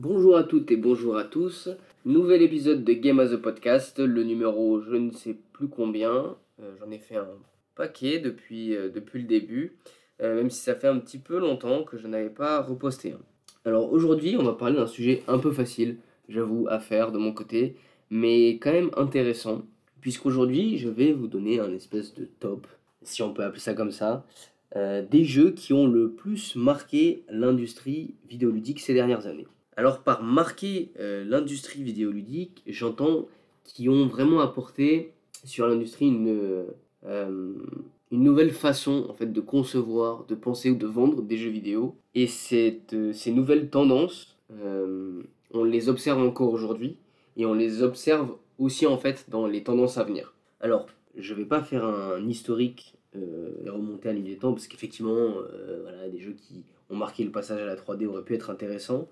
[0.00, 1.70] Bonjour à toutes et bonjour à tous.
[2.04, 6.36] Nouvel épisode de Game as a Podcast, le numéro je ne sais plus combien.
[6.62, 7.26] Euh, J'en ai fait un
[7.74, 9.76] paquet depuis, euh, depuis le début,
[10.22, 13.16] euh, même si ça fait un petit peu longtemps que je n'avais pas reposté.
[13.64, 15.96] Alors aujourd'hui, on va parler d'un sujet un peu facile,
[16.28, 17.74] j'avoue, à faire de mon côté,
[18.08, 19.62] mais quand même intéressant,
[20.00, 22.68] puisqu'aujourd'hui, je vais vous donner un espèce de top,
[23.02, 24.24] si on peut appeler ça comme ça,
[24.76, 29.48] des jeux qui ont le plus marqué l'industrie vidéoludique ces dernières années.
[29.78, 33.28] Alors par marquer euh, l'industrie vidéoludique, j'entends
[33.62, 35.12] qui ont vraiment apporté
[35.44, 36.64] sur l'industrie une,
[37.06, 37.52] euh,
[38.10, 41.94] une nouvelle façon en fait de concevoir, de penser ou de vendre des jeux vidéo.
[42.16, 46.96] Et cette, euh, ces nouvelles tendances, euh, on les observe encore aujourd'hui
[47.36, 50.34] et on les observe aussi en fait dans les tendances à venir.
[50.60, 54.66] Alors, je vais pas faire un historique euh, et remonter à l'île des temps parce
[54.66, 58.34] qu'effectivement, euh, voilà, des jeux qui ont marqué le passage à la 3D auraient pu
[58.34, 59.08] être intéressants.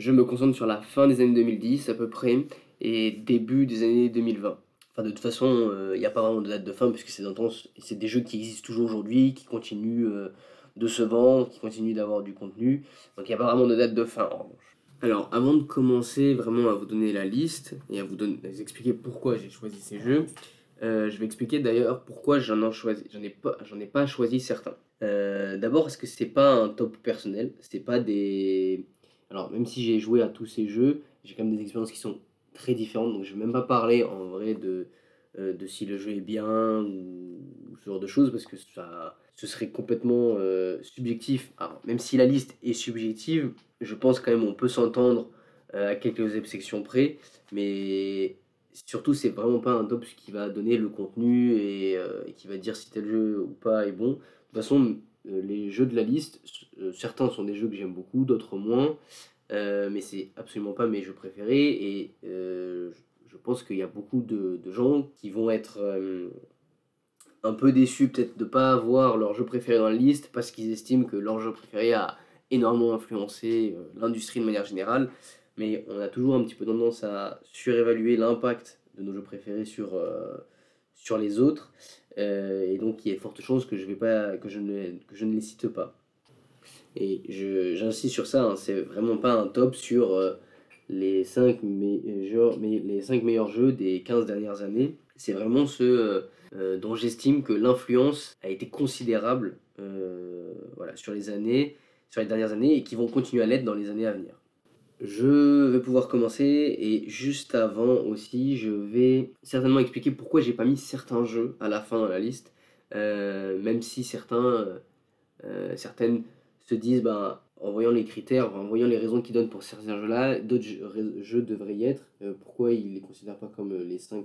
[0.00, 2.46] Je me concentre sur la fin des années 2010 à peu près
[2.80, 4.58] et début des années 2020.
[4.92, 7.98] Enfin, de toute façon, il n'y a pas vraiment de date de fin puisque c'est
[7.98, 10.28] des jeux qui existent toujours aujourd'hui, qui continuent euh,
[10.74, 12.86] de se vendre, qui continuent d'avoir du contenu.
[13.18, 14.76] Donc il n'y a pas vraiment de date de fin en revanche.
[15.02, 18.94] Alors, avant de commencer vraiment à vous donner la liste et à vous, donner, expliquer
[18.94, 20.24] pourquoi j'ai choisi ces jeux,
[20.82, 24.76] euh, je vais expliquer d'ailleurs pourquoi j'en ai choisi, ai pas, ai pas choisi certains.
[25.02, 28.86] Euh, D'abord parce que c'est pas un top personnel, c'est pas des.
[29.30, 31.98] Alors même si j'ai joué à tous ces jeux, j'ai quand même des expériences qui
[31.98, 32.18] sont
[32.54, 34.88] très différentes, donc je vais même pas parler en vrai de
[35.38, 37.38] euh, de si le jeu est bien ou,
[37.78, 41.52] ce genre de choses parce que ça, ce serait complètement euh, subjectif.
[41.56, 45.30] Alors même si la liste est subjective, je pense quand même on peut s'entendre
[45.74, 47.18] euh, à quelques exceptions près,
[47.52, 48.36] mais
[48.72, 51.92] surtout c'est vraiment pas un top qui va donner le contenu et,
[52.26, 54.10] et qui va dire si tel jeu ou pas est bon.
[54.10, 56.40] De toute façon, les jeux de la liste,
[56.80, 58.96] euh, certains sont des jeux que j'aime beaucoup, d'autres moins,
[59.52, 62.90] euh, mais c'est absolument pas mes jeux préférés et euh,
[63.30, 66.30] je pense qu'il y a beaucoup de, gens qui vont être euh,
[67.42, 70.72] un peu déçus peut-être de pas avoir leur jeu préféré dans la liste parce qu'ils
[70.72, 72.16] estiment que leur jeu préféré a
[72.50, 75.10] énormément influencé euh, l'industrie de manière générale
[75.56, 79.64] mais on a toujours un petit peu tendance à surévaluer l'impact de nos jeux préférés
[79.78, 80.36] euh,
[80.94, 81.72] sur les autres.
[82.18, 85.40] Euh, et donc, il y a de fortes chances que je, que je, ne, les
[85.40, 85.94] cite pas.
[86.96, 90.34] Et j'insiste sur ça, hein, c'est vraiment pas un top sur euh,
[90.88, 94.96] les 5 meilleurs, les cinq meilleurs jeux des 15 dernières années.
[95.16, 99.58] C'est vraiment ceux euh, dont j'estime que l'influence a été considérable
[100.76, 101.76] voilà, sur les années,
[102.10, 104.39] sur les dernières années et qui vont continuer à l'être dans les années à venir.
[105.00, 106.44] Je vais pouvoir commencer
[106.78, 111.68] et juste avant aussi, je vais certainement expliquer pourquoi j'ai pas mis certains jeux à
[111.68, 112.52] la fin dans la liste,
[112.94, 114.78] Euh, même si certains, euh,
[115.44, 116.24] euh, certaines
[116.60, 120.00] se disent, bah, en voyant les critères, en voyant les raisons qu'ils donnent pour certains
[120.00, 120.64] jeux-là, d'autres
[121.22, 122.04] jeux, devraient y être.
[122.42, 124.24] Pourquoi ils les considèrent pas comme les 5,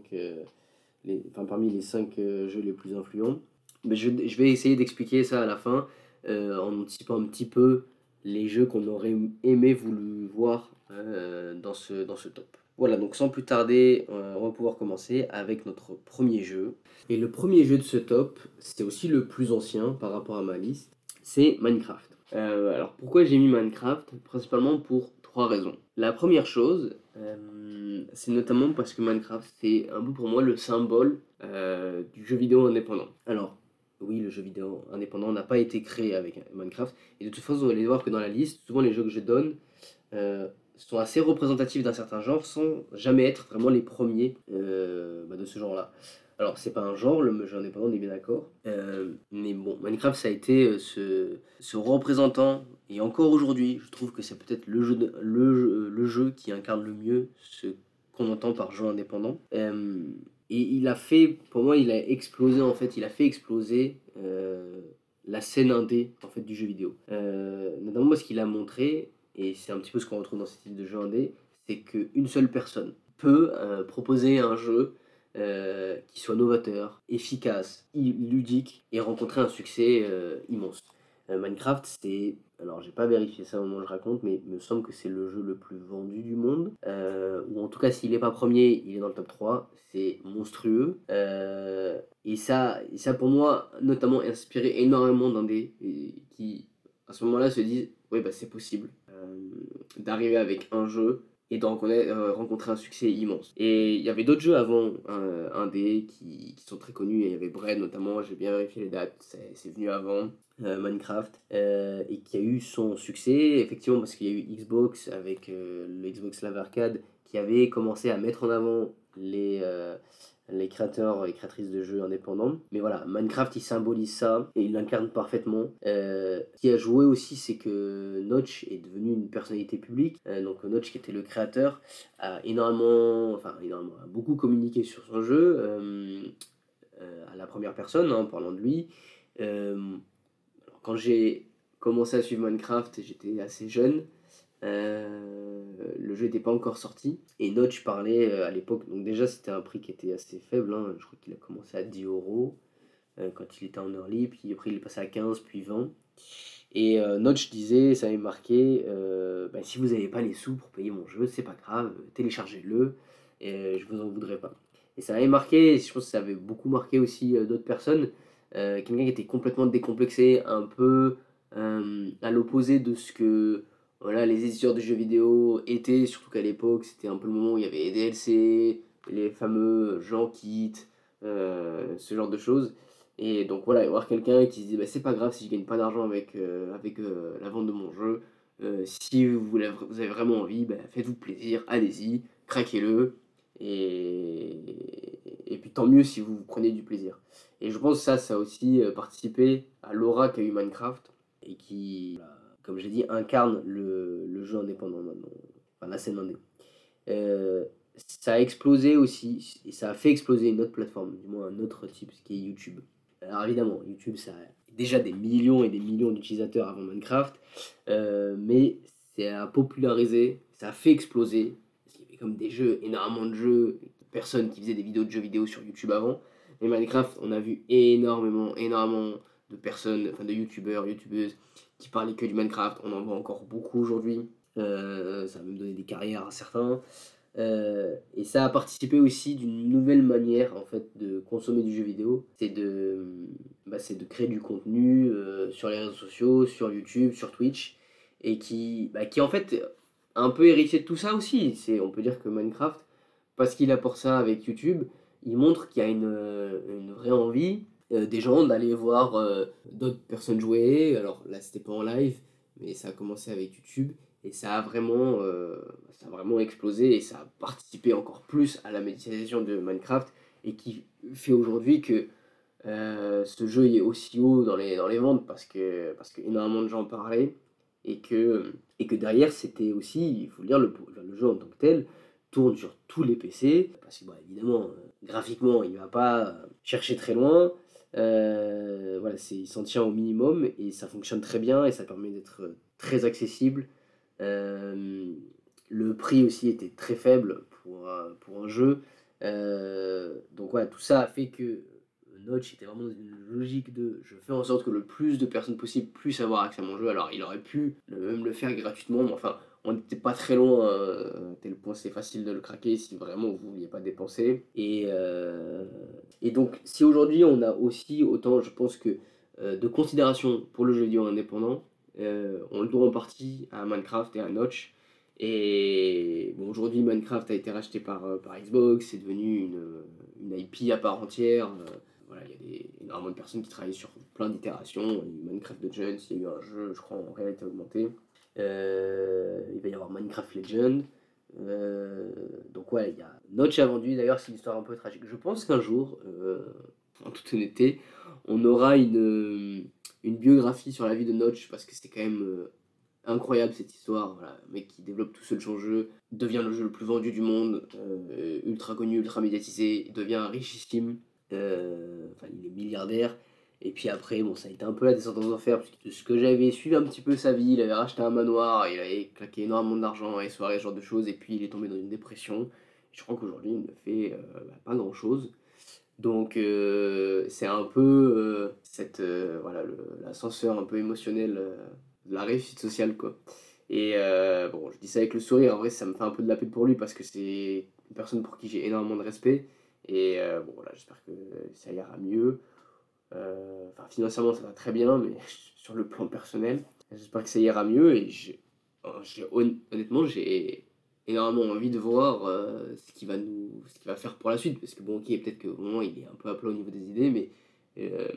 [1.05, 3.39] les, enfin, parmi les 5 jeux les plus influents?
[3.83, 5.87] Mais je, je vais essayer d'expliquer ça à la fin
[6.27, 7.85] en anticipant un petit peu
[8.25, 12.57] les jeux qu'on aurait aimé voulu voir euh, dans, ce, dans ce top.
[12.77, 16.75] Voilà, donc sans plus tarder, euh, on va pouvoir commencer avec notre premier jeu.
[17.07, 20.41] Et le premier jeu de ce top, c'est aussi le plus ancien par rapport à
[20.41, 20.91] ma liste,
[21.21, 22.17] c'est Minecraft.
[22.33, 24.09] Euh, alors pourquoi j'ai mis Minecraft?
[24.25, 25.77] Principalement pour trois raisons.
[25.95, 26.97] La première chose,
[28.11, 31.19] c'est notamment parce que Minecraft, c'est un peu pour moi le symbole
[32.13, 33.07] du jeu vidéo indépendant.
[33.25, 33.55] Alors,
[34.01, 37.65] oui, le jeu vidéo indépendant n'a pas été créé avec Minecraft, et de toute façon,
[37.65, 39.55] vous allez voir que dans la liste, souvent les jeux que je donne
[40.13, 40.47] euh,
[40.77, 45.45] sont assez représentatifs d'un certain genre sans jamais être vraiment les premiers euh, bah, de
[45.45, 45.93] ce genre-là.
[46.37, 48.49] Alors, c'est pas un genre, le jeu indépendant, on est bien d'accord.
[48.65, 51.37] Euh, mais bon, Minecraft, ça a été ce,
[51.75, 57.29] représentant, et encore aujourd'hui, je trouve que c'est peut-être le jeu qui incarne le mieux
[57.37, 57.67] ce
[58.11, 59.39] qu'on entend par jeu indépendant.
[60.49, 63.97] Et il a fait, pour moi, il a explosé en fait, il a fait exploser
[64.17, 64.81] euh,
[65.27, 66.95] la scène indé en fait du jeu vidéo.
[67.11, 70.45] Euh, notamment parce qu'il a montré, et c'est un petit peu ce qu'on retrouve dans
[70.45, 71.33] ce type de jeu indé,
[71.67, 74.95] c'est qu'une seule personne peut euh, proposer un jeu
[75.35, 80.05] euh, qui soit novateur, efficace, ludique et rencontrer un succès
[80.49, 80.79] immense.
[81.29, 82.35] Minecraft, c'est.
[82.61, 84.93] Alors, j'ai pas vérifié ça au moment où je raconte, mais il me semble que
[84.93, 86.71] c'est le jeu le plus vendu du monde.
[86.85, 89.69] Euh, ou en tout cas, s'il n'est pas premier, il est dans le top 3.
[89.91, 90.99] C'est monstrueux.
[91.11, 96.67] Euh, et, ça, ça, pour moi, notamment inspiré énormément d'indés et qui,
[97.07, 99.49] à ce moment-là, se disent Ouais, bah, c'est possible euh,
[99.97, 103.53] d'arriver avec un jeu et et de rencontrer un succès immense.
[103.57, 107.35] Et il y avait d'autres jeux avant, un, des qui, sont très connus, il y
[107.35, 110.29] avait Bread notamment, j'ai bien vérifié les dates, c'est venu avant.
[110.57, 115.47] Minecraft et qui a eu son succès effectivement parce qu'il y a eu Xbox avec
[115.49, 119.61] le Xbox Live Arcade qui avait commencé à mettre en avant les,
[120.49, 122.59] les créateurs et créatrices de jeux indépendants.
[122.71, 125.71] Mais voilà, Minecraft il symbolise ça et il l'incarne parfaitement.
[125.85, 130.17] Euh, ce qui a joué aussi, c'est que Notch est devenu une personnalité publique.
[130.27, 131.81] Euh, donc Notch qui était le créateur
[132.19, 136.23] a énormément, enfin énormément, a beaucoup communiqué sur son jeu euh,
[137.31, 138.87] à la première personne, en parlant de lui.
[140.81, 141.49] quand j'ai
[141.79, 144.05] commencé à suivre Minecraft, j'étais assez jeune.
[144.65, 145.63] Euh,
[145.99, 147.19] le jeu n'était pas encore sorti.
[147.39, 150.73] Et Notch parlait euh, à l'époque, donc déjà c'était un prix qui était assez faible,
[150.73, 150.95] hein.
[150.97, 152.57] je crois qu'il a commencé à 10 euros
[153.19, 155.91] euh, quand il était en early, puis après il est passé à 15, puis 20.
[156.77, 158.85] Et Notch disait, ça avait marqué,
[159.53, 162.97] bah, si vous n'avez pas les sous pour payer mon jeu, c'est pas grave, téléchargez-le,
[163.39, 164.53] et je vous en voudrais pas.
[164.97, 168.09] Et ça avait marqué, je pense que ça avait beaucoup marqué aussi d'autres personnes,
[168.51, 171.15] quelqu'un qui était complètement décomplexé, un peu
[171.53, 173.63] à l'opposé de ce que
[174.05, 177.53] voilà, les éditeurs de jeux vidéo étaient, surtout qu'à l'époque, c'était un peu le moment
[177.53, 180.87] où il y avait les DLC, les fameux gens quittent,
[181.23, 182.75] euh, ce genre de choses.
[183.17, 185.65] Et donc voilà, voir quelqu'un qui se dit bah, c'est pas grave si je gagne
[185.65, 188.21] pas d'argent avec, euh, avec euh, la vente de mon jeu.
[188.85, 193.15] si vous, avez vraiment envie, bah, faites-vous plaisir, allez-y, craquez-le.
[193.59, 194.59] Et,
[195.47, 197.19] et puis tant mieux si vous, vous prenez du plaisir.
[197.59, 201.11] Et je pense que ça, ça a aussi participé à l'aura qu'a eu Minecraft
[201.41, 202.19] et qui
[202.65, 205.29] comme j'ai dit, incarne le, le, jeu indépendant maintenant,
[205.75, 206.35] enfin la scène indé.
[207.09, 207.65] Euh,
[207.95, 211.59] ça a explosé aussi, et ça a fait exploser une autre plateforme, du moins un
[211.59, 212.79] autre type, ce qui est YouTube.
[213.21, 217.35] Alors évidemment, YouTube, ça a déjà des millions et des millions d'utilisateurs avant Minecraft,
[217.87, 218.79] euh, mais
[219.15, 223.27] ça a popularisé, ça a fait exploser, parce qu'il y avait comme des jeux, énormément
[223.27, 223.79] de jeux,
[224.11, 226.19] personnes qui faisaient des vidéos de jeux vidéo sur YouTube avant,
[226.61, 229.17] et Minecraft, on a vu énormément, énormément
[229.51, 231.37] de personnes, enfin de youtubeurs, youtubeuses
[231.77, 232.81] qui parlaient que du Minecraft.
[232.83, 234.21] On en voit encore beaucoup aujourd'hui.
[234.57, 236.81] Euh, ça a même donné des carrières à certains.
[237.37, 241.83] Euh, et ça a participé aussi d'une nouvelle manière en fait de consommer du jeu
[241.83, 242.25] vidéo.
[242.37, 243.05] C'est de,
[243.65, 247.77] bah, de créer du contenu euh, sur les réseaux sociaux, sur YouTube, sur Twitch.
[248.21, 249.63] Et qui, bah, qui en fait
[250.15, 251.59] un peu hérité de tout ça aussi.
[251.81, 252.79] On peut dire que Minecraft,
[253.35, 254.83] parce qu'il apporte ça avec YouTube,
[255.23, 259.45] il montre qu'il y a une, une vraie envie euh, des gens d'aller voir euh,
[259.71, 260.97] d'autres personnes jouer.
[260.97, 262.17] Alors là, c'était pas en live,
[262.59, 263.91] mais ça a commencé avec YouTube
[264.23, 265.57] et ça a vraiment, euh,
[265.91, 270.11] ça a vraiment explosé et ça a participé encore plus à la médiatisation de Minecraft
[270.43, 272.07] et qui fait aujourd'hui que
[272.63, 276.63] ce jeu est aussi haut dans les, dans les ventes parce que, parce que énormément
[276.63, 277.35] de gens parlaient
[277.83, 281.35] et que, et que derrière c'était aussi, il faut le dire, le, le jeu en
[281.35, 281.85] tant que tel
[282.31, 284.71] tourne sur tous les PC parce que évidemment
[285.03, 287.53] graphiquement il va pas chercher très loin
[287.97, 292.09] euh, voilà, il s'en tient au minimum et ça fonctionne très bien et ça permet
[292.09, 293.67] d'être très accessible.
[294.21, 295.13] Euh,
[295.69, 298.81] le prix aussi était très faible pour, pour un jeu.
[299.23, 301.61] Euh, donc voilà, tout ça a fait que
[302.25, 305.25] Notch était vraiment dans une logique de je fais en sorte que le plus de
[305.25, 306.89] personnes possible puissent avoir accès à mon jeu.
[306.89, 310.67] Alors il aurait pu même le faire gratuitement, mais enfin on n'était pas très loin,
[310.67, 314.45] euh, tel point c'est facile de le craquer si vraiment vous ne vouliez pas dépenser.
[314.55, 315.65] Et, euh,
[316.21, 318.97] et donc, si aujourd'hui on a aussi autant, je pense que,
[319.41, 321.63] euh, de considération pour le jeu vidéo indépendant,
[321.97, 324.75] on le doit en partie à Minecraft et à Notch.
[325.17, 329.83] Et bon, aujourd'hui, Minecraft a été racheté par, par Xbox, c'est devenu une,
[330.21, 331.55] une, IP à part entière.
[332.09, 335.05] voilà, il y a énormément de personnes qui travaillent sur plein d'itérations.
[335.23, 337.87] Minecraft de il y a eu un jeu, je crois, en réalité augmentée.
[338.37, 340.83] Euh, il va y avoir Minecraft Legend.
[341.39, 342.11] Euh,
[342.53, 343.95] donc ouais, il y a Notch a vendu.
[343.95, 345.03] D'ailleurs, c'est une histoire un peu tragique.
[345.05, 346.45] Je pense qu'un jour, euh,
[347.03, 347.79] en toute honnêteté,
[348.25, 349.69] on aura une,
[350.03, 352.47] une biographie sur la vie de Notch parce que c'est quand même
[353.05, 354.15] incroyable cette histoire.
[354.15, 357.21] Voilà, mec qui développe tout seul son jeu, devient le jeu le plus vendu du
[357.21, 357.67] monde,
[358.45, 360.99] ultra connu, ultra médiatisé, devient richissime.
[361.31, 363.17] enfin, il est milliardaire.
[363.61, 365.89] Et puis après, bon, ça a été un peu la descente aux enfers, parce que
[365.89, 368.79] ce que j'avais suivi un petit peu sa vie, il avait racheté un manoir, il
[368.79, 371.67] avait claqué énormément d'argent les soirées, ce genre de choses, et puis il est tombé
[371.67, 372.49] dans une dépression.
[372.91, 375.33] Je crois qu'aujourd'hui, il ne fait euh, bah, pas grand chose.
[375.99, 379.63] Donc, euh, c'est un peu euh, cette, voilà,
[380.01, 381.41] l'ascenseur un peu émotionnel
[382.05, 383.17] de la réussite sociale, quoi.
[383.69, 383.95] Et
[384.51, 386.27] bon, je dis ça avec le sourire, en vrai, ça me fait un peu de
[386.27, 389.47] la peine pour lui, parce que c'est une personne pour qui j'ai énormément de respect.
[389.87, 391.11] Et bon, voilà, j'espère que
[391.53, 392.41] ça ira mieux.
[393.13, 395.15] Euh, financièrement, ça va très bien, mais
[395.55, 397.95] sur le plan personnel, j'espère que ça ira mieux.
[397.95, 398.39] Et
[399.31, 400.65] honnêtement, j'ai
[401.07, 404.59] énormément envie de voir euh, ce qu'il va nous ce va faire pour la suite
[404.59, 406.71] parce que bon ok peut-être qu'au moment il est un peu à plat au niveau
[406.71, 407.29] des idées mais
[407.77, 408.07] euh,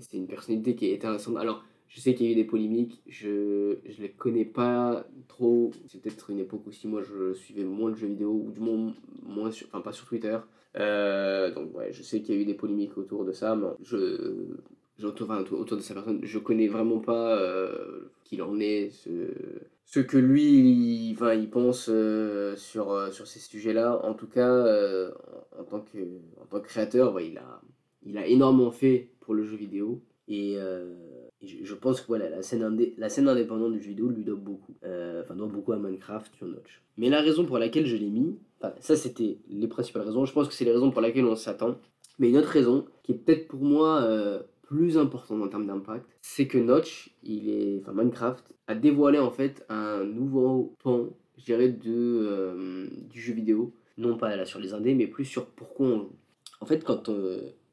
[0.00, 3.02] c'est une personnalité qui est intéressante alors je sais qu'il y a eu des polémiques
[3.06, 7.90] je je les connais pas trop c'est peut-être une époque aussi moi je suivais moins
[7.90, 10.38] de jeux vidéo ou du moins moins sur enfin pas sur Twitter
[10.76, 13.68] Euh, donc ouais je sais qu'il y a eu des polémiques autour de ça mais
[13.82, 14.54] je
[15.02, 19.10] autour, enfin, autour de sa personne je connais vraiment pas euh, qu'il en est ce
[19.90, 24.04] ce que lui, il, il pense euh, sur, euh, sur ces sujets-là.
[24.04, 24.52] En tout cas,
[25.58, 25.98] en, tant que,
[26.38, 27.62] en tant que créateur, il, a,
[28.02, 30.02] il a énormément fait pour le jeu vidéo.
[30.28, 30.58] Et
[31.42, 34.36] je, pense que voilà, la, scène indé- la scène indépendante du jeu vidéo lui doit
[34.36, 34.74] beaucoup.
[34.84, 36.82] Euh, Enfin, doit beaucoup à Minecraft sur Notch.
[36.96, 38.38] Mais la raison pour laquelle je l'ai mis,
[38.80, 40.24] ça c'était les principales raisons.
[40.24, 41.78] Je pense que c'est les raisons pour lesquelles on s'attend.
[42.18, 46.04] Mais une autre raison, qui est peut-être pour moi euh, plus importante en termes d'impact,
[46.22, 51.44] c'est que Notch, il est, enfin Minecraft, a dévoilé en fait un nouveau pan, je
[51.44, 53.72] dirais, de, euh, du jeu vidéo.
[53.96, 56.08] Non pas là sur les indés, mais plus sur pourquoi on.
[56.60, 57.08] En fait, quand,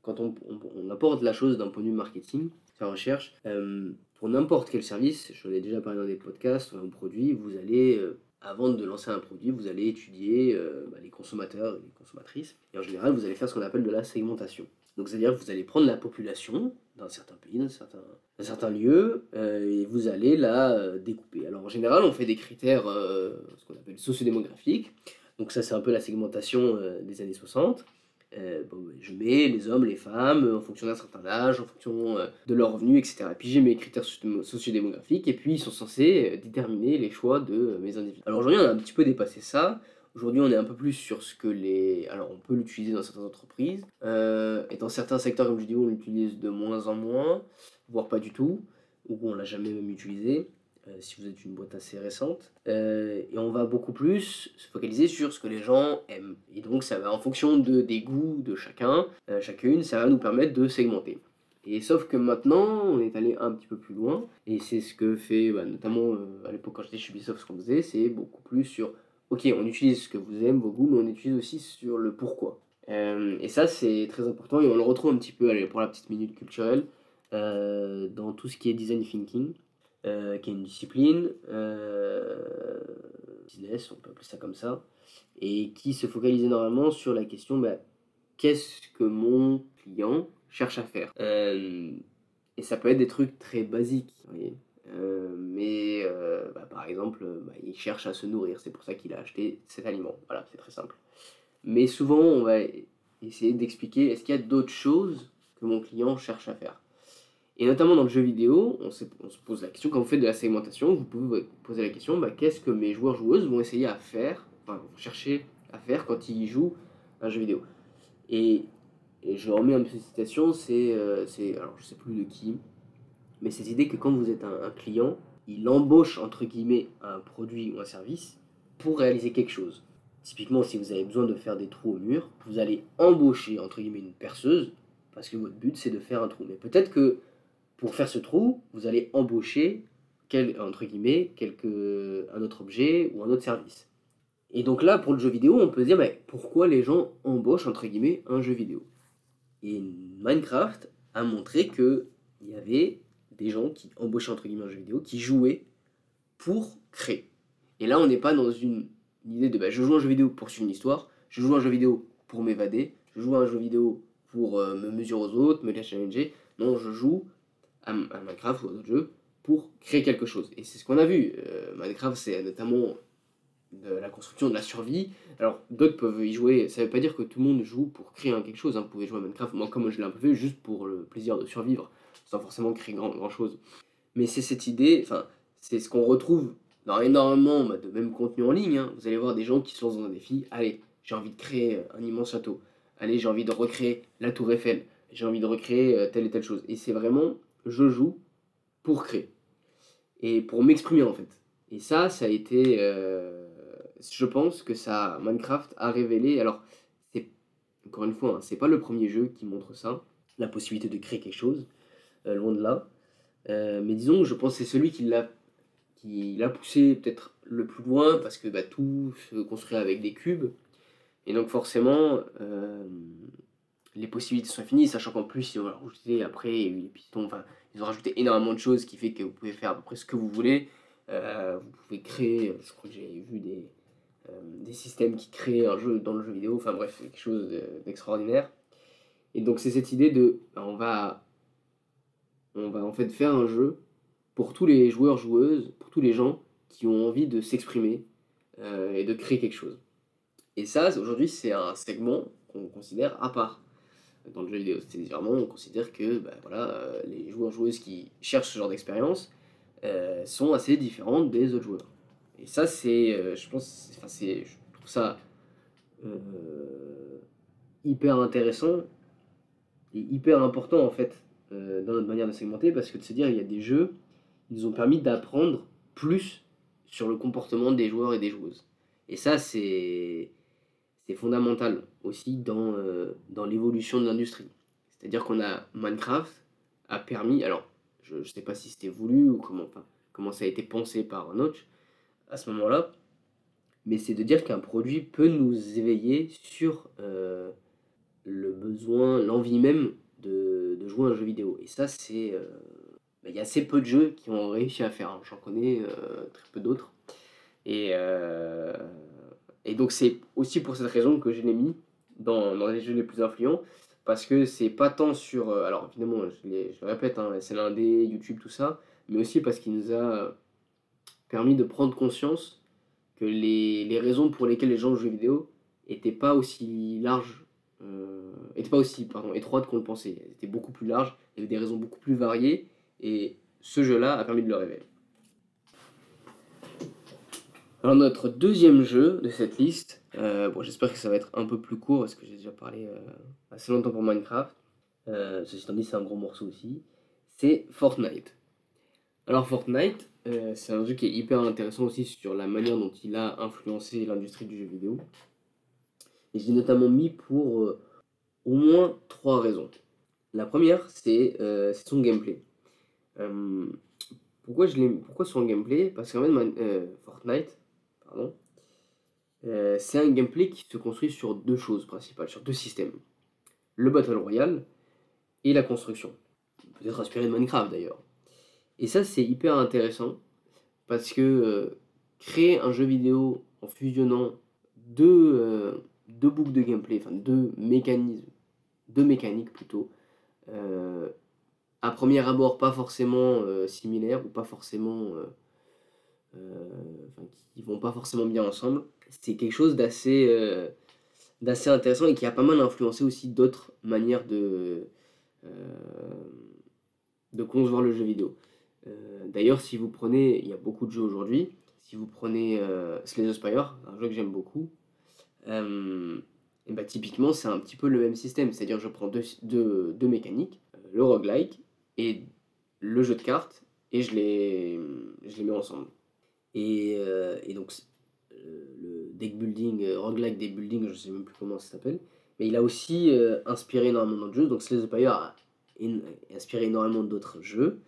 [0.04, 3.92] quand on, on, on apporte la chose d'un point de vue marketing, la recherche, euh,
[4.16, 7.56] pour n'importe quel service, j'en ai déjà parlé dans des podcasts, ou un produit, vous
[7.58, 11.80] allez, euh, avant de lancer un produit, vous allez étudier euh, bah, les consommateurs et
[11.80, 12.56] les consommatrices.
[12.74, 14.66] Et en général, vous allez faire ce qu'on appelle de la segmentation.
[14.98, 18.02] Donc, c'est-à-dire que vous allez prendre la population d'un certain pays, d'un certain,
[18.40, 21.46] certain lieu, et vous allez la découper.
[21.46, 24.94] Alors, en général, on fait des critères, ce qu'on appelle sociodémographiques.
[25.38, 27.84] Donc, ça, c'est un peu la segmentation des années 60.
[28.34, 31.66] Euh, ben, je mets les hommes, les femmes, euh, en fonction d'un certain âge, en
[31.66, 33.30] fonction euh, de leurs revenus, etc.
[33.32, 37.40] Et puis j'ai mes critères socio- sociodémographiques, et puis ils sont censés déterminer les choix
[37.40, 38.22] de mes individus.
[38.26, 39.80] Alors aujourd'hui, on a un petit peu dépassé ça.
[40.16, 42.08] Aujourd'hui, on est un peu plus sur ce que les.
[42.10, 45.88] Alors, on peut l'utiliser dans certaines entreprises, et dans certains secteurs, comme je dis, on
[45.88, 47.44] l'utilise de moins en moins,
[47.90, 48.62] voire pas du tout,
[49.10, 50.48] ou on l'a jamais même utilisé.
[50.88, 52.52] Euh, si vous êtes une boîte assez récente.
[52.68, 56.36] Euh, et on va beaucoup plus se focaliser sur ce que les gens aiment.
[56.56, 60.08] Et donc ça va en fonction de, des goûts de chacun, euh, chacune, ça va
[60.08, 61.18] nous permettre de segmenter.
[61.66, 64.94] Et sauf que maintenant, on est allé un petit peu plus loin, et c'est ce
[64.94, 66.16] que fait, bah, notamment
[66.46, 68.94] à l'époque quand j'étais chez Ubisoft, ce qu'on faisait, c'est beaucoup plus sur,
[69.32, 72.14] ok, on utilise ce que vous aimez, vos goûts, mais on utilise aussi sur le
[72.14, 72.60] pourquoi.
[72.88, 75.88] Et ça, c'est très important, et on le retrouve un petit peu, allez, pour la
[75.88, 76.86] petite minute culturelle,
[77.32, 79.56] dans tout ce qui est design thinking
[80.06, 82.80] euh, qui est une discipline, euh,
[83.48, 84.84] business, on peut appeler ça comme ça,
[85.40, 87.78] et qui se focalise énormément sur la question bah,
[88.38, 91.92] qu'est-ce que mon client cherche à faire Euh,
[92.58, 94.54] Et ça peut être des trucs très basiques, mais
[96.54, 99.60] bah, par exemple, bah, il cherche à se nourrir, c'est pour ça qu'il a acheté
[99.68, 100.16] cet aliment.
[100.28, 100.96] Voilà, c'est très simple.
[101.64, 102.60] Mais souvent, on va
[103.22, 106.80] essayer d'expliquer est-ce qu'il y a d'autres choses que mon client cherche à faire
[107.58, 109.06] et notamment dans le jeu vidéo, on se,
[109.46, 112.18] pose la question, quand vous faites de la segmentation, vous pouvez vous poser la question,
[112.18, 116.06] bah, qu'est-ce que mes joueurs joueuses vont essayer à faire, enfin vont chercher à faire
[116.06, 116.74] quand ils jouent
[117.22, 117.62] un jeu vidéo.
[118.30, 118.64] Et,
[119.28, 122.60] je remets une petite citation, c'est, euh, c'est, alors je sais plus de qui,
[123.42, 127.72] mais cette idée que quand vous êtes un client, il embauche entre guillemets un produit
[127.72, 128.38] ou un service
[128.78, 129.84] pour réaliser quelque chose.
[130.24, 133.82] Typiquement, si vous avez besoin de faire des trous au mur, vous allez embaucher entre
[133.82, 134.72] guillemets une perceuse
[135.14, 136.46] parce que votre but c'est de faire un trou.
[136.48, 137.20] Mais peut-être que
[137.78, 139.84] pour faire ce trou, vous allez embaucher,
[140.30, 143.88] quel, entre guillemets, quelque, un autre objet ou un autre service.
[144.52, 147.12] Et donc là, pour le jeu vidéo, on peut se dire, mais pourquoi les gens
[147.24, 148.84] embauchent, entre guillemets, un jeu vidéo?
[149.64, 149.82] Et
[150.20, 152.08] Minecraft a montré que
[152.42, 153.00] il y avait
[153.38, 155.66] des gens qui embauchaient, entre guillemets, un jeu vidéo, qui jouaient
[156.38, 157.30] pour créer.
[157.80, 158.88] Et là, on n'est pas dans une,
[159.26, 161.60] idée de, bah, je joue un jeu vidéo pour suivre une histoire, je joue un
[161.60, 165.66] jeu vidéo pour m'évader, je joue un jeu vidéo pour euh, me mesurer aux autres,
[165.66, 166.34] me les challenger.
[166.60, 167.26] Non, je joue
[167.86, 169.12] à, Minecraft ou à d'autres jeux
[169.44, 170.52] pour créer quelque chose.
[170.58, 171.34] Et c'est ce qu'on a vu.
[171.38, 172.96] Euh, Minecraft, c'est notamment
[173.72, 175.10] de la construction, de la survie.
[175.40, 176.70] Alors, d'autres peuvent y jouer.
[176.70, 178.78] Ça veut pas dire que tout le monde joue pour créer quelque chose.
[178.78, 178.82] hein.
[178.82, 181.04] Vous pouvez jouer à Minecraft, moi, comme je l'ai un peu fait, juste pour le
[181.04, 181.92] plaisir de survivre,
[182.26, 183.60] sans forcément créer grand, grand chose.
[184.16, 185.26] Mais c'est cette idée, enfin,
[185.60, 186.54] c'est ce qu'on retrouve
[186.86, 188.78] dans énormément bah, de même contenu en ligne.
[188.78, 188.94] hein.
[188.98, 190.46] Vous allez voir des gens qui se lancent dans un défi.
[190.52, 192.62] Allez, j'ai envie de créer un immense château.
[193.00, 194.86] Allez, j'ai envie de recréer la tour Eiffel.
[195.12, 196.64] J'ai envie de recréer euh, telle et telle chose.
[196.68, 198.20] Et c'est vraiment, je joue
[198.84, 199.32] pour créer.
[200.22, 201.28] Et pour m'exprimer en fait.
[201.72, 202.78] Et ça, ça a été.
[202.80, 203.48] euh,
[204.00, 206.40] je pense que ça, Minecraft a révélé.
[206.40, 206.62] Alors,
[207.14, 207.30] c'est
[207.88, 210.04] encore une fois, hein, c'est pas le premier jeu qui montre ça,
[210.38, 211.66] la possibilité de créer quelque chose,
[212.28, 212.88] euh, loin de là.
[213.50, 215.30] Euh, mais disons, je pense que c'est celui qui l'a
[216.50, 220.52] poussé peut-être le plus loin parce que bah, tout se construit avec des cubes.
[221.28, 222.22] Et donc, forcément,
[223.96, 227.82] les possibilités sont infinies, sachant qu'en plus, ils ont rajouté après, les pistons, enfin, ils
[227.82, 230.06] ont rajouté énormément de choses qui fait que vous pouvez faire à peu près ce
[230.06, 230.70] que vous voulez.
[231.10, 233.70] Euh, vous pouvez créer, je crois que j'ai vu des,
[234.30, 237.48] euh, systèmes qui créent un jeu dans le jeu vidéo, enfin bref, quelque chose
[237.86, 238.52] d'extraordinaire.
[239.36, 241.24] Et donc c'est cette idée de, on va,
[242.56, 243.78] on va en fait faire un jeu
[244.34, 248.04] pour tous les joueurs, joueuses, pour tous les gens qui ont envie de s'exprimer
[248.60, 249.80] euh, et de créer quelque chose.
[250.58, 253.62] Et ça, aujourd'hui, c'est un segment qu'on considère à part
[254.34, 254.78] dans le jeu vidéo.
[254.88, 259.32] C'est-à-dire, on considère que ben, voilà, euh, les joueurs, joueuses qui cherchent ce genre d'expérience
[259.84, 261.88] euh, sont assez différentes des autres joueurs.
[262.40, 265.18] Et ça, c'est, je pense, enfin, c'est, je trouve ça
[267.84, 268.82] hyper intéressant
[269.94, 271.16] et hyper important en fait
[271.50, 273.96] dans notre manière de segmenter parce que de se dire il y a des jeux
[274.52, 276.44] ils ont permis d'apprendre plus
[276.86, 278.66] sur le comportement des joueurs et des joueuses.
[279.10, 280.32] Et ça, c'est
[281.14, 284.50] fondamental aussi dans, euh, dans l'évolution de l'industrie.
[284.90, 286.34] C'est-à-dire qu'on a Minecraft
[286.90, 287.68] a permis, alors
[288.02, 289.68] je ne sais pas si c'était voulu ou comment,
[290.12, 291.68] comment ça a été pensé par Notch
[292.30, 292.92] à ce moment-là,
[293.86, 297.52] mais c'est de dire qu'un produit peut nous éveiller sur euh,
[298.24, 301.60] le besoin, l'envie même de, de, jouer à un jeu vidéo.
[301.62, 302.48] Et ça, c'est euh,
[303.24, 305.10] bah, il y a assez peu de jeux qui ont réussi à faire.
[305.10, 305.22] Hein.
[305.24, 305.84] J'en connais
[306.34, 306.92] très peu d'autres.
[307.68, 307.94] Et,
[309.66, 311.76] et donc c'est aussi pour cette raison que je l'ai mis
[312.18, 313.62] dans, dans, les jeux les plus influents.
[314.06, 315.50] Parce que c'est pas tant sur...
[315.50, 318.80] Euh, alors évidemment, je, le répète, hein, c'est l'indé, YouTube, tout ça.
[319.10, 320.36] Mais aussi parce qu'il nous a
[321.28, 322.62] permis de prendre conscience
[323.16, 325.50] que les, les, raisons pour lesquelles les gens jouent vidéo
[325.90, 327.46] n'étaient pas aussi larges,
[327.82, 330.16] euh, étaient pas aussi pardon, étroites qu'on le pensait.
[330.24, 332.68] Elles étaient beaucoup plus larges, il y avait des raisons beaucoup plus variées.
[333.00, 334.84] Et ce jeu-là a permis de le révéler.
[337.86, 341.46] Alors notre deuxième jeu de cette liste, euh, bon j'espère que ça va être un
[341.46, 342.98] peu plus court parce que j'ai déjà parlé euh,
[343.52, 344.50] assez longtemps pour Minecraft.
[345.08, 346.82] Euh, ceci étant dit c'est un gros morceau aussi.
[347.38, 348.36] C'est Fortnite.
[349.28, 350.10] Alors Fortnite,
[350.56, 354.04] c'est un jeu qui est hyper intéressant aussi sur la manière dont il a influencé
[354.08, 354.98] l'industrie du jeu vidéo.
[356.34, 357.76] Et je l'ai notamment mis pour
[358.46, 359.70] au moins trois raisons.
[360.34, 361.38] La première, c'est
[361.86, 362.42] son gameplay.
[364.42, 365.92] Pourquoi, je pourquoi son gameplay?
[365.92, 367.56] Parce qu'en fait, Fortnite,
[368.08, 368.34] pardon,
[369.46, 372.94] euh, c'est un gameplay qui se construit sur deux choses principales, sur deux systèmes.
[373.76, 374.66] Le Battle Royale
[375.44, 376.14] et la construction.
[376.80, 378.02] Peut-être inspiré de Minecraft d'ailleurs.
[378.80, 380.20] Et ça, c'est hyper intéressant
[380.88, 381.78] parce que
[382.20, 384.34] créer un jeu vidéo en fusionnant
[384.76, 388.26] deux, deux boucles de gameplay, enfin deux mécanismes,
[388.90, 389.92] deux mécaniques plutôt,
[391.86, 395.28] à premier abord pas forcément euh, similaires ou pas forcément euh, euh,
[397.54, 400.30] qui vont pas forcément bien ensemble c'est quelque chose d'assez
[401.42, 404.88] d'assez intéressant et qui a pas mal influencé aussi d'autres manières de
[407.34, 408.36] de concevoir le jeu vidéo
[409.28, 411.50] d'ailleurs si vous prenez il y a beaucoup de jeux aujourd'hui
[411.82, 412.60] si vous prenez
[413.06, 414.70] Slay the Spire un jeu que j'aime beaucoup
[415.48, 419.08] et bah, typiquement c'est un petit peu le même système c'est à dire je prends
[419.08, 420.60] deux, deux, deux mécaniques
[420.96, 421.60] le roguelike
[421.98, 422.24] et
[422.80, 424.80] le jeu de cartes et je les,
[425.26, 425.88] je les mets ensemble.
[426.56, 427.72] Et, euh, et donc,
[428.34, 432.00] euh, le deck building, euh, roguelike deck building, je sais même plus comment ça s'appelle,
[432.40, 433.12] mais il a aussi
[433.46, 434.48] inspiré énormément d'autres jeux.
[434.48, 435.36] Donc, Slay the Spire a
[436.34, 437.82] inspiré énormément d'autres jeux.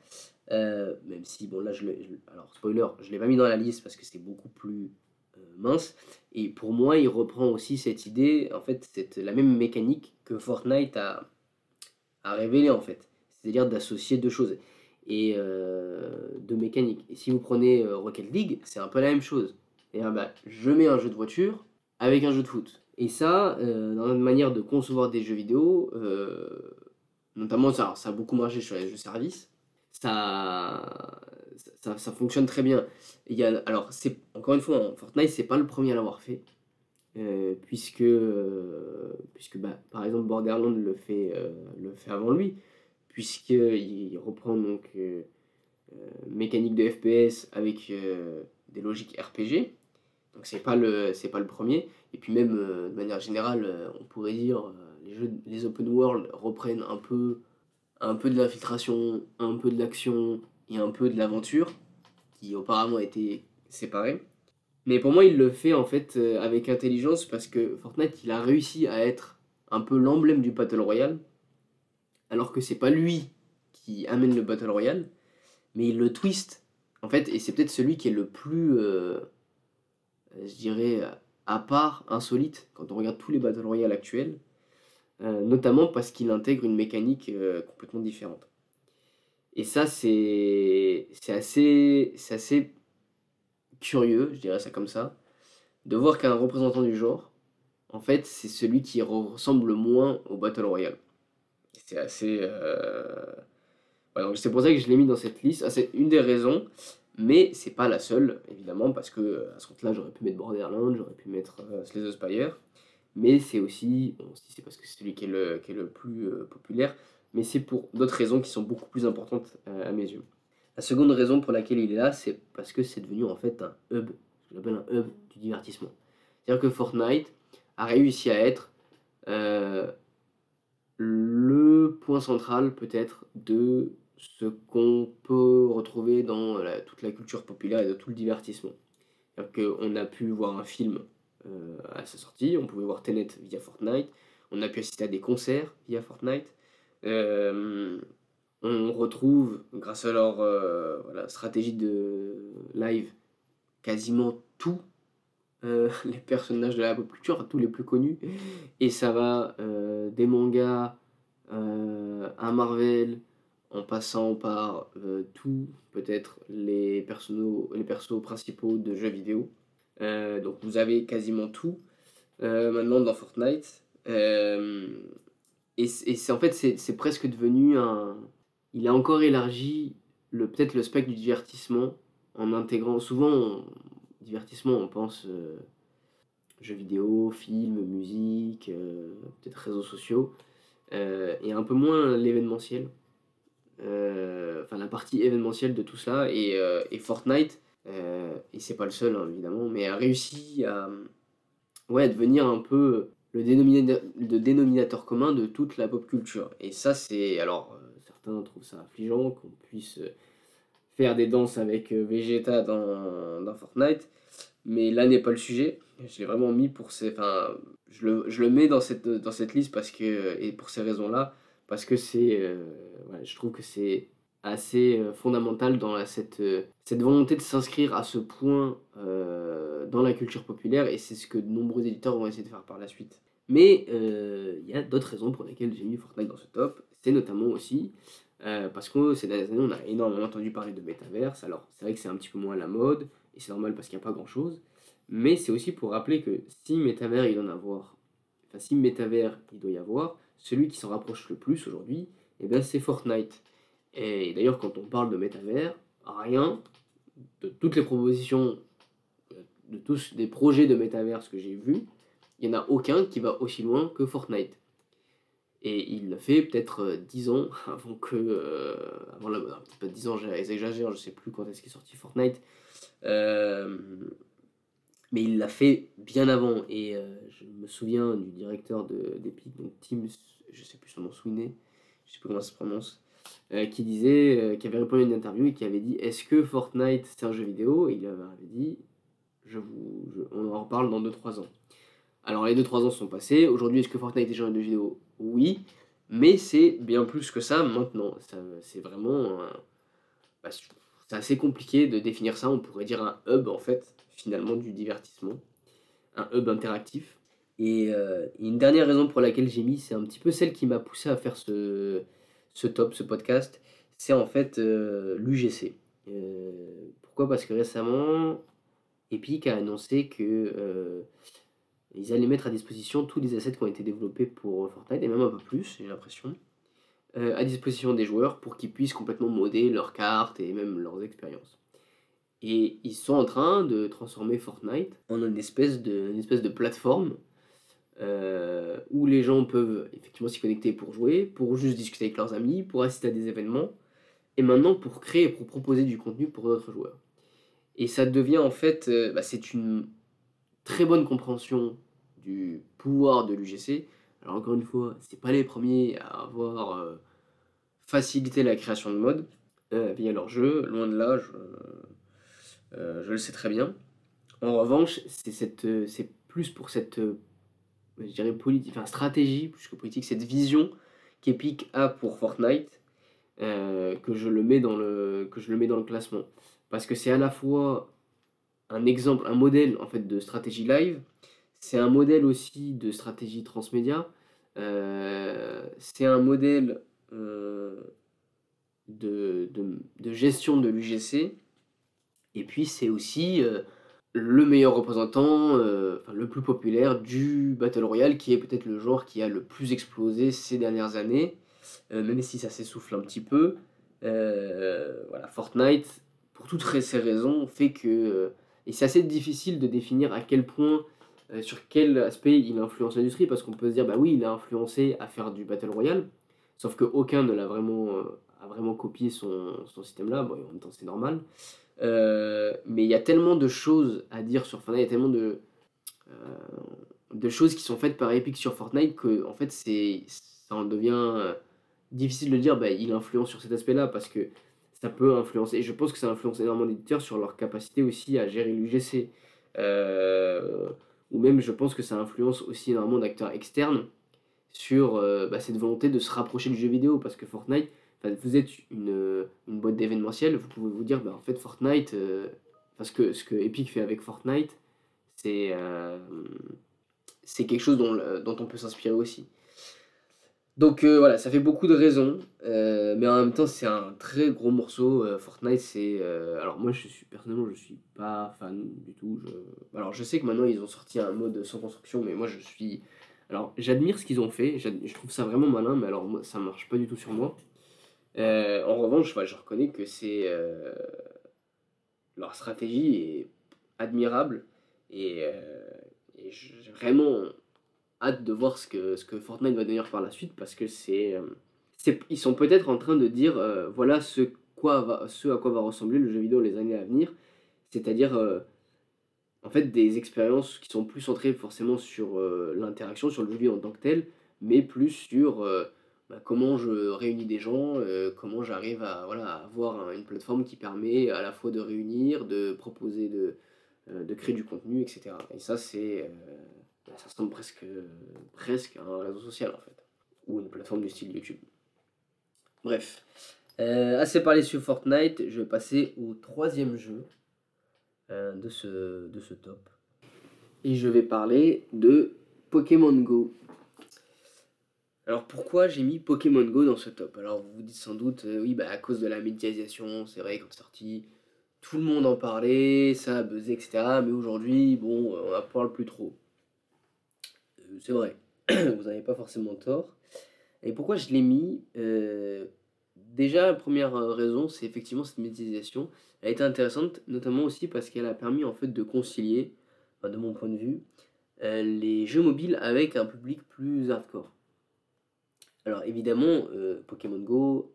[0.49, 1.85] même si, bon, là, je,
[2.31, 4.91] alors, spoiler, je l'ai pas mis dans la liste parce que c'est beaucoup plus
[5.57, 5.95] mince.
[6.33, 10.37] Et pour moi, il reprend aussi cette idée, en fait, c'est la même mécanique que
[10.37, 11.29] Fortnite a,
[12.23, 13.09] a révélé en fait
[13.47, 14.57] c'est-à-dire d'associer deux choses
[15.07, 17.05] et euh, deux mécaniques.
[17.09, 19.55] Et si vous prenez euh, Rocket League, c'est un peu la même chose.
[19.93, 21.65] Et bah, je mets un jeu de voiture
[21.99, 22.81] avec un jeu de foot.
[22.97, 25.91] Et ça, euh, dans notre manière de concevoir des jeux vidéo,
[27.35, 29.49] notamment ça, ça a beaucoup marché sur les jeux services,
[29.91, 31.21] ça,
[31.81, 32.85] ça, ça, fonctionne très bien.
[33.27, 35.95] Il y a, alors, c'est encore une fois, hein, Fortnite, c'est pas le premier à
[35.95, 36.43] l'avoir fait.
[37.65, 38.03] puisque,
[39.33, 41.33] puisque bah, par exemple Borderlands le fait,
[41.79, 42.55] le fait avant lui
[43.17, 45.23] puisqu'il reprend donc euh,
[45.91, 45.95] euh,
[46.29, 49.71] mécanique de FPS avec euh, des logiques RPG.
[50.35, 51.89] Donc c'est pas le c'est pas le premier.
[52.13, 54.71] Et puis même de manière générale, on pourrait dire
[55.03, 57.41] les jeux les open world reprennent un peu
[58.01, 61.73] un peu de l'infiltration, un peu de l'action et un peu de l'aventure
[62.39, 64.21] qui auparavant été séparés.
[64.85, 68.43] Mais pour moi, il le fait en fait avec intelligence parce que Fortnite, il a
[68.43, 69.39] réussi à être
[69.71, 71.17] un peu l'emblème du Battle Royale
[72.29, 73.29] alors que c'est pas lui
[73.73, 75.09] qui amène le Battle Royale,
[75.75, 76.63] mais il le twist,
[77.01, 79.19] en fait, et c'est peut-être celui qui est le plus, euh,
[80.43, 81.01] je dirais,
[81.45, 84.39] à part, insolite, quand on regarde tous les Battle Royale actuels,
[85.21, 88.47] euh, notamment parce qu'il intègre une mécanique euh, complètement différente.
[89.55, 92.75] Et ça, c'est assez, assez
[93.79, 95.15] curieux, je dirais ça comme ça,
[95.85, 97.31] de voir qu'un représentant du genre,
[97.89, 100.97] en fait, c'est celui qui ressemble le moins au Battle Royale.
[101.87, 102.39] C'est assez.
[102.41, 103.15] Euh...
[104.35, 105.63] c'est pour ça que je l'ai mis dans cette liste.
[105.65, 106.65] Ah, c'est une des raisons,
[107.17, 110.93] mais c'est pas la seule, évidemment, parce que à ce compte-là, j'aurais pu mettre Borderlands,
[110.93, 112.59] j'aurais pu mettre euh, Slay the Spire,
[113.15, 114.15] mais c'est aussi.
[114.19, 116.93] Bon, c'est parce que c'est celui qui est le, qui est le plus euh, populaire,
[117.33, 120.23] mais c'est pour d'autres raisons qui sont beaucoup plus importantes à mes yeux.
[120.75, 123.61] La seconde raison pour laquelle il est là, c'est parce que c'est devenu en fait
[123.61, 125.91] un hub, ce que j'appelle un hub du divertissement.
[126.43, 127.33] C'est-à-dire que Fortnite
[127.77, 128.71] a réussi à être
[130.97, 137.87] le point central peut-être de ce qu'on peut retrouver dans toute la culture populaire et
[137.87, 138.73] de tout le divertissement.
[139.53, 140.99] Qu'on a pu voir un film
[141.45, 144.09] euh, à sa sortie, on pouvait voir Tenet via Fortnite,
[144.51, 146.47] on a pu assister à des concerts via Fortnite,
[147.05, 148.01] euh,
[148.63, 150.41] on retrouve, grâce à leur
[151.29, 152.33] stratégie de
[152.73, 153.11] live,
[153.83, 154.81] quasiment tout
[155.63, 158.17] euh, les personnages de la pop culture, tous les plus connus.
[158.79, 160.95] Et ça va euh, des mangas
[161.51, 163.19] euh, à Marvel,
[163.71, 164.89] en passant par
[165.33, 167.31] tout, peut-être les persos,
[167.75, 169.51] les persos principaux de jeux vidéo.
[169.99, 171.77] donc vous avez quasiment tout
[172.39, 173.83] maintenant dans Fortnite.
[174.05, 178.15] et c'est en fait c'est presque devenu un...
[178.73, 179.97] Il a encore élargi
[180.31, 181.93] peut-être le spectre du divertissement
[182.35, 183.65] en intégrant souvent
[184.27, 185.55] divertissement, on pense euh,
[186.61, 190.33] jeux vidéo, films, musique, euh, peut-être réseaux sociaux,
[190.93, 192.89] euh, et un peu moins l'événementiel.
[193.79, 199.27] Enfin, la partie événementielle de tout ça, et, Fortnite, et c'est pas le seul hein,
[199.29, 200.89] évidemment, mais a réussi à
[201.87, 206.49] ouais, devenir un peu le dénominateur, le dénominateur commun de toute la pop culture.
[206.59, 207.39] Et ça, c'est.
[207.39, 209.99] Alors, certains trouvent ça affligeant qu'on puisse
[210.97, 214.09] faire des danses avec Vegeta dans, Fortnite.
[214.65, 215.79] Mais là n'est pas le sujet.
[216.05, 217.11] Je l'ai vraiment mis pour ces.
[217.11, 217.55] Enfin,
[217.89, 220.81] je le, je le, mets dans cette, dans cette liste parce que, et pour ces
[220.81, 221.33] raisons-là,
[221.67, 222.39] parce que c'est.
[222.41, 222.65] Euh,
[223.23, 224.09] je trouve que c'est
[224.43, 230.11] assez euh, fondamental dans cette, euh, cette volonté de s'inscrire à ce point dans la
[230.11, 232.87] culture populaire et c'est ce que de nombreux éditeurs vont essayer de faire par la
[232.87, 233.21] suite.
[233.47, 236.83] Mais il y a d'autres raisons pour lesquelles j'ai mis Fortnite dans ce top.
[237.01, 237.93] C'est notamment aussi
[238.39, 241.43] parce que ces dernières années, on a énormément entendu parler de métaverse.
[241.43, 243.87] Alors, c'est vrai que c'est un petit peu moins la mode, et c'est normal parce
[243.87, 244.61] qu'il n'y a pas grand chose.
[245.09, 247.95] Mais c'est aussi pour rappeler que si métavers il doit en avoir,
[248.47, 252.47] enfin si métavers il doit y avoir, celui qui s'en rapproche le plus aujourd'hui, eh
[252.47, 253.41] ben, c'est Fortnite.
[253.93, 256.61] Et d'ailleurs, quand on parle de métavers, rien
[257.41, 258.59] de toutes les propositions,
[259.69, 261.87] de tous les projets de métavers que j'ai vus,
[262.39, 264.59] il n'y en a aucun qui va aussi loin que Fortnite.
[265.63, 268.15] Et il l'a fait peut-être 10 ans avant que.
[268.15, 268.75] Euh,
[269.15, 269.39] avant la.
[269.79, 272.41] Pas 10 ans, j'exagère, je sais plus quand est-ce qu'est sorti Fortnite.
[273.03, 273.77] Euh,
[275.11, 276.63] mais il l'a fait bien avant.
[276.69, 280.03] Et euh, je me souviens du directeur d'Epic, donc Tim,
[280.51, 281.53] je sais plus son nom, Sweeney,
[282.05, 283.01] je sais plus comment ça se prononce,
[283.53, 286.43] euh, qui disait, qui avait répondu à une interview et qui avait dit Est-ce que
[286.43, 287.89] Fortnite c'est un jeu vidéo?
[287.89, 288.77] Et il avait dit
[289.45, 291.47] je vous, On en reparle dans 2-3 ans.
[292.23, 293.47] Alors les 2-3 ans sont passés.
[293.47, 294.99] Aujourd'hui, est-ce que Fortnite est un jeu vidéo?
[295.19, 295.61] Oui.
[296.09, 298.15] Mais c'est bien plus que ça maintenant.
[298.61, 299.39] C'est vraiment.
[300.43, 300.49] Bah,
[301.07, 302.49] c'est assez compliqué de définir ça.
[302.49, 305.39] On pourrait dire un hub, en fait, finalement, du divertissement.
[306.15, 307.17] Un hub interactif.
[307.59, 310.67] Et euh, une dernière raison pour laquelle j'ai mis, c'est un petit peu celle qui
[310.67, 312.03] m'a poussé à faire ce,
[312.73, 313.61] top, ce podcast.
[313.97, 315.73] C'est en fait euh, l'UGC.
[316.07, 317.27] Euh, pourquoi?
[317.27, 318.41] Parce que récemment,
[319.11, 321.03] Epic a annoncé que
[321.97, 325.07] ils allaient mettre à disposition tous les assets qui ont été développés pour Fortnite, et
[325.07, 326.35] même un peu plus, j'ai l'impression.
[327.17, 331.01] Euh, à disposition des joueurs pour qu'ils puissent complètement modder leurs cartes et même leurs
[331.01, 331.57] expériences.
[332.43, 337.17] Et ils sont en train de transformer Fortnite en une espèce de, espèce de plateforme
[338.01, 342.33] euh, où les gens peuvent effectivement s'y connecter pour jouer, pour juste discuter avec leurs
[342.33, 343.71] amis, pour assister à des événements,
[344.35, 346.99] et maintenant pour créer et pour proposer du contenu pour d'autres joueurs.
[347.77, 349.87] Et ça devient en fait, euh, bah, c'est une
[350.63, 351.77] très bonne compréhension
[352.27, 353.87] du pouvoir de l'UGC.
[354.21, 356.99] Alors encore une fois, c'est pas les premiers à avoir
[357.87, 359.25] faciliter la création de mode
[359.73, 360.65] euh, via leur jeu.
[360.67, 361.31] Loin de là, je,
[362.77, 363.73] euh, le sais très bien.
[364.41, 365.87] En revanche, c'est euh,
[366.27, 366.99] plus pour cette,
[367.97, 370.69] je dirais politique, enfin stratégie plus que politique, cette vision
[371.21, 372.81] qu'Epic a pour Fortnite
[373.39, 376.23] que je le mets dans le que je le mets dans le classement
[376.69, 377.93] parce que c'est à la fois
[378.69, 380.99] un exemple, un modèle en fait de stratégie live,
[381.59, 384.07] c'est un modèle aussi de stratégie transmédia,
[384.55, 386.81] c'est un modèle
[387.13, 387.95] euh,
[388.87, 389.49] de,
[389.99, 391.35] de, gestion de l'UGC.
[392.35, 393.61] Et puis c'est aussi euh,
[394.13, 398.79] le meilleur représentant, euh, enfin, le plus populaire du Battle Royale, qui est peut-être le
[398.79, 401.37] genre qui a le plus explosé ces dernières années,
[401.91, 403.57] euh, même si ça s'essouffle un petit peu.
[404.03, 405.87] Euh, voilà, Fortnite,
[406.33, 408.31] pour toutes ces raisons, fait que...
[408.67, 410.85] et c'est assez difficile de définir à quel point,
[411.41, 414.31] sur quel aspect il influence l'industrie, parce qu'on peut se dire, bah oui, il a
[414.31, 416.07] influencé à faire du Battle Royale,
[416.57, 417.89] sauf qu'aucun ne l'a vraiment,
[418.41, 421.19] a vraiment copié son, son système-là, bon, en même temps c'est normal.
[421.81, 424.89] Euh, mais il y a tellement de choses à dire sur Fortnite, il y a
[424.89, 425.39] tellement de,
[426.09, 426.13] euh,
[427.13, 430.65] de choses qui sont faites par Epic sur Fortnite que en fait c'est ça en
[430.65, 431.33] devient euh,
[431.91, 434.29] difficile de dire bah, il influence sur cet aspect-là parce que
[434.81, 435.57] ça peut influencer.
[435.57, 439.09] Et je pense que ça influence énormément d'éditeurs sur leur capacité aussi à gérer l'UGC.
[441.11, 443.85] Ou même je pense que ça influence aussi énormément d'acteurs externes
[444.51, 444.93] sur
[445.29, 447.69] bah, cette volonté de se rapprocher du jeu vidéo parce que Fortnite
[448.15, 452.27] vous êtes une, une boîte d'événementiel, vous pouvez vous dire, bah, en fait, Fortnite, euh,
[452.77, 454.57] parce que ce que Epic fait avec Fortnite,
[455.15, 455.97] c'est euh,
[457.23, 459.27] c'est quelque chose dont, dont on peut s'inspirer aussi.
[460.57, 464.31] Donc euh, voilà, ça fait beaucoup de raisons, mais en même temps, c'est un très
[464.31, 465.05] gros morceau.
[465.19, 466.01] Fortnite, c'est.
[466.41, 469.19] alors, moi, je suis personnellement, je suis pas fan du tout.
[469.25, 469.77] Je...
[469.77, 472.39] Alors, je sais que maintenant, ils ont sorti un mode sans construction, mais moi, je
[472.39, 472.81] suis.
[473.29, 476.39] Alors, j'admire ce qu'ils ont fait, je trouve ça vraiment malin, mais alors, moi, ça
[476.39, 477.35] marche pas du tout sur moi.
[478.17, 480.73] Euh, en revanche, je reconnais que c'est euh,
[482.15, 483.29] leur stratégie est
[483.77, 484.45] admirable
[484.89, 485.41] et, euh,
[486.73, 487.23] vraiment
[488.01, 490.67] hâte de voir ce que, ce que Fortnite va devenir par la suite parce que
[490.67, 491.15] c'est,
[492.09, 493.41] ils sont peut-être en train de dire
[493.75, 496.83] voilà ce, quoi va, ce à quoi va ressembler le jeu vidéo les années à
[496.83, 497.13] venir,
[497.71, 498.19] c'est-à-dire
[499.43, 502.19] en fait des expériences qui sont plus centrées forcément sur
[502.55, 504.05] l'interaction, sur le jeu vidéo en tant que tel,
[504.41, 505.43] mais plus sur
[506.09, 510.55] bah, comment je réunis des gens, euh, comment j'arrive à, voilà, avoir une plateforme qui
[510.55, 513.35] permet à la fois de réunir, de proposer, de,
[513.89, 515.11] euh, de créer du contenu, etc.
[515.35, 516.07] Et ça, c'est, euh,
[516.95, 517.63] ça ressemble presque,
[518.77, 519.83] à un réseau social en fait,
[520.27, 521.39] ou une plateforme du style YouTube.
[522.63, 523.05] Bref,
[523.57, 527.05] assez parlé sur Fortnite, je vais passer au troisième jeu
[528.09, 529.69] de, ce, de ce top.
[530.63, 532.17] Et je vais parler de
[532.49, 533.33] Pokémon Go.
[535.07, 537.17] Alors pourquoi j'ai mis Pokémon Go dans ce top?
[537.17, 540.19] Alors vous vous dites sans doute, euh, oui, bah à cause de la médiatisation, c'est
[540.19, 541.05] vrai, quand c'est sorti,
[541.61, 544.01] tout le monde en parlait, ça a buzzé, etc.
[544.05, 546.13] Mais aujourd'hui, bon, on n'en parle plus trop.
[547.77, 548.15] Euh, c'est vrai,
[548.49, 549.95] vous n'avez pas forcément tort.
[550.63, 552.45] Et pourquoi je l'ai mis euh,
[552.95, 555.89] Déjà, la première raison, c'est effectivement cette médiatisation.
[556.21, 559.53] Elle a été intéressante, notamment aussi parce qu'elle a permis en fait de concilier,
[560.03, 560.83] de mon point de vue,
[561.41, 564.31] les jeux mobiles avec un public plus hardcore.
[565.67, 567.73] Alors évidemment, euh, Pokémon Go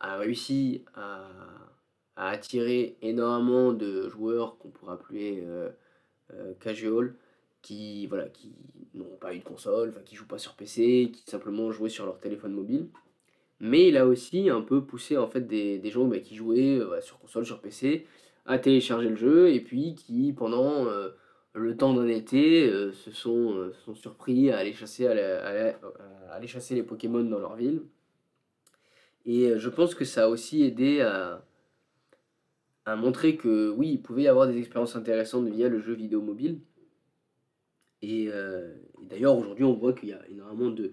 [0.00, 1.28] a, réussi à,
[2.16, 5.68] attirer énormément de joueurs qu'on pourrait appeler euh,
[6.32, 7.14] euh, casual,
[7.62, 8.52] qui voilà, qui
[8.94, 12.18] n'ont pas eu de console, qui jouent pas sur PC, qui simplement jouaient sur leur
[12.20, 12.88] téléphone mobile.
[13.60, 17.18] Mais il a aussi un peu poussé en fait des, gens bah, qui jouaient sur
[17.18, 18.06] console, sur PC,
[18.46, 20.86] à télécharger le jeu et puis qui pendant
[21.58, 25.78] le temps d'un été, euh, se, sont, euh, sont surpris à aller, chasser, à,
[26.30, 27.82] aller chasser les Pokémon dans leur ville.
[29.26, 31.44] Et euh, je pense que ça a aussi aidé à,
[32.86, 36.22] à montrer que oui, il pouvait y avoir des expériences intéressantes via le jeu vidéo
[36.22, 36.60] mobile.
[38.02, 38.28] Et,
[39.02, 40.92] d'ailleurs, aujourd'hui, on voit qu'il y a énormément de,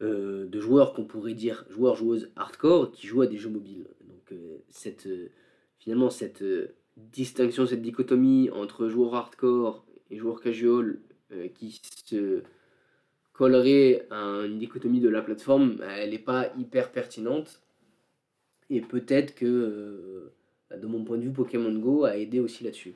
[0.00, 3.86] de joueurs qu'on pourrait dire joueurs, joueuses hardcore qui jouent à des jeux mobiles.
[4.06, 4.38] Donc,
[4.68, 5.08] cette,
[5.78, 6.44] finalement, cette
[6.96, 11.00] distinction, cette dichotomie entre joueur hardcore et joueur casual
[11.32, 12.42] euh, qui se
[13.32, 17.60] collerait à une dichotomie de la plateforme, elle n'est pas hyper pertinente.
[18.70, 19.44] Et peut-être que,
[20.70, 22.94] euh, de mon point de vue, Pokémon Go a aidé aussi là-dessus.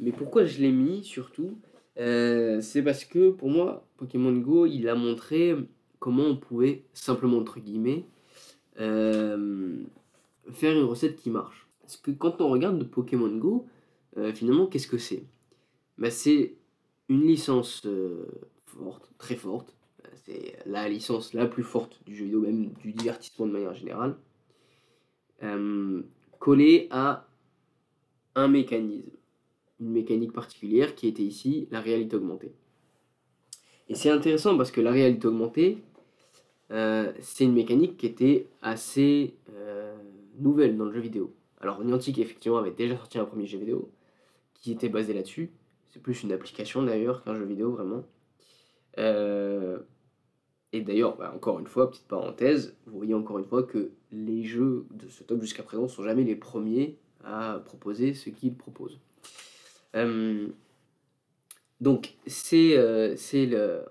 [0.00, 1.58] Mais pourquoi je l'ai mis surtout
[1.98, 5.54] euh, C'est parce que pour moi, Pokémon Go, il a montré
[5.98, 8.04] comment on pouvait simplement, entre guillemets,
[8.76, 9.36] faire
[10.72, 11.66] une recette qui marche.
[11.80, 13.66] Parce que quand on regarde de Pokémon Go,
[14.16, 15.24] euh, finalement, qu'est-ce que c'est?
[15.98, 16.54] Bah, C'est
[17.08, 18.26] une licence euh,
[18.66, 19.74] forte, très forte.
[20.24, 24.16] C'est la licence la plus forte du jeu vidéo, même du divertissement de manière générale,
[25.42, 26.02] euh,
[26.38, 27.26] collée à
[28.34, 29.10] un mécanisme,
[29.90, 32.52] mécanique particulière qui était ici la réalité augmentée.
[33.88, 35.78] Et c'est intéressant parce que la réalité augmentée,
[36.70, 39.34] c'est une mécanique qui était assez
[40.38, 41.34] nouvelle dans le jeu vidéo.
[41.60, 43.90] Alors Niantic effectivement avait déjà sorti un premier jeu vidéo
[44.54, 45.50] qui était basé là-dessus.
[45.88, 48.04] C'est plus une application d'ailleurs qu'un jeu vidéo vraiment.
[48.98, 49.78] Euh,
[50.72, 54.44] et d'ailleurs, bah, encore une fois, petite parenthèse, vous voyez encore une fois que les
[54.44, 58.98] jeux de ce top jusqu'à présent sont jamais les premiers à proposer ce qu'il propose.
[61.80, 63.84] Donc c'est le,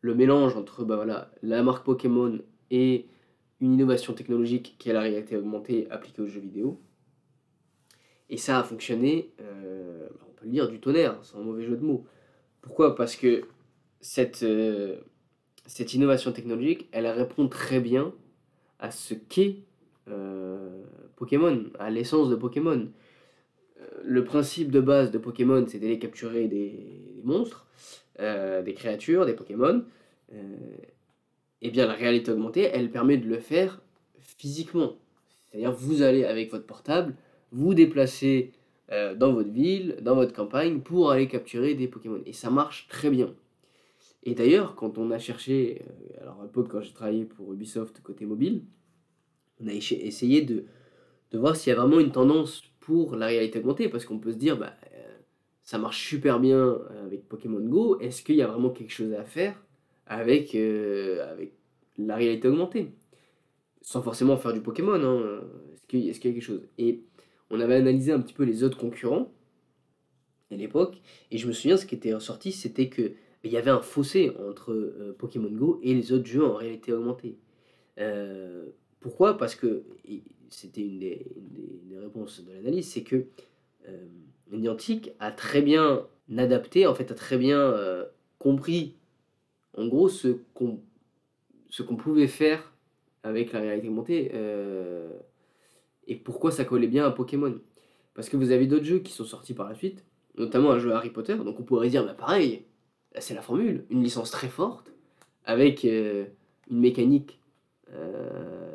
[0.00, 2.38] le, mélange entre bah, voilà, la marque Pokémon
[2.70, 3.06] et
[3.60, 6.80] une innovation technologique qui est la réalité augmentée appliquée aux jeux vidéo.
[8.30, 11.84] Et ça a fonctionné, euh, on peut le dire, du tonnerre, sans mauvais jeu de
[11.84, 12.04] mots.
[12.60, 12.94] Pourquoi?
[12.94, 13.44] Parce que
[14.00, 14.98] cette, euh,
[15.66, 18.12] cette innovation technologique, elle répond très bien
[18.78, 19.56] à ce qu'est
[20.08, 20.82] euh,
[21.16, 22.88] Pokémon, à l'essence de Pokémon.
[24.04, 27.66] Le principe de base de Pokémon, c'est d'aller capturer des, monstres,
[28.18, 29.84] des créatures, des Pokémon
[31.60, 33.80] eh bien la réalité augmentée, elle permet de le faire
[34.20, 34.96] physiquement.
[35.46, 37.14] C'est-à-dire vous allez avec votre portable,
[37.50, 38.52] vous déplacer
[38.92, 42.20] euh, dans votre ville, dans votre campagne, pour aller capturer des Pokémon.
[42.26, 43.34] Et ça marche très bien.
[44.24, 48.00] Et d'ailleurs, quand on a cherché, euh, alors à l'époque quand j'ai travaillé pour Ubisoft
[48.02, 48.62] côté mobile,
[49.60, 50.64] on a essayé de,
[51.32, 54.32] de voir s'il y a vraiment une tendance pour la réalité augmentée, parce qu'on peut
[54.32, 55.18] se dire, bah, euh,
[55.62, 59.24] ça marche super bien avec Pokémon Go, est-ce qu'il y a vraiment quelque chose à
[59.24, 59.62] faire
[60.06, 61.52] avec, euh, avec
[61.98, 62.88] la réalité augmentée?
[63.82, 65.42] Sans forcément faire du Pokémon, hein.
[65.74, 66.66] est-ce qu'il y a quelque chose?
[66.78, 67.02] Et
[67.50, 69.30] on avait analysé un petit peu les autres concurrents
[70.50, 70.96] à l'époque,
[71.30, 73.12] et je me souviens, ce qui était ressorti, c'était que
[73.44, 76.94] il y avait un fossé entre euh, Pokémon Go et les autres jeux en réalité
[76.94, 77.36] augmentée.
[77.98, 78.64] Euh,
[78.98, 79.36] pourquoi?
[79.36, 79.84] Parce que
[80.50, 81.26] c'était une, des,
[81.98, 83.26] réponses de l'analyse, c'est que
[84.50, 86.06] Niantic a très bien
[86.36, 87.74] adapté, en fait, a très bien
[88.38, 88.94] compris
[89.78, 90.80] en gros, ce qu'on
[91.70, 92.72] ce qu'on pouvait faire
[93.22, 95.10] avec la réalité augmentée euh,
[96.06, 97.60] et pourquoi ça collait bien à Pokémon.
[98.14, 100.04] Parce que vous avez d'autres jeux qui sont sortis par la suite,
[100.36, 102.64] notamment un jeu Harry Potter, donc on pourrait dire, bah pareil,
[103.18, 104.90] c'est la formule, une licence très forte,
[105.44, 106.24] avec euh,
[106.70, 107.38] une mécanique,
[107.92, 108.67] euh,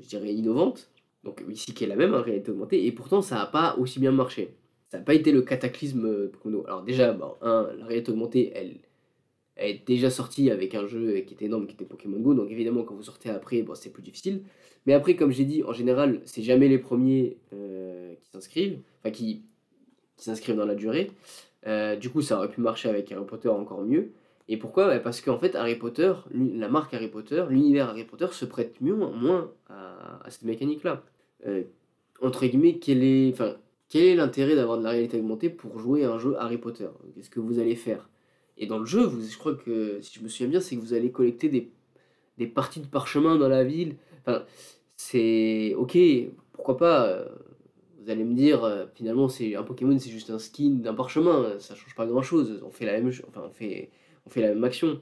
[0.00, 0.90] je dirais, innovante,
[1.24, 3.98] donc ici qui est la même en réalité augmentée, et pourtant ça n'a pas aussi
[3.98, 4.54] bien marché.
[4.88, 6.64] Ça n'a pas été le cataclysme Pokémon.
[6.64, 8.76] Alors déjà, bon, un, la réalité augmentée, elle,
[9.56, 12.34] elle est déjà sortie avec un jeu qui était énorme, qui était Pokémon Go.
[12.34, 14.42] Donc évidemment, quand vous sortez après, bon, c'est plus difficile.
[14.86, 19.10] Mais après, comme j'ai dit, en général, c'est jamais les premiers euh, qui s'inscrivent, enfin
[19.10, 19.42] qui,
[20.16, 21.10] qui s'inscrivent dans la durée.
[21.66, 24.10] Euh, du coup, ça aurait pu marcher avec Harry Potter encore mieux.
[24.48, 24.98] Et pourquoi?
[25.00, 28.94] Parce qu'en fait, Harry Potter, la marque Harry Potter, l'univers Harry Potter se prête mieux,
[28.94, 31.02] moins à, cette mécanique-là.
[31.46, 31.64] Euh,
[32.22, 33.56] entre guillemets, quel est, enfin,
[33.88, 36.88] quel est l'intérêt d'avoir de la réalité augmentée pour jouer à un jeu Harry Potter?
[37.14, 38.08] Qu'est-ce que vous allez faire?
[38.56, 40.94] Et dans le jeu, je crois que, si je me souviens bien, c'est que vous
[40.94, 41.70] allez collecter des,
[42.38, 43.96] des parties de parchemin dans la ville.
[44.20, 44.44] Enfin,
[44.96, 45.98] c'est ok,
[46.52, 47.06] pourquoi pas.
[47.06, 47.28] Euh,
[48.00, 51.58] vous allez me dire, euh, finalement, c'est un Pokémon, c'est juste un skin d'un parchemin,
[51.58, 52.62] ça change pas grand chose.
[52.64, 53.90] On fait la même, enfin, on fait,
[54.26, 55.00] on fait la même action.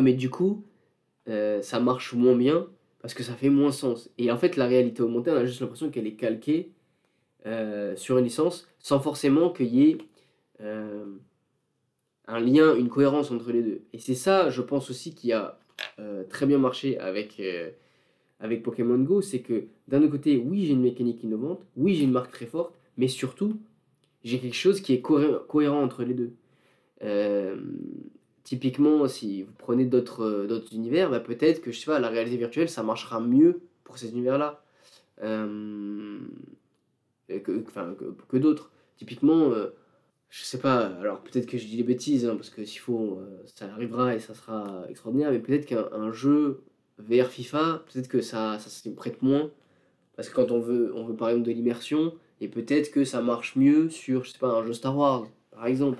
[0.00, 0.64] mais du coup,
[1.28, 2.66] euh, ça marche moins bien
[3.00, 4.10] parce que ça fait moins sens.
[4.18, 6.72] Et en fait, la réalité augmentée, on a juste l'impression qu'elle est calquée
[7.96, 9.98] sur une licence sans forcément qu'il y ait
[12.28, 13.80] un lien, une cohérence entre les deux.
[13.92, 15.58] Et c'est ça, je pense aussi, qui a
[15.98, 17.70] euh, très bien marché avec, euh,
[18.38, 22.12] avec Pokémon Go, c'est que d'un côté, oui, j'ai une mécanique innovante, oui, j'ai une
[22.12, 23.58] marque très forte, mais surtout,
[24.24, 26.32] j'ai quelque chose qui est cohérent entre les deux.
[27.02, 27.56] Euh,
[28.44, 32.36] typiquement, si vous prenez d'autres d'autres univers, bah, peut-être que je sais pas, la réalité
[32.36, 34.62] virtuelle, ça marchera mieux pour ces univers-là
[35.20, 36.20] que,
[37.28, 38.70] que, que d'autres.
[38.96, 39.52] Typiquement,
[40.30, 43.18] je sais pas, alors peut-être que je dis des bêtises, hein, parce que s'il faut,
[43.20, 46.62] euh, ça arrivera et ça sera extraordinaire, mais peut-être qu'un jeu
[46.98, 49.50] VR FIFA, peut-être que ça, ça se prête moins,
[50.16, 53.22] parce que quand on veut, on veut par exemple de l'immersion, et peut-être que ça
[53.22, 55.98] marche mieux sur, je sais pas, un jeu Star Wars, par exemple.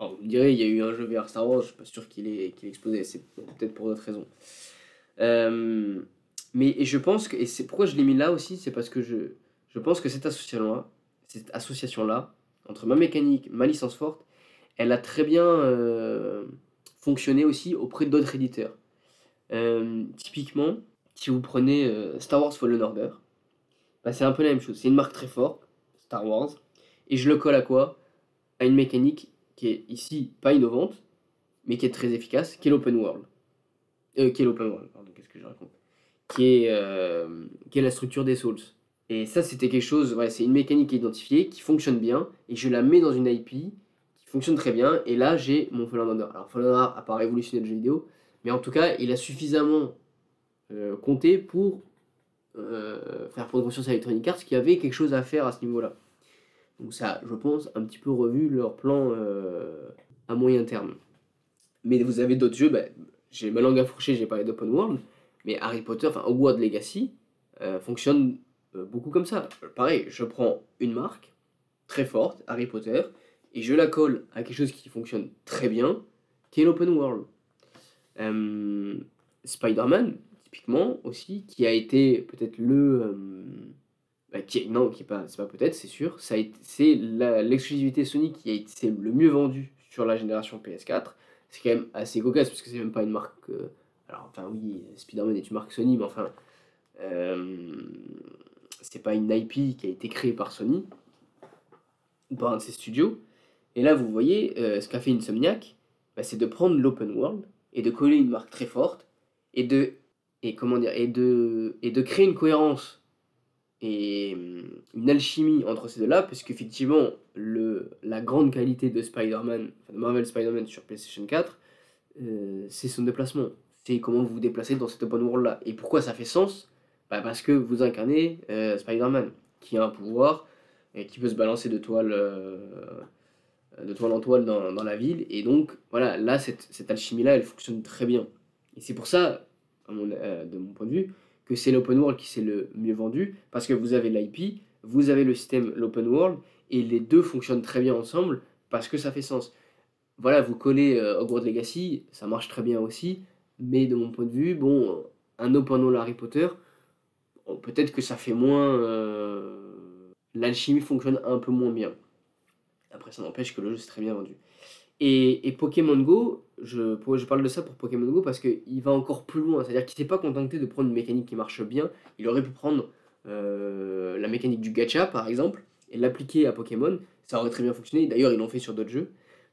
[0.00, 1.76] Alors, vous me direz, il y a eu un jeu VR Star Wars, je suis
[1.76, 4.26] pas sûr qu'il ait, qu'il explosé, c'est peut-être pour d'autres raisons.
[5.20, 6.00] Euh,
[6.54, 9.02] mais je pense que, et c'est pourquoi je l'ai mis là aussi, c'est parce que
[9.02, 9.34] je,
[9.68, 10.88] je pense que cette association-là,
[11.28, 12.34] cette association-là,
[12.66, 14.24] entre ma mécanique, ma licence forte,
[14.78, 16.46] elle a très bien euh,
[17.00, 18.78] fonctionné aussi auprès d'autres éditeurs.
[19.52, 20.78] Euh, typiquement,
[21.14, 23.10] si vous prenez Star Wars Fallen Order,
[24.02, 24.78] bah, c'est un peu la même chose.
[24.80, 26.52] C'est une marque très forte, Star Wars,
[27.08, 27.98] et je le colle à quoi?
[28.60, 29.29] À une mécanique
[29.60, 31.02] qui est ici pas innovante,
[31.66, 33.24] mais qui est très efficace, qui est l'open world.
[34.18, 35.68] Euh, qui est l'open world, pardon, qu'est-ce que je raconte?
[36.28, 37.26] Qui est,
[37.70, 38.60] qui est la structure des Souls.
[39.10, 42.70] Et ça, c'était quelque chose, ouais, c'est une mécanique identifiée qui fonctionne bien, et je
[42.70, 46.28] la mets dans une IP qui fonctionne très bien, et là, j'ai mon Fallen Order.
[46.32, 48.08] Alors, Fallen Order n'a pas révolutionné le jeu vidéo,
[48.44, 49.94] mais en tout cas, il a suffisamment
[50.72, 51.82] euh, compté pour
[52.56, 55.52] euh, faire prendre conscience à Electronic Arts qu'il y avait quelque chose à faire à
[55.52, 55.94] ce niveau-là.
[56.80, 59.90] Donc ça, je pense, un petit peu revu leur plan euh,
[60.28, 60.96] à moyen terme.
[61.84, 62.84] Mais vous avez d'autres jeux, bah,
[63.30, 64.98] j'ai ma langue fourcher, j'ai parlé d'open world,
[65.44, 67.12] mais Harry Potter, enfin Hogwarts Legacy,
[67.80, 68.38] fonctionne
[68.76, 69.48] euh, beaucoup comme ça.
[69.74, 71.32] Pareil, je prends une marque
[71.86, 73.02] très forte, Harry Potter,
[73.52, 76.02] et je la colle à quelque chose qui fonctionne très bien,
[76.50, 77.24] qui est l'open world.
[78.20, 78.98] Euh,
[79.44, 83.16] Spider-Man, typiquement, aussi, qui a été peut-être le...
[84.32, 86.50] bah, qui non, qui est pas, pas peut-être, c'est sûr, c'est
[86.82, 91.12] l'exclusivité Sony qui a été le mieux vendue sur la génération PS4.
[91.48, 93.50] C'est quand même assez cocasse, parce que c'est même pas une marque...
[93.50, 93.72] euh,
[94.08, 96.30] alors, enfin oui, Spider-Man est une marque Sony, mais enfin...
[97.00, 97.72] euh,
[98.82, 100.84] c'est pas une IP qui a été créée par Sony
[102.38, 103.20] par un de ses studios.
[103.76, 105.76] Et là, vous voyez, euh, ce qu'a fait Insomniac,
[106.16, 109.06] bah, c'est de prendre l'open world et de coller une marque très forte
[109.54, 109.94] et de
[110.42, 112.99] et comment dire et de et de créer une cohérence
[113.82, 114.62] et hum,
[114.94, 120.82] une alchimie entre ces deux-là, parce qu'effectivement, la grande qualité de Spider-Man, Marvel Spider-Man sur
[120.82, 121.58] PlayStation 4,
[122.22, 123.48] euh, c'est son déplacement.
[123.84, 125.60] C'est comment vous vous déplacez dans cet open world-là.
[125.64, 126.68] Et pourquoi ça fait sens?
[127.10, 130.46] Bah Parce que vous incarnez euh, Spider-Man, qui a un pouvoir
[130.94, 132.58] et qui peut se balancer de toile, euh,
[133.82, 135.26] de toile en toile dans, dans la ville.
[135.30, 138.26] Et donc, voilà, là, cette, cette alchimie-là, elle fonctionne très bien.
[138.76, 139.46] Et c'est pour ça,
[139.88, 141.14] de mon point de vue,
[141.50, 145.10] que c'est l'open world qui s'est le mieux vendu, parce que vous avez l'IP, vous
[145.10, 146.38] avez le système, l'open world,
[146.70, 149.52] et les deux fonctionnent très bien ensemble, parce que ça fait sens.
[150.18, 153.24] Voilà, vous collez euh, Hogwarts Legacy, ça marche très bien aussi,
[153.58, 155.02] mais de mon point de vue, bon,
[155.40, 156.46] un open world Harry Potter,
[157.46, 158.68] bon, peut-être que ça fait moins...
[158.78, 159.56] euh,
[160.32, 161.92] L'alchimie fonctionne un peu moins bien.
[162.92, 164.36] Après, ça n'empêche que le jeu s'est très bien vendu.
[165.00, 166.94] Et, Pokémon Go, je,
[167.24, 169.64] parle de ça pour Pokémon Go parce qu'il va encore plus loin.
[169.64, 171.90] C'est-à-dire qu'il s'est pas contenté de prendre une mécanique qui marche bien.
[172.18, 172.88] Il aurait pu prendre
[173.26, 176.98] euh, la mécanique du gacha, par exemple, et l'appliquer à Pokémon.
[177.26, 178.06] Ça aurait très bien fonctionné.
[178.06, 179.10] D'ailleurs, ils l'ont fait sur d'autres jeux.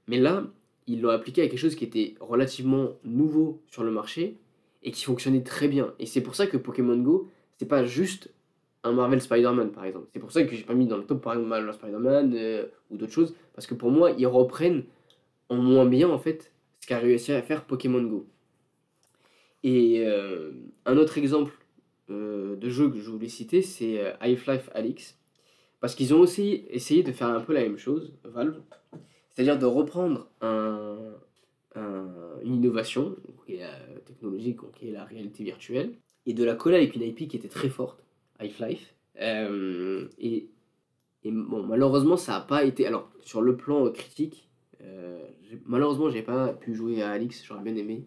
[0.08, 0.44] Mais là,
[0.86, 4.38] ils l'ont appliqué à quelque chose qui était relativement nouveau sur le marché
[4.84, 5.94] et qui fonctionnait très bien.
[6.00, 8.32] Et c'est pour ça que Pokémon Go, c'est pas juste
[8.84, 10.08] un Marvel Spider-Man par exemple.
[10.14, 12.66] C'est pour ça que j'ai pas mis dans le top par exemple Marvel Spider-Man euh,
[12.90, 14.84] ou d'autres choses, parce que pour moi, ils reprennent
[15.50, 18.28] en moins bien en fait ce qu'a réussi à faire Pokémon Go.
[19.64, 20.52] Et euh,
[20.86, 21.52] un autre exemple
[22.10, 25.18] euh, de jeu que je voulais citer, c'est euh, Half-Life Alyx.
[25.80, 28.62] Parce qu'ils ont aussi essayé de faire un peu la même chose, Valve.
[29.30, 31.14] C'est-à-dire de reprendre un,
[31.76, 35.94] un- une innovation, qui est la technologique, donc, qui est la réalité virtuelle,
[36.26, 38.04] et de la coller avec une IP qui était très forte,
[38.40, 38.94] Half-Life.
[39.20, 40.50] Et,
[41.26, 42.88] bon, malheureusement, ça n'a pas été.
[42.88, 44.47] Alors, sur le plan critique,
[45.66, 48.06] malheureusement, j'ai pas pu jouer à Alix, j'aurais bien aimé.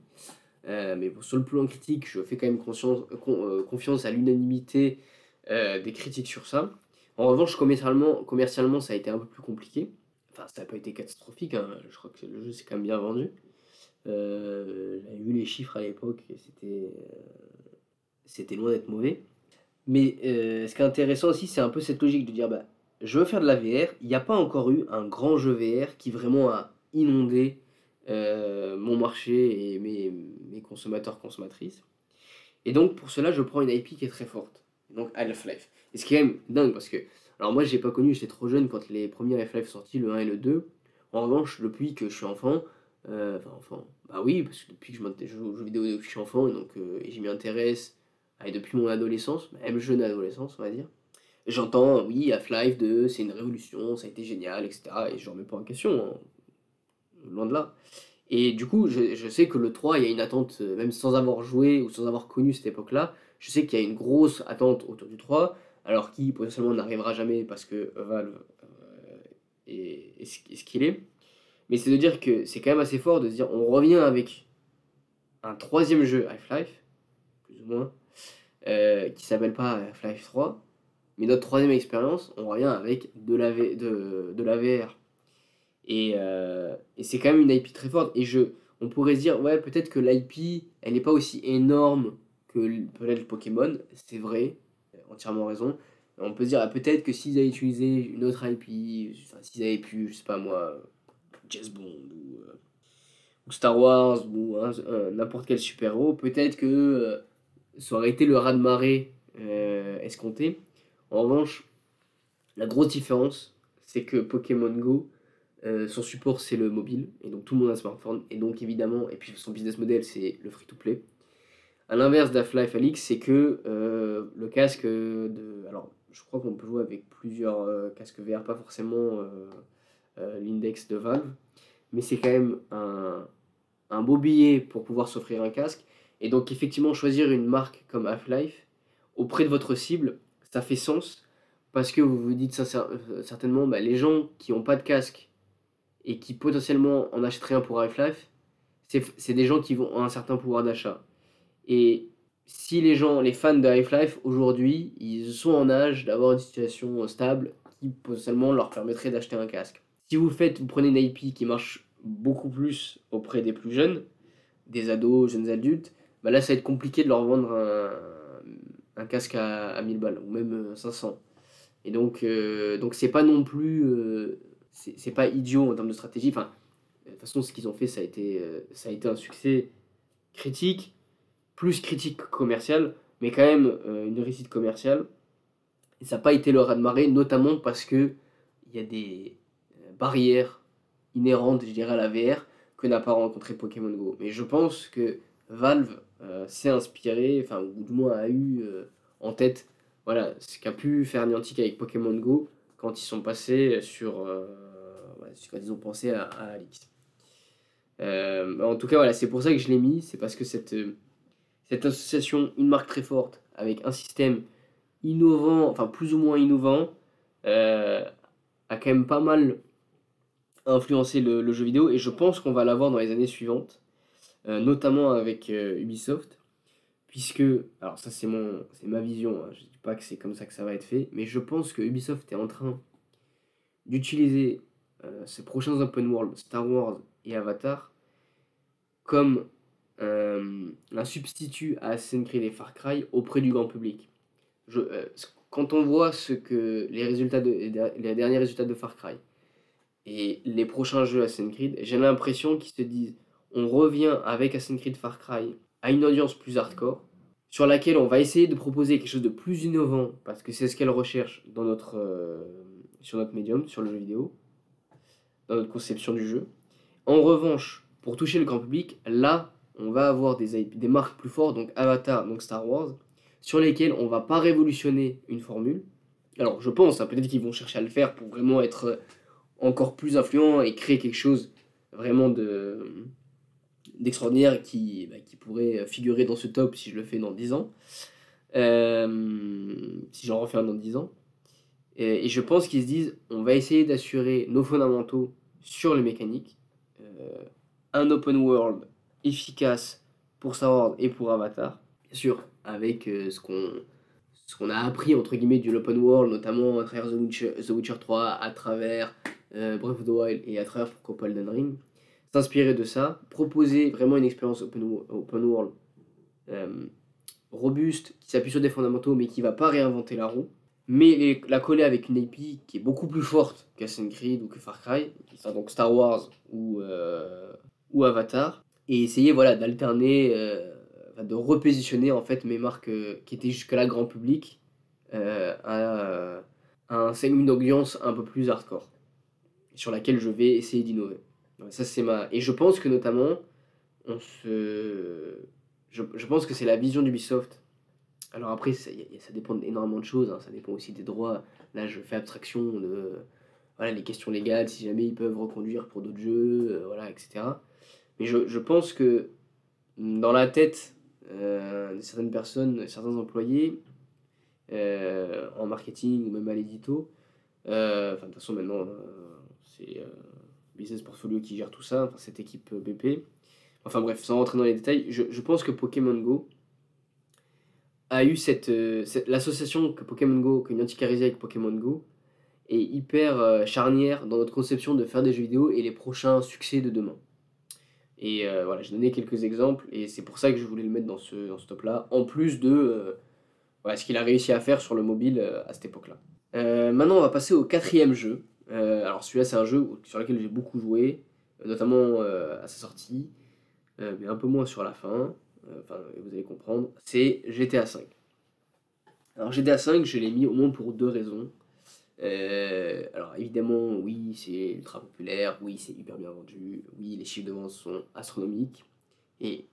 [0.68, 4.04] Euh, mais bon, sur le plan critique, je fais quand même conscience- con- euh, confiance
[4.04, 4.98] à l'unanimité
[5.50, 6.72] euh, des critiques sur ça.
[7.16, 9.90] En revanche, commercialement, commercialement, ça a été un peu plus compliqué.
[10.32, 11.68] Enfin, ça n'a pas été catastrophique, hein.
[11.90, 13.30] je crois que le jeu s'est quand même bien vendu.
[14.06, 16.92] Euh, J'avais vu les chiffres à l'époque, et c'était
[18.54, 19.22] euh, loin d'être mauvais.
[19.86, 22.64] Mais euh, ce qui est intéressant aussi, c'est un peu cette logique de dire bah,
[23.00, 23.92] je veux faire de la VR.
[24.00, 27.58] Il n'y a pas encore eu un grand jeu VR qui vraiment a inondé
[28.08, 30.12] euh, mon marché et mes,
[30.62, 31.82] consommateurs, consommatrices.
[32.64, 34.64] Et donc pour cela, je prends une IP qui est très forte.
[34.90, 35.70] Donc Half-Life.
[35.94, 36.98] Et ce qui est quand même dingue parce que,
[37.38, 40.18] alors moi j'ai pas connu, j'étais trop jeune quand les premiers Half-Life sortis, le 1
[40.18, 40.68] et le 2.
[41.12, 42.62] En revanche, depuis que je suis enfant,
[43.08, 45.98] euh, enfin enfant, bah oui, parce que depuis que je joue aux jeux vidéo depuis
[45.98, 49.78] que je suis enfant, et donc euh, et j'y m'y et depuis mon adolescence, même
[49.78, 50.86] jeune adolescence, on va dire.
[51.46, 54.82] J'entends, oui, Half-Life 2, c'est une révolution, ça a été génial, etc.
[55.12, 56.14] Et je remets pas en question, hein.
[57.28, 57.74] loin de là.
[58.28, 60.76] Et du coup, je, je sais que le 3, il y a une attente, euh,
[60.76, 63.84] même sans avoir joué ou sans avoir connu cette époque-là, je sais qu'il y a
[63.84, 69.16] une grosse attente autour du 3, alors qui potentiellement n'arrivera jamais parce que Valve euh,
[69.66, 71.00] est, est ce qu'il est.
[71.70, 73.96] Mais c'est de dire que c'est quand même assez fort de se dire on revient
[73.96, 74.46] avec
[75.42, 76.82] un troisième jeu Half-Life,
[77.44, 77.92] plus ou moins,
[78.66, 80.60] euh, qui s'appelle pas Half-Life 3,
[81.20, 84.96] mais notre troisième expérience, on revient avec de la, de, de la VR.
[85.84, 88.16] Et, euh, et c'est quand même une IP très forte.
[88.16, 92.16] Et je, on pourrait se dire, ouais, peut-être que l'IP, elle n'est pas aussi énorme
[92.48, 93.76] que peut-être Pokémon.
[93.92, 94.56] C'est vrai,
[95.10, 95.76] entièrement raison.
[96.16, 99.62] On peut se dire, ah, peut-être que s'ils avaient utilisé une autre IP, enfin, s'ils
[99.62, 100.82] avaient pu, je sais pas moi,
[101.50, 102.58] James Bond ou, euh,
[103.46, 107.20] ou Star Wars ou hein, euh, n'importe quel super-héros, peut-être que
[107.76, 109.12] ça aurait été le raz-de-marée
[110.02, 110.58] escompté.
[111.10, 111.68] En revanche,
[112.56, 115.08] la grosse différence, c'est que Pokémon Go,
[115.64, 118.38] euh, son support c'est le mobile, et donc tout le monde a un smartphone, et
[118.38, 121.02] donc évidemment, et puis son business model c'est le free-to-play.
[121.88, 125.64] À l'inverse d'Half-Life Alix, c'est que euh, le casque de.
[125.68, 129.24] Alors, je crois qu'on peut jouer avec plusieurs euh, casques VR, pas forcément
[130.38, 131.32] l'index de Valve,
[131.92, 133.26] mais c'est quand même un,
[133.88, 135.84] un beau billet pour pouvoir s'offrir un casque.
[136.20, 138.66] Et donc, effectivement, choisir une marque comme Half-Life
[139.16, 140.18] auprès de votre cible,
[140.50, 141.24] ça fait sens
[141.72, 145.28] parce que vous vous dites euh, certainement, bah, les gens qui n'ont pas de casque
[146.04, 148.28] et qui potentiellement en achèteraient un pour Half-Life,
[148.88, 151.04] c'est des gens qui ont un certain pouvoir d'achat.
[151.68, 152.08] Et
[152.46, 157.06] si les gens, les fans de Half-Life, aujourd'hui, ils sont en âge d'avoir une situation
[157.06, 159.80] stable qui potentiellement leur permettrait d'acheter un casque.
[160.08, 164.02] Si vous faites, vous prenez une IP qui marche beaucoup plus auprès des plus jeunes,
[164.66, 165.92] des ados, jeunes adultes,
[166.24, 167.90] bah là ça va être compliqué de leur vendre un,
[169.08, 171.08] casque à, 1000 balles ou même 500.
[171.08, 171.12] Euh,
[171.84, 173.84] Et donc, euh, donc c'est pas non plus.
[173.84, 174.40] Euh,
[174.72, 176.30] c'est pas idiot en termes de stratégie.
[176.30, 176.50] Enfin,
[177.04, 178.40] de toute façon, ce qu'ils ont fait, ça a, été,
[178.72, 179.68] ça a été un succès
[180.32, 180.94] critique,
[181.56, 185.06] plus critique que commercial, mais quand même une réussite commerciale.
[186.00, 188.12] Et ça n'a pas été le raz-de-marée, notamment parce que
[188.68, 189.36] il y a des
[189.98, 190.62] barrières
[191.14, 194.16] inhérentes, je dirais, à la VR que n'a pas rencontré Pokémon Go.
[194.18, 195.18] Mais je pense que
[195.50, 196.00] Valve
[196.46, 198.84] s'est inspiré, enfin, ou du moins a eu euh,
[199.20, 199.66] en tête
[200.06, 204.20] voilà, ce qu'a pu faire Niantic avec Pokémon Go quand ils sont passés sur.
[204.20, 204.46] Euh,
[205.50, 206.90] quand ils ont pensé à, à Alix.
[208.00, 210.74] en tout cas, voilà, c'est pour ça que je l'ai mis, c'est parce que cette,
[211.68, 214.42] cette association, une marque très forte, avec un système
[215.04, 216.90] innovant, enfin plus ou moins innovant,
[217.44, 219.58] a quand même pas mal
[220.66, 223.89] influencé le, jeu vidéo et je pense qu'on va l'avoir dans les années suivantes, euh,
[224.46, 226.38] notamment avec euh, Ubisoft,
[227.06, 227.42] puisque,
[227.80, 230.64] alors ça c'est ma vision, hein, je dis pas que c'est comme ça que ça
[230.64, 232.80] va être fait, mais je pense que Ubisoft est en train
[233.86, 234.60] d'utiliser
[235.04, 237.92] euh, ses prochains open world, Star Wars et Avatar,
[239.02, 239.48] comme
[240.02, 244.08] un substitut à Assassin's Creed et Far Cry auprès du grand public.
[245.50, 249.16] Quand on voit ce que les résultats de, les derniers résultats de Far Cry,
[250.06, 253.14] et les prochains jeux Assassin's Creed, j'ai l'impression qu'ils se disent
[253.54, 257.04] on revient avec Assassin's Creed Far Cry à une audience plus hardcore,
[257.48, 260.68] sur laquelle on va essayer de proposer quelque chose de plus innovant, parce que c'est
[260.68, 262.44] ce qu'elle recherche dans notre, euh,
[263.00, 264.32] sur notre médium, sur le jeu vidéo,
[265.48, 266.46] dans notre conception du jeu.
[267.06, 271.28] En revanche, pour toucher le grand public, là, on va avoir des, des marques plus
[271.28, 272.94] fortes, donc Avatar, donc Star Wars,
[273.40, 275.82] sur lesquelles on va pas révolutionner une formule.
[276.38, 279.00] Alors je pense, hein, peut-être qu'ils vont chercher à le faire pour vraiment être
[279.58, 281.52] encore plus influent et créer quelque chose
[281.92, 283.06] vraiment de
[283.98, 287.52] d'extraordinaire qui, bah, qui pourrait figurer dans ce top si je le fais dans 10
[287.52, 287.72] ans.
[288.56, 291.10] Euh, si j'en refais un dans 10 ans.
[291.96, 296.56] Et, je pense qu'ils se disent on va essayer d'assurer nos fondamentaux sur les mécaniques.
[297.00, 297.44] Euh,
[297.92, 298.84] un open world
[299.24, 300.04] efficace
[300.38, 301.78] pour Star Wars et pour Avatar.
[302.04, 303.72] Bien sûr, avec euh, ce qu'on
[304.46, 307.70] ce qu'on a appris entre guillemets du open world, notamment à travers The Witcher, The
[307.70, 309.14] Witcher 3, à travers
[309.52, 311.74] Breath of the Wild et à travers pourquoi pas Elden Ring,
[312.32, 315.72] s'inspirer de ça, proposer vraiment une expérience open, world
[316.48, 316.86] euh,
[317.50, 320.48] robuste, qui s'appuie sur des fondamentaux mais qui va pas réinventer la roue,
[320.86, 324.58] mais la coller avec une IP qui est beaucoup plus forte qu'Assassin's Creed ou que
[324.58, 325.12] Far Cry,
[325.54, 327.52] donc Star Wars ou, euh,
[327.92, 330.34] ou Avatar, et essayer voilà, d'alterner,
[331.22, 332.90] de repositionner en fait mes marques
[333.24, 334.60] qui étaient jusque-là grand public
[335.12, 336.42] à,
[336.90, 338.90] à un segment d'audience un peu plus hardcore
[339.74, 341.20] sur laquelle je vais essayer d'innover.
[341.68, 342.28] Ça, c'est ma...
[342.32, 343.38] Et je pense que notamment,
[344.06, 345.36] on se...
[345.90, 347.60] je, je pense que c'est la vision d'Ubisoft.
[348.32, 350.38] Alors après, ça, ça dépend énormément de choses, hein.
[350.40, 351.42] ça dépend aussi des droits.
[351.74, 353.24] Là, je fais abstraction de
[353.76, 357.40] voilà, les questions légales, si jamais ils peuvent reconduire pour d'autres jeux, euh, voilà, etc.
[358.18, 359.30] Mais je, je, pense que
[359.96, 360.94] dans la tête
[361.30, 363.80] euh, de certaines personnes, certains employés,
[364.72, 367.10] euh, en marketing ou même à l'édito,
[367.64, 368.86] enfin, de toute façon, maintenant,
[369.62, 370.04] c'est
[370.80, 373.22] Business Portfolio qui gère tout ça, cette équipe euh, BP.
[373.84, 376.48] Enfin bref, sans rentrer dans les détails, je, pense que Pokémon Go
[378.08, 382.04] a eu cette, euh, l'association que Pokémon Go, que Niantic a avec Pokémon Go
[382.68, 386.80] est hyper charnière dans notre conception de faire des jeux vidéo et les prochains succès
[386.80, 387.16] de demain.
[388.18, 391.06] Et voilà, j'ai donné quelques exemples et c'est pour ça que je voulais le mettre
[391.06, 393.16] dans ce, top-là, en plus de
[393.84, 396.20] ce qu'il a réussi à faire sur le mobile à cette époque-là.
[396.92, 400.40] maintenant, on va passer au quatrième jeu, euh, alors celui-là, c'est un jeu sur lequel
[400.40, 401.22] j'ai beaucoup joué,
[401.62, 403.28] euh, notamment euh, à sa sortie,
[403.98, 405.34] mais un peu moins sur la fin.
[405.80, 406.90] Enfin, vous allez comprendre.
[407.04, 408.06] C'est GTA V.
[409.36, 411.50] Alors GTA V, je l'ai mis au moins pour deux raisons.
[412.18, 417.52] alors évidemment, oui, c'est ultra populaire, oui, c'est hyper bien vendu, oui, les chiffres de
[417.52, 418.84] vente sont astronomiques,
[419.40, 419.66] et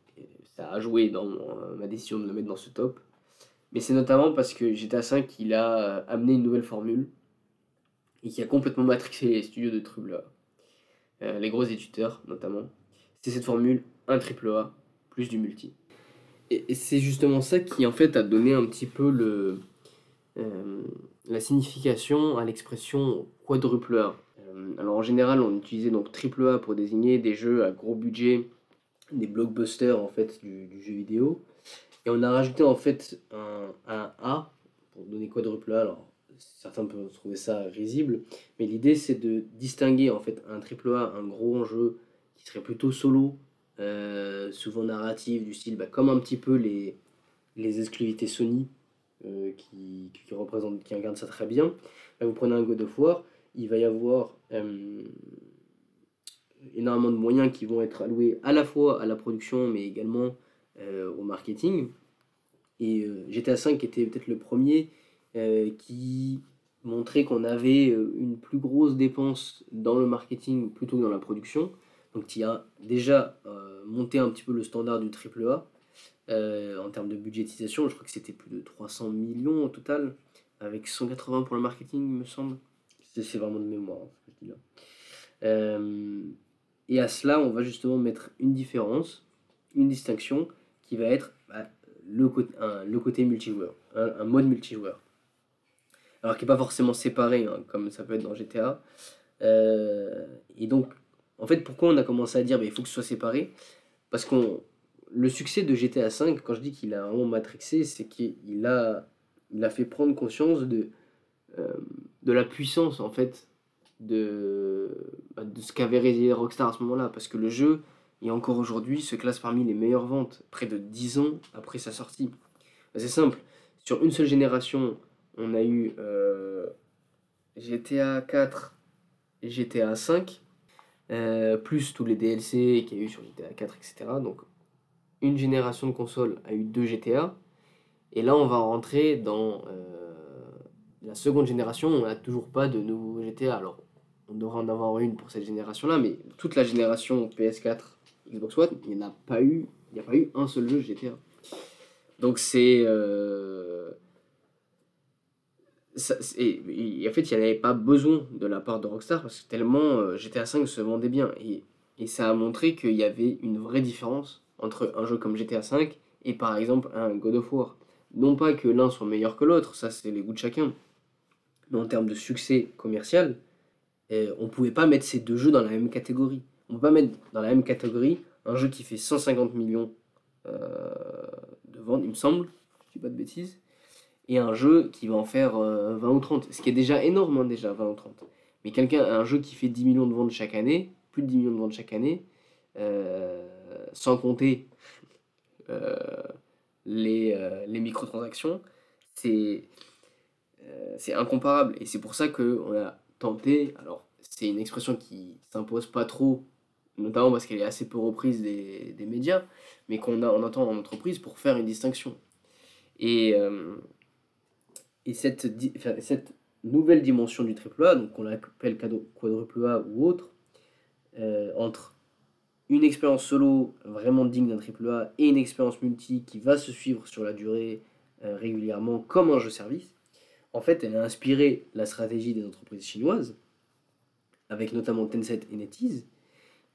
[0.56, 1.30] ça a joué dans
[1.78, 3.00] ma décision de le mettre dans ce top.
[3.72, 7.08] Mais c'est notamment parce que GTA V, il a amené une nouvelle formule,
[8.28, 10.22] et qui a complètement matrixé les studios de triple
[11.22, 12.70] euh, les gros éditeurs notamment.
[13.22, 14.74] C'est cette formule un triple A
[15.10, 15.74] plus du multi.
[16.50, 19.60] Et, c'est justement ça qui en fait a donné un petit peu le,
[21.26, 24.16] la signification à l'expression quadruple A.
[24.78, 28.48] alors en général, on utilisait donc triple A pour désigner des jeux à gros budget,
[29.12, 31.44] des blockbusters en fait du, jeu vidéo.
[32.06, 34.54] Et on a rajouté en fait un, un A
[34.92, 35.82] pour donner quadruple A.
[35.82, 36.08] Alors
[36.40, 38.22] certains peuvent trouver ça risible,
[38.60, 41.98] mais l'idée c'est de distinguer en fait un triple A, un gros jeu
[42.36, 43.36] qui serait plutôt solo,
[43.80, 46.98] euh, souvent narratif, du style bah, comme un petit peu les,
[47.56, 48.68] les exclusivités Sony
[49.26, 51.74] euh, qui, qui, représentent, qui incarnent ça très bien.
[52.22, 53.24] vous prenez un God of War,
[53.56, 55.04] il va y avoir euh,
[56.76, 60.36] énormément de moyens qui vont être alloués à la fois à la production mais également
[61.18, 61.90] au marketing.
[62.80, 64.92] Et GTA V était peut-être le premier
[65.78, 66.42] qui
[66.88, 71.20] montrait qu'on avait euh, une plus grosse dépense dans le marketing plutôt que dans la
[71.20, 71.72] production.
[72.14, 75.68] Donc il a déjà euh, monté un petit peu le standard du AAA
[76.30, 77.88] euh, en termes de budgétisation.
[77.90, 80.16] Je crois que c'était plus de 300 millions au total,
[80.60, 82.58] avec 180 pour le marketing, il me semble.
[83.00, 84.52] C'est vraiment de mémoire hein, ce que je dis
[85.42, 85.80] là.
[86.88, 89.26] et à cela, on va justement mettre une différence,
[89.74, 90.48] une distinction
[90.84, 91.68] qui va être bah,
[92.08, 95.02] le côté multijoueur, un mode multijoueur
[96.28, 98.82] alors qui n'est pas forcément séparé, hein, comme ça peut être dans GTA.
[99.42, 100.26] Euh,
[100.58, 100.92] et donc,
[101.38, 103.54] en fait, pourquoi on a commencé à dire qu'il bah, faut que ce soit séparé?
[104.10, 104.60] Parce que
[105.10, 109.08] le succès de GTA V, quand je dis qu'il a vraiment matrixé, c'est qu'il a,
[109.52, 110.90] il a fait prendre conscience de,
[111.58, 111.74] euh,
[112.24, 113.48] de la puissance, en fait,
[114.02, 114.90] de,
[115.34, 117.08] bah, de ce qu'avait réalisé Rockstar à ce moment-là.
[117.08, 117.84] Parce que le jeu,
[118.22, 121.94] et encore aujourd'hui, se classe parmi les meilleures ventes, près de 10 ans après sa
[121.94, 122.28] sortie.
[122.94, 123.38] Bah, c'est simple,
[123.86, 124.98] sur une seule génération,
[125.38, 126.68] on a eu euh,
[127.56, 128.76] GTA 4
[129.44, 130.42] et GTA 5,
[131.12, 134.10] euh, plus tous les DLC qu'il y a eu sur GTA 4, etc.
[134.22, 134.42] Donc
[135.22, 137.36] une génération de consoles a eu deux GTA.
[138.14, 140.14] Et là, on va rentrer dans euh,
[141.04, 141.90] la seconde génération.
[141.90, 143.58] On n'a toujours pas de nouveaux GTA.
[143.58, 143.78] Alors,
[144.30, 147.80] on devrait en avoir une pour cette génération-là, mais toute la génération PS4,
[148.32, 150.82] Xbox One, il n'y a pas eu, il n'y a pas eu un seul jeu
[150.82, 151.18] GTA.
[152.20, 152.84] Donc c'est
[156.38, 159.50] et, en fait, il n'y avait pas besoin de la part de Rockstar parce que
[159.50, 161.32] tellement euh, GTA V se vendait bien.
[161.40, 161.64] Et,
[161.98, 165.62] et ça a montré qu'il y avait une vraie différence entre un jeu comme GTA
[165.62, 165.90] V
[166.26, 167.78] et par exemple un God of War.
[168.14, 170.74] Non pas que l'un soit meilleur que l'autre, ça c'est les goûts de chacun.
[171.72, 173.38] Mais en termes de succès commercial,
[174.12, 176.44] euh, on ne pouvait pas mettre ces deux jeux dans la même catégorie.
[176.70, 179.92] On ne peut pas mettre dans la même catégorie un jeu qui fait 150 millions
[180.48, 180.94] euh,
[181.68, 182.48] de ventes, il me semble,
[182.88, 183.60] je dis pas de bêtises,
[184.28, 186.52] et un jeu qui va en faire 20 euh, ou 30.
[186.52, 188.24] Ce qui est déjà énorme, hein, déjà, 20 ou 30.
[188.66, 191.38] Mais quelqu'un, un jeu qui fait 10 millions de ventes chaque année, plus de 10
[191.38, 192.26] millions de ventes chaque année,
[192.78, 193.48] euh,
[193.94, 194.68] sans compter
[195.70, 195.96] euh,
[196.86, 198.62] les, les microtransactions,
[199.14, 199.64] c'est
[200.98, 201.76] c'est incomparable.
[201.80, 206.44] Et c'est pour ça qu'on a tenté, alors c'est une expression qui s'impose pas trop,
[206.98, 209.44] notamment parce qu'elle est assez peu reprise des, des médias,
[209.88, 212.18] mais qu'on on entend en entreprise pour faire une distinction.
[213.00, 213.34] Et,
[215.08, 215.48] et cette,
[216.64, 220.34] nouvelle dimension du AAA, donc qu'on appelle quadruple A ou autre,
[221.18, 221.96] euh, entre
[222.70, 227.08] une expérience solo vraiment digne d'un AAA et une expérience multi qui va se suivre
[227.08, 227.84] sur la durée
[228.26, 229.96] euh, régulièrement comme un jeu service,
[230.52, 233.38] en fait, elle a inspiré la stratégie des entreprises chinoises,
[234.50, 236.06] avec notamment Tencent et NetEase,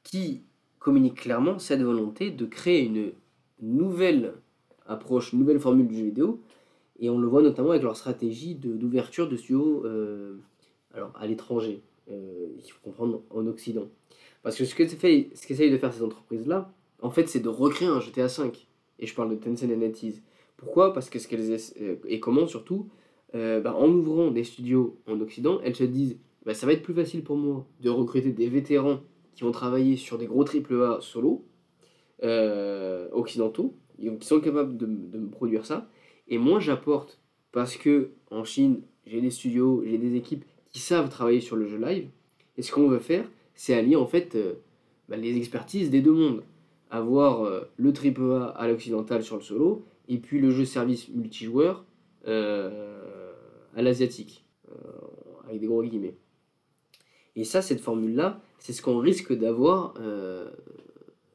[0.05, 0.43] qui
[0.79, 3.13] communiquent clairement cette volonté de créer une
[3.61, 4.35] nouvelle
[4.87, 6.43] approche, une nouvelle formule du jeu vidéo
[7.03, 10.37] et on le voit notamment avec leur stratégie d'ouverture de, studios euh,
[10.95, 11.83] alors, à l'étranger.
[12.09, 13.89] Euh, il faut comprendre en Occident.
[14.45, 17.99] Parce que ce qu'essayent ce de faire ces entreprises-là, en fait, c'est de recréer un
[17.99, 18.53] GTA V.
[19.01, 20.23] Et je parle de Tencent et NetEase.
[20.57, 20.93] Pourquoi?
[20.93, 22.89] Parce que ce qu'elles euh, et comment surtout
[23.35, 26.95] bah, En ouvrant des studios en Occident, elles se disent bah, ça va être plus
[26.95, 29.01] facile pour moi de recruter des vétérans
[29.35, 31.45] qui vont travailler sur des gros AAA solo
[33.13, 35.89] occidentaux, qui sont capables de, de me produire ça.
[36.33, 37.21] Et moi, j'apporte
[37.53, 41.67] parce que en Chine, j'ai des studios, j'ai des équipes qui savent travailler sur le
[41.67, 42.09] jeu live.
[42.57, 44.55] Et ce qu'on veut faire, c'est allier en fait euh,
[45.11, 46.43] bah, les expertises des deux mondes.
[46.91, 51.85] Avoir euh, le AAA à l'occidental sur le solo, et puis le jeu service multijoueur
[52.27, 53.31] euh,
[53.77, 54.47] à l'asiatique,
[55.47, 56.17] avec des gros guillemets.
[57.37, 59.95] Et ça, cette formule-là, c'est ce qu'on risque d'avoir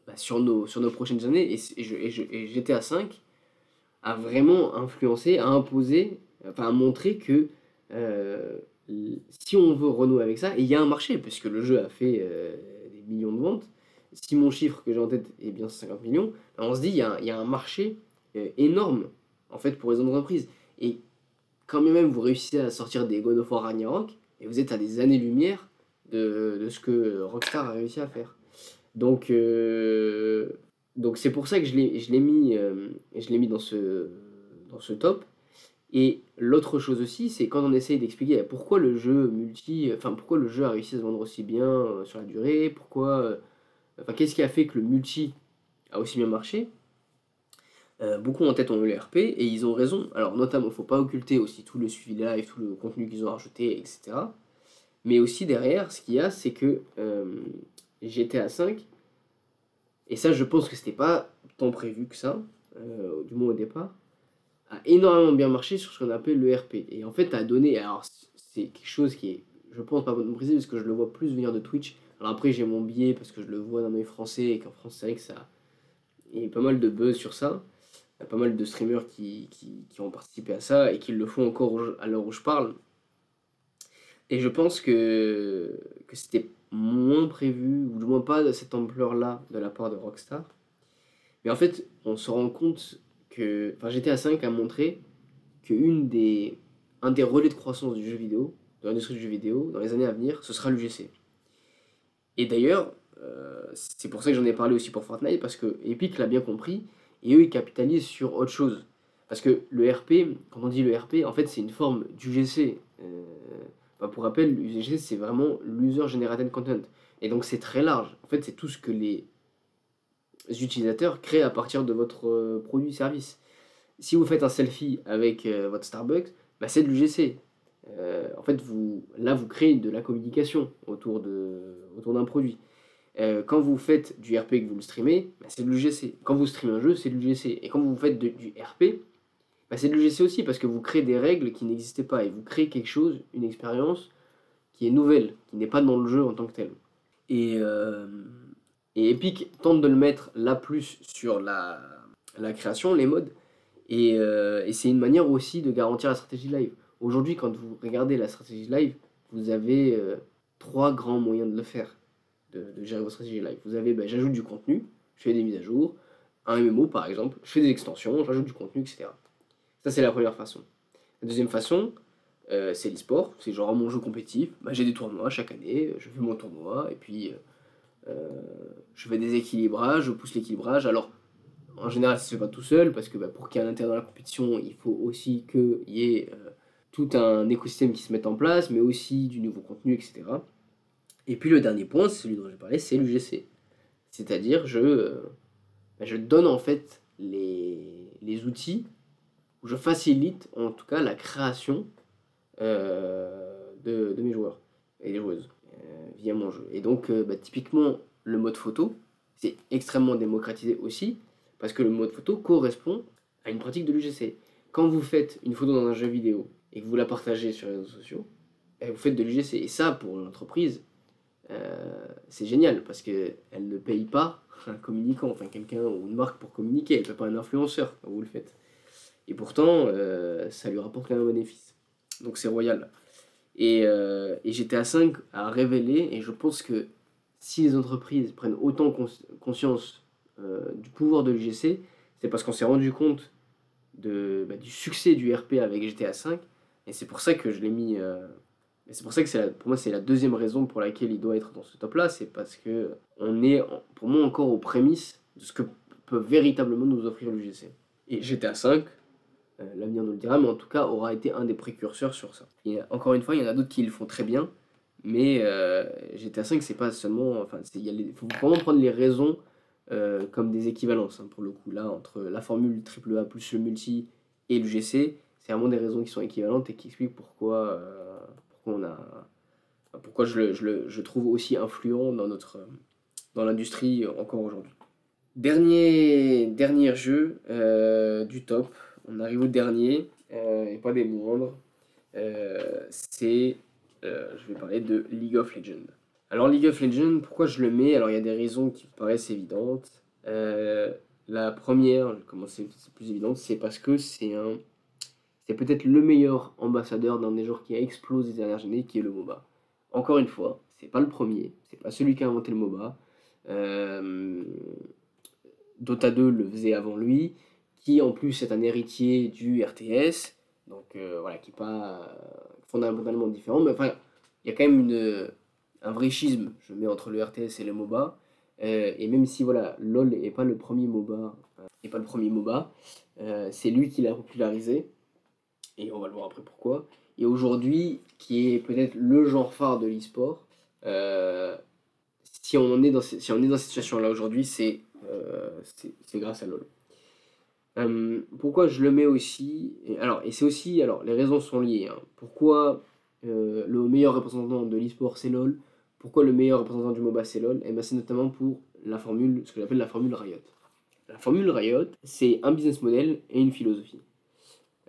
[0.07, 1.53] bah, sur, nos, sur nos prochaines années.
[1.53, 3.21] Et, et, et GTA 5,
[4.03, 7.49] a vraiment influencé, a imposé, enfin a montré que
[7.93, 8.57] euh,
[9.29, 11.79] si on veut renouer avec ça, et il y a un marché, puisque le jeu
[11.79, 12.55] a fait euh,
[12.93, 13.67] des millions de ventes,
[14.13, 16.89] si mon chiffre que j'ai en tête est bien 50 millions, ben, on se dit
[16.89, 17.97] il y a, un marché
[18.35, 19.07] euh, énorme
[19.51, 20.47] en fait pour les entreprises.
[20.79, 20.99] Et
[21.67, 24.77] quand même vous réussissez à sortir des God of War Ragnarok, et vous êtes à
[24.77, 25.69] des années-lumière
[26.11, 28.37] de, ce que Rockstar a réussi à faire.
[28.95, 29.31] Donc,
[30.97, 32.89] donc c'est pour ça que je l'ai mis, euh,
[33.29, 34.09] mis dans, ce,
[34.71, 35.25] dans ce top.
[35.93, 40.37] Et l'autre chose aussi, c'est quand on essaye d'expliquer pourquoi le jeu multi, enfin pourquoi
[40.37, 43.37] le jeu a réussi à se vendre aussi bien euh, sur la durée, pourquoi,
[44.01, 45.33] enfin qu'est-ce qui a fait que le multi
[45.91, 46.67] a aussi bien marché.
[48.19, 50.09] beaucoup en tête ont eu le RP et ils ont raison.
[50.15, 53.23] Alors notamment, il faut pas occulter aussi tout le suivi live, tout le contenu qu'ils
[53.23, 54.17] ont rajouté, etc.
[55.05, 56.81] Mais aussi derrière, ce qu'il y a, c'est que
[58.01, 58.85] GTA 5,
[60.09, 62.41] et ça je pense que c'était pas tant prévu que ça,
[62.77, 63.93] euh, du moins au départ,
[64.69, 66.85] a énormément bien marché sur ce qu'on appelle le RP.
[66.89, 68.03] Et en fait, a donné, alors
[68.35, 71.11] c'est quelque chose qui est, je pense, pas bon préciser parce que je le vois
[71.11, 71.95] plus venir de Twitch.
[72.19, 74.71] Alors après, j'ai mon biais parce que je le vois dans mes français et qu'en
[74.71, 75.47] France, c'est vrai que ça.
[76.33, 77.63] Il y a pas mal de buzz sur ça.
[78.19, 80.99] Il y a pas mal de streamers qui, qui, qui ont participé à ça et
[80.99, 82.75] qui le font encore à l'heure où je parle.
[84.29, 89.43] Et je pense que, que c'était moins prévu, ou du moins pas de cette ampleur-là
[89.51, 90.43] de la part de Rockstar.
[91.43, 92.99] Mais en fait, on se rend compte
[93.29, 93.73] que.
[93.77, 95.01] Enfin, GTA 5 a montré
[95.63, 96.59] qu'une des.
[97.01, 99.93] Un des relais de croissance du jeu vidéo, de l'industrie du jeu vidéo, dans les
[99.93, 101.11] années à venir, ce sera l'UGC.
[102.37, 102.91] Et d'ailleurs,
[103.21, 106.25] euh, c'est pour ça que j'en ai parlé aussi pour Fortnite, parce que Epic l'a
[106.25, 106.85] bien compris,
[107.23, 108.85] et eux, ils capitalisent sur autre chose.
[109.29, 112.79] Parce que le RP, quand on dit le RP, en fait, c'est une forme d'UGC.
[113.01, 113.23] Euh,
[113.99, 116.81] bah, pour rappel, l'UGC, c'est vraiment l'User Generated Content.
[117.21, 118.15] Et donc, c'est très large.
[118.23, 119.27] En fait, c'est tout ce que les
[120.49, 123.39] utilisateurs créent à partir de votre euh, produit-service.
[123.99, 127.37] Si vous faites un selfie avec euh, votre Starbucks, bah, c'est de l'UGC.
[127.97, 132.57] Euh, en fait, vous, là, vous créez de la communication autour, d'un produit.
[133.47, 136.19] quand vous faites du RP et que vous le streamez, bah, c'est de l'UGC.
[136.23, 137.59] Quand vous streamez un jeu, c'est de l'UGC.
[137.63, 139.01] Et quand vous faites du RP,
[139.69, 142.29] bah, c'est de l'UGC aussi, parce que vous créez des règles qui n'existaient pas, et
[142.29, 144.09] vous créez quelque chose, une expérience
[144.73, 146.71] qui est nouvelle, qui n'est pas dans le jeu en tant que tel.
[147.29, 148.07] Et, euh,
[148.95, 151.79] Epic tente de le mettre là plus sur la,
[152.55, 153.29] création, les modes,
[153.89, 156.71] et, euh, et c'est une manière aussi de garantir la stratégie live.
[156.99, 158.95] Aujourd'hui, quand vous regardez la stratégie live,
[159.31, 160.15] vous avez euh,
[160.57, 161.95] trois grands moyens de le faire,
[162.53, 163.57] de, de gérer votre stratégie live.
[163.65, 165.95] Vous avez, bah, j'ajoute du contenu, je fais des mises à jour,
[166.45, 169.09] un MMO par exemple, je fais des extensions, j'ajoute du contenu, etc.
[169.87, 170.65] Ça, c'est la première façon.
[171.21, 171.93] La deuxième façon,
[172.51, 173.33] euh, c'est l'e-sport.
[173.39, 174.49] C'est genre mon jeu compétitif.
[174.59, 178.27] Bah, j'ai des tournois chaque année, je fais mon tournoi, et puis euh, euh,
[178.95, 180.85] je fais des équilibrages, je pousse l'équilibrage.
[180.87, 181.09] Alors,
[181.77, 183.67] en général, ça se fait pas tout seul, parce que bah, pour qu'il y ait
[183.67, 186.31] un intérêt dans la compétition, il faut aussi qu'il y ait
[186.91, 190.23] tout un écosystème qui se mette en place, mais aussi du nouveau contenu, etc.
[191.27, 193.45] Et puis le dernier point, c'est celui dont j'ai parlé, c'est l'UGC.
[194.11, 195.13] C'est-à-dire, je,
[195.97, 198.85] bah, je donne en fait les outils
[199.67, 201.85] je facilite en tout cas la création
[202.61, 204.59] euh, de, mes joueurs
[205.01, 206.67] et des joueuses euh, via mon jeu.
[206.71, 208.95] Et donc, euh, bah, typiquement, le mode photo,
[209.35, 211.17] c'est extrêmement démocratisé aussi
[211.59, 213.03] parce que le mode photo correspond
[213.43, 214.37] à une pratique de l'UGC.
[214.71, 217.67] Quand vous faites une photo dans un jeu vidéo et que vous la partagez sur
[217.67, 218.25] les réseaux sociaux,
[218.81, 219.55] eh, vous faites de l'UGC.
[219.55, 220.81] Et ça, pour l'entreprise,
[222.27, 226.51] c'est génial parce qu'elle ne paye pas un communicant, enfin quelqu'un ou une marque pour
[226.51, 228.53] communiquer, elle ne paye pas un influenceur quand vous le faites.
[229.27, 231.75] Et pourtant, euh, ça lui rapporte quand même un bénéfice.
[232.21, 232.89] Donc c'est royal.
[233.55, 236.87] Et, euh, GTA 5 a révélé, et je pense que
[237.39, 238.93] si les entreprises prennent autant
[239.39, 240.03] conscience
[240.39, 241.79] euh, du pouvoir de l'UGC,
[242.19, 243.31] c'est parce qu'on s'est rendu compte
[243.95, 246.39] bah, du succès du RP avec GTA 5.
[246.85, 247.95] Et c'est pour ça que je l'ai mis.
[247.95, 251.35] et c'est pour ça que pour moi, c'est la deuxième raison pour laquelle il doit
[251.35, 252.09] être dans ce top-là.
[252.09, 253.61] C'est parce que on est,
[253.95, 255.63] pour moi, encore aux prémices de ce que
[256.05, 257.71] peut véritablement nous offrir l'UGC.
[258.07, 258.85] Et GTA 5, euh,
[259.59, 262.47] l'avenir nous le dira, mais en tout cas aura été un des précurseurs sur ça.
[262.65, 264.49] Et encore une fois, il y en a d'autres qui le font très bien,
[265.03, 265.85] mais euh,
[266.15, 267.41] GTA 5, c'est pas seulement.
[267.41, 269.37] Enfin, il faut vraiment prendre les raisons
[269.91, 273.59] euh, comme des équivalences, hein, pour le coup, là, entre la formule AAA plus le
[273.59, 274.07] multi
[274.49, 277.81] et le GC, c'est vraiment des raisons qui sont équivalentes et qui expliquent pourquoi,
[278.65, 278.97] on a.
[280.03, 282.59] Pourquoi je le, trouve aussi influent dans notre
[283.33, 284.73] dans l'industrie encore aujourd'hui.
[285.35, 287.39] Dernier, dernier jeu
[288.27, 288.73] du top,
[289.07, 291.57] on arrive au dernier, euh, et pas des moindres.
[292.15, 293.57] Euh, c'est,
[294.03, 295.87] euh, je vais parler de League of Legends.
[296.29, 297.95] Alors League of Legends, pourquoi je le mets?
[297.95, 300.03] Alors il y a des raisons qui me paraissent évidentes.
[301.29, 304.57] la première, je commence c'est plus évidente, c'est parce que c'est un,
[305.45, 308.99] c'est peut-être le meilleur ambassadeur d'un des genres qui a explosé ces dernières années, qui
[308.99, 309.45] est le MOBA.
[309.91, 312.97] Encore une fois, c'est pas le premier, c'est pas celui qui a inventé le MOBA.
[315.79, 317.35] Dota 2 le faisait avant lui
[318.01, 320.35] en plus est un héritier du RTS,
[320.67, 322.15] Donc voilà, qui n'est pas
[322.67, 323.59] fondamentalement différent.
[323.59, 323.93] Mais enfin,
[324.43, 325.31] il y a quand même une,
[325.81, 328.19] un vrai schisme, je mets, entre le RTS et le MOBA.
[328.59, 331.35] et même si voilà, LOL n'est pas le premier MOBA,
[331.83, 332.71] est pas le premier MOBA,
[333.51, 334.89] c'est lui qui l'a popularisé.
[335.77, 336.87] Et on va le voir après pourquoi.
[337.19, 340.47] Et aujourd'hui, qui est peut-être le genre phare de l'e-sport,
[342.47, 344.79] si on est dans, si on est dans cette situation-là aujourd'hui, c'est
[345.09, 345.61] euh,
[346.15, 346.65] grâce à LoL.
[347.77, 351.59] Euh, pourquoi je le mets aussi et, Alors, et c'est aussi, alors les raisons sont
[351.59, 351.87] liées.
[351.91, 351.99] Hein.
[352.15, 352.83] Pourquoi
[353.25, 355.59] euh, le meilleur représentant de l'e-sport c'est LoL?
[355.99, 357.57] Pourquoi le meilleur représentant du MOBA c'est LoL?
[357.57, 360.41] Et eh ben, c'est notamment pour la formule, ce que j'appelle la formule Riot.
[361.07, 364.01] La formule Riot, c'est un business model et une philosophie.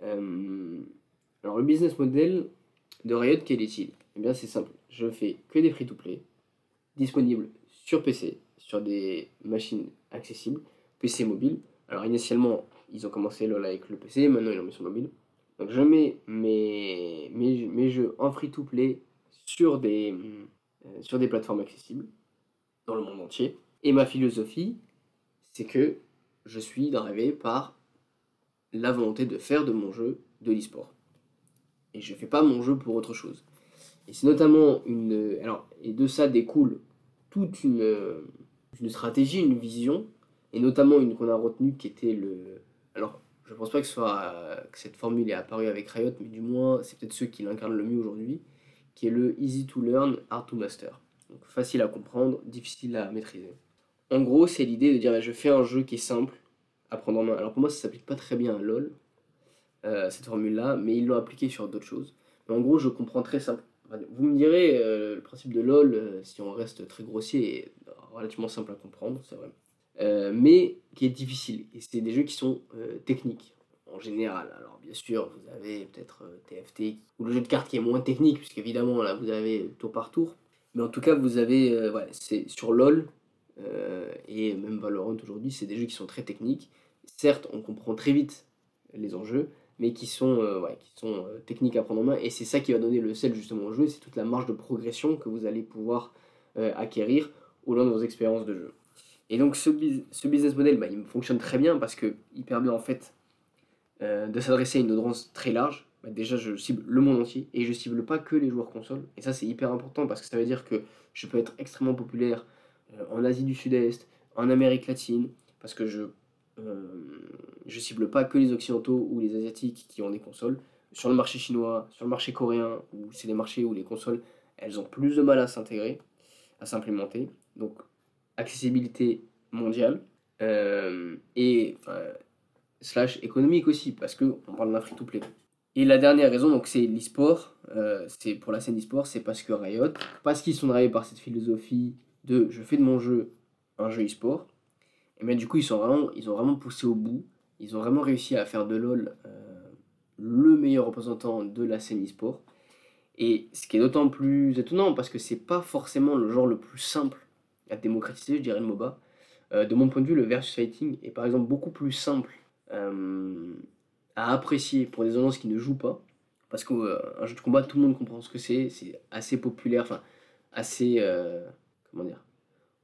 [0.01, 2.47] alors le business model
[3.05, 3.91] de Riot, quel est-il?
[4.15, 6.21] Eh bien c'est simple, je fais que des free-to-play,
[6.97, 10.61] disponibles sur PC, sur des machines accessibles,
[10.99, 11.59] PC mobile.
[11.87, 15.09] Alors initialement, ils ont commencé LOL avec le PC, maintenant ils l'ont mis sur mobile.
[15.59, 19.01] Donc je mets mes, mes, jeux en free-to-play
[19.45, 20.15] sur des,
[20.85, 22.05] euh, sur des plateformes accessibles
[22.87, 23.57] dans le monde entier.
[23.83, 24.77] Et ma philosophie,
[25.51, 25.97] c'est que
[26.45, 27.77] je suis drivé par
[28.71, 30.93] la volonté de faire de mon jeu de l'e-sport.
[31.93, 33.43] Et je fais pas mon jeu pour autre chose.
[34.07, 35.37] Et c'est notamment une.
[35.41, 36.79] Alors, et de ça découle
[37.29, 38.23] toute une,
[38.81, 40.05] une stratégie, une vision,
[40.53, 42.61] et notamment une qu'on a retenue qui était le.
[42.95, 46.41] Alors, je pense pas que, soit, que cette formule est apparue avec Riot, mais du
[46.41, 48.41] moins, c'est peut-être ceux qui l'incarnent le mieux aujourd'hui,
[48.95, 50.99] qui est le easy to learn, hard to master.
[51.29, 53.53] Donc, facile à comprendre, difficile à maîtriser.
[54.11, 56.33] En gros, c'est l'idée de dire je fais un jeu qui est simple
[56.89, 57.35] à prendre en main.
[57.35, 58.91] Alors, pour moi, ça s'applique pas très bien à LoL,
[59.85, 62.15] euh, cette formule-là, mais ils l'ont appliqué sur d'autres choses.
[62.47, 63.63] Mais en gros, je comprends très simple.
[64.11, 67.73] Vous me direz, euh, le principe de LoL, euh, si on reste très grossier, est
[68.11, 69.51] relativement simple à comprendre, c'est vrai.
[69.99, 71.65] Euh, mais qui est difficile.
[71.73, 72.61] Et c'est des jeux qui sont
[73.05, 73.53] techniques,
[73.93, 74.53] en général.
[74.57, 78.01] Alors bien sûr, vous avez peut-être TFT, ou le jeu de cartes qui est moins
[78.01, 80.35] technique, puisqu'évidemment, là, vous avez tour par tour.
[80.73, 83.07] Mais en tout cas, vous avez, ouais, c'est sur LoL,
[84.27, 86.69] et même Valorant aujourd'hui, c'est des jeux qui sont très techniques.
[87.17, 88.45] Certes, on comprend très vite
[88.93, 92.17] les enjeux, mais qui sont, euh, qui sont euh, techniques à prendre en main.
[92.17, 94.45] Et c'est ça qui va donner le sel justement au jeu, c'est toute la marge
[94.45, 96.13] de progression que vous allez pouvoir
[96.57, 97.31] euh, acquérir
[97.65, 98.73] au long de vos expériences de jeu.
[99.29, 99.69] Et donc ce,
[100.11, 103.13] ce business model, bah, il fonctionne très bien parce qu'il permet en fait
[104.01, 105.85] de s'adresser à une audience très large.
[106.03, 109.03] Bah, déjà, je cible le monde entier et je cible pas que les joueurs console.
[109.17, 111.93] Et ça, c'est hyper important parce que ça veut dire que je peux être extrêmement
[111.93, 112.45] populaire
[113.11, 114.07] en Asie du Sud-Est,
[114.37, 116.05] en Amérique latine, parce que je
[116.59, 116.87] euh,
[117.65, 120.59] je cible pas que les occidentaux ou les asiatiques qui ont des consoles.
[120.91, 124.21] Sur le marché chinois, sur le marché coréen, où c'est des marchés où les consoles,
[124.57, 125.99] elles ont plus de mal à s'intégrer,
[126.59, 127.29] à s'implémenter.
[127.55, 127.77] Donc,
[128.39, 130.01] accessibilité mondiale
[130.41, 131.77] euh, et
[132.81, 135.21] slash économique aussi, parce qu'on parle d'un free-to-play.
[135.75, 139.43] Et la dernière raison, donc c'est l'e-sport, euh, c'est pour la scène e-sport, c'est parce
[139.43, 143.31] que Riot, parce qu'ils sont drivés par cette philosophie de je fais de mon jeu
[143.77, 144.47] un jeu e-sport,
[145.21, 147.25] et bien du coup, ils, sont vraiment, ils ont vraiment poussé au bout.
[147.59, 149.69] Ils ont vraiment réussi à faire de LoL euh,
[150.17, 152.41] le meilleur représentant de la scène e-sport.
[153.17, 156.57] Et ce qui est d'autant plus étonnant, parce que c'est pas forcément le genre le
[156.57, 157.17] plus simple
[157.69, 158.99] à démocratiser, je dirais le MOBA.
[159.51, 162.31] Euh, de mon point de vue, le versus fighting est par exemple beaucoup plus simple
[162.71, 163.53] euh,
[164.15, 166.01] à apprécier pour des audiences qui ne jouent pas.
[166.49, 169.83] Parce qu'un jeu de combat, tout le monde comprend ce que c'est, c'est assez populaire,
[169.83, 170.01] enfin
[170.51, 170.99] assez.
[171.91, 172.19] comment dire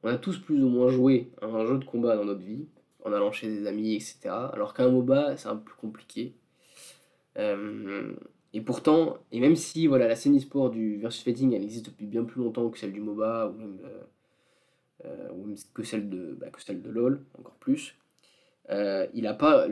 [0.05, 2.67] on a tous plus ou moins joué à un jeu de combat dans notre vie,
[3.03, 4.29] en allant chez des amis, etc.
[4.53, 6.35] Alors qu'un MOBA, c'est un peu plus compliqué.
[7.39, 8.13] Euh,
[8.53, 12.05] et pourtant, et même si voilà, la scène e-sport du versus fighting, elle existe depuis
[12.05, 14.03] bien plus longtemps que celle du MOBA, ou même, euh, euh,
[15.73, 17.95] que, celle de, bah, que celle de LoL, encore plus,
[18.69, 19.67] il n'a pas...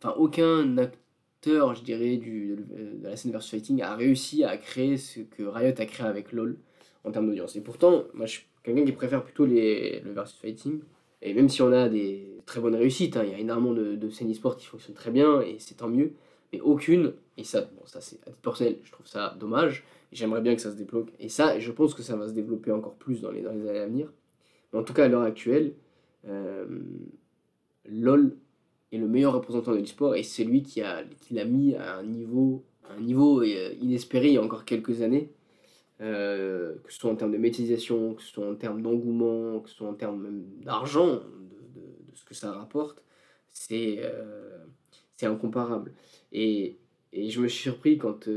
[0.00, 4.96] Enfin, aucun acteur, je dirais, du, de la scène versus fighting a réussi à créer
[4.96, 6.56] ce que Riot a créé avec LoL
[7.04, 7.56] en termes d'audience.
[7.56, 10.80] Et pourtant, moi, je quelqu'un qui préfère plutôt les, le versus fighting.
[11.22, 13.96] Et même si on a des très bonnes réussites, hein, il y a énormément de,
[13.96, 16.12] de scènes e-sport qui fonctionnent très bien et c'est tant mieux,
[16.52, 20.40] mais aucune, et ça, bon, ça c'est à titre personnel, je trouve ça dommage, j'aimerais
[20.40, 22.94] bien que ça se débloque, et ça, je pense que ça va se développer encore
[22.94, 24.12] plus dans les, dans les années à venir.
[24.72, 25.74] Mais en tout cas, à l'heure actuelle,
[26.26, 26.66] euh,
[27.86, 28.36] LOL
[28.92, 32.02] est le meilleur représentant de l'e-sport et c'est lui qui l'a qui mis à un
[32.02, 35.32] niveau, un niveau euh, inespéré il y a encore quelques années.
[36.00, 39.68] Euh, que ce soit en termes de médiatisation, que ce soit en termes d'engouement, que
[39.68, 43.02] ce soit en termes même d'argent, de, ce que ça rapporte,
[43.50, 44.64] c'est euh,
[45.22, 45.92] incomparable.
[46.30, 46.78] Et,
[47.12, 48.28] et, je me suis surpris quand,